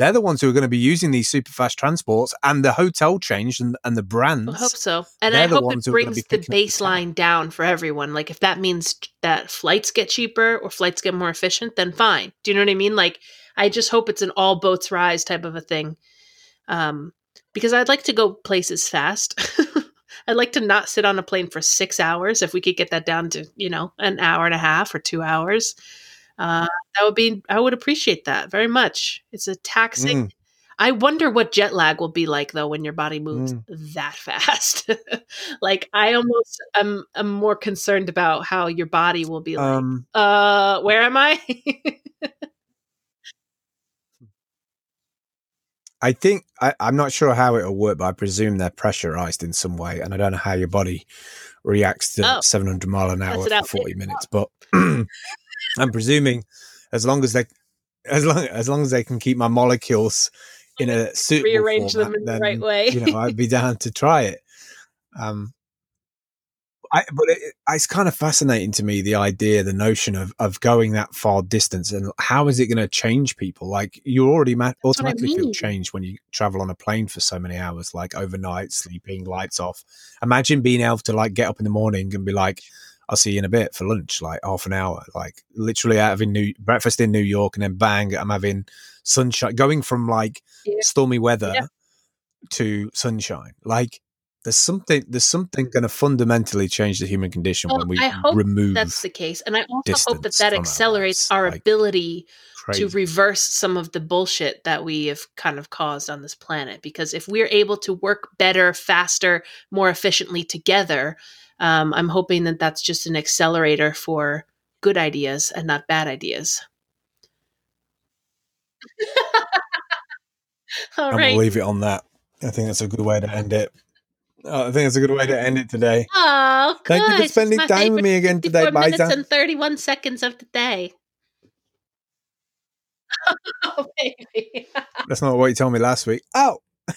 They're 0.00 0.12
the 0.12 0.20
ones 0.22 0.40
who 0.40 0.48
are 0.48 0.54
going 0.54 0.62
to 0.62 0.68
be 0.68 0.78
using 0.78 1.10
these 1.10 1.28
super 1.28 1.52
fast 1.52 1.78
transports, 1.78 2.32
and 2.42 2.64
the 2.64 2.72
hotel 2.72 3.18
change 3.18 3.60
and, 3.60 3.76
and 3.84 3.98
the 3.98 4.02
brands. 4.02 4.54
i 4.54 4.56
hope 4.56 4.70
so. 4.70 5.04
And 5.20 5.36
i 5.36 5.46
hope 5.46 5.50
it 5.50 5.50
who 5.52 5.66
are 5.66 5.72
gonna 5.72 5.92
brings 5.92 6.16
the 6.16 6.38
up 6.38 6.42
the 6.46 6.50
baseline 6.50 7.14
down 7.14 7.50
for 7.50 7.66
everyone. 7.66 8.14
Like 8.14 8.30
if 8.30 8.40
that 8.40 8.58
means 8.58 8.98
that 9.20 9.50
flights 9.50 9.90
get 9.90 10.08
cheaper 10.08 10.56
or 10.56 10.70
flights 10.70 11.02
get 11.02 11.12
more 11.12 11.28
efficient 11.28 11.76
then 11.76 11.92
fine. 11.92 12.32
Do 12.42 12.50
you 12.50 12.54
know 12.54 12.62
what 12.62 12.70
i 12.70 12.74
mean? 12.74 12.96
Like 12.96 13.20
i 13.58 13.68
just 13.68 13.90
hope 13.90 14.08
it's 14.08 14.22
an 14.22 14.32
all 14.38 14.58
boats 14.58 14.90
rise 14.90 15.22
type 15.22 15.44
of 15.44 15.54
a 15.54 15.60
thing. 15.60 15.98
Um 16.66 17.12
because 17.52 17.74
i'd 17.74 17.88
like 17.88 18.04
to 18.04 18.14
go 18.14 18.32
places 18.32 18.88
fast. 18.88 19.38
I'd 20.26 20.36
like 20.36 20.52
to 20.52 20.60
not 20.60 20.88
sit 20.88 21.04
on 21.04 21.18
a 21.18 21.22
plane 21.22 21.50
for 21.50 21.60
six 21.60 22.00
hours 22.00 22.40
if 22.40 22.54
we 22.54 22.62
could 22.62 22.76
get 22.78 22.90
that 22.90 23.04
down 23.04 23.28
to 23.30 23.44
you 23.54 23.68
know 23.68 23.92
an 23.98 24.18
hour 24.18 24.46
and 24.46 24.54
a 24.54 24.58
half 24.58 24.94
or 24.94 24.98
two 24.98 25.20
hours 25.20 25.74
uh 26.40 26.66
that 26.98 27.04
would 27.04 27.14
be 27.14 27.42
i 27.48 27.60
would 27.60 27.72
appreciate 27.72 28.24
that 28.24 28.50
very 28.50 28.66
much 28.66 29.22
it's 29.30 29.46
a 29.46 29.54
taxing 29.56 30.26
Mm. 30.26 30.30
I 30.82 30.92
wonder 30.92 31.28
what 31.30 31.52
jet 31.52 31.74
lag 31.74 32.00
will 32.00 32.08
be 32.08 32.24
like 32.24 32.52
though 32.52 32.66
when 32.68 32.84
your 32.84 32.94
body 32.94 33.20
moves 33.20 33.52
Mm. 33.52 33.92
that 33.92 34.14
fast. 34.26 34.88
like 35.60 35.90
I 35.92 36.14
almost 36.14 36.62
am 36.74 37.04
am 37.14 37.30
more 37.30 37.54
concerned 37.54 38.08
about 38.08 38.46
how 38.46 38.66
your 38.66 38.86
body 38.86 39.26
will 39.26 39.42
be 39.42 39.58
like, 39.58 39.66
Um, 39.66 40.06
uh, 40.14 40.80
where 40.80 41.02
am 41.02 41.18
I? 41.18 41.38
I 46.02 46.12
think 46.12 46.44
I, 46.62 46.72
I'm 46.80 46.96
not 46.96 47.12
sure 47.12 47.34
how 47.34 47.56
it'll 47.56 47.76
work, 47.76 47.98
but 47.98 48.06
I 48.06 48.12
presume 48.12 48.56
they're 48.56 48.70
pressurized 48.70 49.42
in 49.42 49.52
some 49.52 49.76
way, 49.76 50.00
and 50.00 50.14
I 50.14 50.16
don't 50.16 50.32
know 50.32 50.38
how 50.38 50.54
your 50.54 50.68
body 50.68 51.06
reacts 51.62 52.14
to 52.14 52.36
Oh. 52.36 52.40
700 52.40 52.88
mile 52.88 53.10
an 53.10 53.20
hour 53.20 53.44
for 53.46 53.64
40 53.64 53.94
minutes. 53.96 54.26
But 54.30 54.48
I'm 55.78 55.90
presuming 55.90 56.44
as 56.92 57.06
long 57.06 57.24
as 57.24 57.32
they 57.32 57.44
as 58.06 58.24
long 58.24 58.38
as 58.46 58.68
long 58.68 58.82
as 58.82 58.90
they 58.90 59.04
can 59.04 59.18
keep 59.18 59.36
my 59.36 59.48
molecules 59.48 60.30
in 60.78 60.88
a 60.88 61.14
suitable 61.14 61.50
Rearrange 61.50 61.92
them 61.92 62.12
format, 62.12 62.18
in 62.18 62.24
the 62.24 62.38
right 62.40 62.60
way. 62.60 62.88
you 62.88 63.00
know, 63.00 63.18
I'd 63.18 63.36
be 63.36 63.46
down 63.46 63.76
to 63.78 63.90
try 63.90 64.22
it. 64.22 64.40
Um, 65.18 65.52
I, 66.92 67.04
but 67.12 67.28
it, 67.28 67.54
it's 67.68 67.86
kind 67.86 68.08
of 68.08 68.16
fascinating 68.16 68.72
to 68.72 68.84
me 68.84 69.00
the 69.00 69.14
idea, 69.14 69.62
the 69.62 69.72
notion 69.72 70.16
of 70.16 70.32
of 70.40 70.58
going 70.60 70.92
that 70.92 71.14
far 71.14 71.42
distance, 71.42 71.92
and 71.92 72.10
how 72.18 72.48
is 72.48 72.58
it 72.58 72.66
going 72.66 72.78
to 72.78 72.88
change 72.88 73.36
people? 73.36 73.68
Like 73.68 74.00
you 74.04 74.28
already 74.28 74.56
ma- 74.56 74.72
what 74.80 74.98
I 74.98 75.10
automatically 75.10 75.36
feel 75.36 75.52
changed 75.52 75.92
when 75.92 76.02
you 76.02 76.16
travel 76.32 76.60
on 76.60 76.70
a 76.70 76.74
plane 76.74 77.06
for 77.06 77.20
so 77.20 77.38
many 77.38 77.56
hours, 77.56 77.94
like 77.94 78.16
overnight, 78.16 78.72
sleeping, 78.72 79.24
lights 79.24 79.60
off. 79.60 79.84
Imagine 80.20 80.62
being 80.62 80.80
able 80.80 80.98
to 80.98 81.12
like 81.12 81.34
get 81.34 81.48
up 81.48 81.60
in 81.60 81.64
the 81.64 81.70
morning 81.70 82.12
and 82.12 82.24
be 82.24 82.32
like, 82.32 82.60
"I'll 83.10 83.16
see 83.16 83.32
you 83.32 83.38
in 83.40 83.44
a 83.44 83.48
bit 83.50 83.74
for 83.74 83.84
lunch," 83.86 84.22
like 84.22 84.40
half 84.44 84.64
an 84.66 84.72
hour, 84.72 85.04
like 85.14 85.42
literally 85.54 85.98
having 85.98 86.32
new 86.32 86.54
breakfast 86.58 87.00
in 87.00 87.10
New 87.10 87.18
York, 87.20 87.56
and 87.56 87.62
then 87.62 87.74
bang, 87.74 88.14
I'm 88.16 88.30
having 88.30 88.64
sunshine, 89.02 89.54
going 89.56 89.82
from 89.82 90.08
like 90.08 90.42
Yeah. 90.64 90.76
stormy 90.80 91.18
weather 91.18 91.52
Yeah. 91.54 91.66
to 92.50 92.90
sunshine, 92.94 93.52
like 93.64 94.00
there's 94.44 94.56
something 94.56 95.04
there's 95.06 95.26
something 95.26 95.68
going 95.68 95.82
to 95.82 95.88
fundamentally 95.90 96.66
change 96.68 96.98
the 96.98 97.06
human 97.06 97.30
condition 97.30 97.68
Well, 97.68 97.80
when 97.80 97.88
we 97.88 97.98
I 98.00 98.08
hope 98.08 98.36
remove 98.36 98.74
That's 98.74 99.02
the 99.02 99.10
case, 99.10 99.42
and 99.42 99.54
I 99.56 99.66
also 99.68 99.92
hope 100.14 100.22
that 100.22 100.36
that 100.38 100.50
from 100.52 100.60
our 100.60 100.62
accelerates 100.62 101.30
our 101.30 101.50
like, 101.50 101.60
ability 101.60 102.26
crazy. 102.56 102.84
to 102.84 102.88
reverse 102.88 103.42
some 103.42 103.76
of 103.76 103.92
the 103.92 104.00
bullshit 104.00 104.64
that 104.64 104.82
we 104.84 105.06
have 105.06 105.20
kind 105.36 105.58
of 105.58 105.68
caused 105.68 106.08
on 106.08 106.22
this 106.22 106.34
planet. 106.34 106.80
Because 106.80 107.12
if 107.12 107.28
we're 107.28 107.48
able 107.50 107.76
to 107.78 107.92
work 107.94 108.28
better, 108.38 108.72
faster, 108.72 109.42
more 109.70 109.90
efficiently 109.90 110.42
together, 110.44 111.16
um, 111.60 111.94
I'm 111.94 112.08
hoping 112.08 112.44
that 112.44 112.58
that's 112.58 112.82
just 112.82 113.06
an 113.06 113.16
accelerator 113.16 113.94
for 113.94 114.46
good 114.80 114.96
ideas 114.96 115.50
and 115.50 115.66
not 115.66 115.86
bad 115.86 116.08
ideas. 116.08 116.62
All 120.98 121.12
I'm 121.12 121.18
right. 121.18 121.28
gonna 121.28 121.36
leave 121.36 121.56
it 121.56 121.62
on 121.62 121.80
that. 121.80 122.04
I 122.42 122.50
think 122.50 122.68
that's 122.68 122.80
a 122.80 122.88
good 122.88 123.00
way 123.00 123.20
to 123.20 123.30
end 123.30 123.52
it. 123.52 123.70
Oh, 124.44 124.68
I 124.68 124.72
think 124.72 124.86
it's 124.86 124.96
a 124.96 125.00
good 125.00 125.10
way 125.10 125.26
to 125.26 125.38
end 125.38 125.58
it 125.58 125.68
today. 125.68 126.06
Oh, 126.14 126.76
good. 126.84 127.02
Thank 127.02 127.18
you 127.18 127.24
for 127.24 127.28
spending 127.28 127.60
time 127.60 127.92
with 127.92 128.02
me 128.02 128.16
again 128.16 128.40
today, 128.40 128.64
54 128.64 128.80
minutes 128.80 129.00
and 129.00 129.26
31 129.26 129.76
seconds 129.76 130.22
of 130.22 130.38
the 130.38 130.46
day. 130.46 130.94
oh, 133.64 133.86
baby. 133.98 134.66
That's 135.08 135.20
not 135.20 135.36
what 135.36 135.48
you 135.48 135.54
told 135.54 135.74
me 135.74 135.78
last 135.78 136.06
week. 136.06 136.22
Oh, 136.34 136.58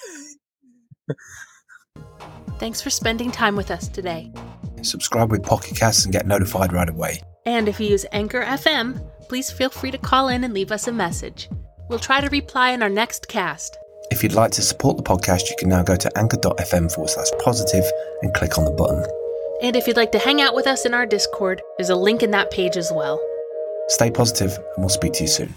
Thanks 2.64 2.82
for 2.82 2.92
spending 2.92 3.30
time 3.30 3.58
with 3.58 3.70
us 3.72 3.90
today. 3.90 4.32
subscribe 4.84 5.30
with 5.32 5.44
Pocket 5.44 5.76
Casts 5.76 6.06
and 6.06 6.14
get 6.14 6.26
notified 6.26 6.72
right 6.72 6.88
away. 6.88 7.22
And 7.46 7.68
if 7.68 7.78
you 7.78 7.90
use 7.90 8.06
Anchor 8.14 8.42
FM, 8.42 9.06
please 9.28 9.52
feel 9.52 9.70
free 9.70 9.92
to 9.92 9.98
call 9.98 10.30
in 10.30 10.46
and 10.46 10.54
leave 10.54 10.72
us 10.72 10.88
a 10.88 10.94
message. 10.94 11.50
We'll 11.90 12.00
try 12.00 12.22
to 12.22 12.30
reply 12.30 12.70
in 12.70 12.82
our 12.82 12.88
next 12.88 13.28
cast. 13.28 13.78
If 14.12 14.24
you'd 14.24 14.32
like 14.32 14.52
to 14.52 14.62
support 14.62 14.96
the 14.96 15.04
podcast, 15.04 15.50
you 15.50 15.58
can 15.60 15.68
now 15.68 15.84
go 15.84 15.98
to 15.98 16.18
anchor.fm 16.18 16.90
forward 16.90 17.10
slash 17.10 17.32
positive 17.44 17.84
and 18.22 18.34
click 18.34 18.58
on 18.58 18.64
the 18.64 18.72
button. 18.72 19.06
And 19.62 19.76
if 19.76 19.86
you'd 19.86 19.98
like 19.98 20.14
to 20.14 20.20
hang 20.20 20.42
out 20.42 20.56
with 20.56 20.66
us 20.66 20.86
in 20.86 20.94
our 20.94 21.06
Discord, 21.06 21.62
there's 21.78 21.90
a 21.90 21.98
link 21.98 22.24
in 22.24 22.32
that 22.32 22.50
page 22.50 22.78
as 22.78 22.94
well. 22.94 23.20
Stay 23.90 24.10
positive, 24.10 24.52
and 24.56 24.78
we'll 24.78 24.88
speak 24.88 25.12
to 25.16 25.24
you 25.24 25.28
soon. 25.28 25.54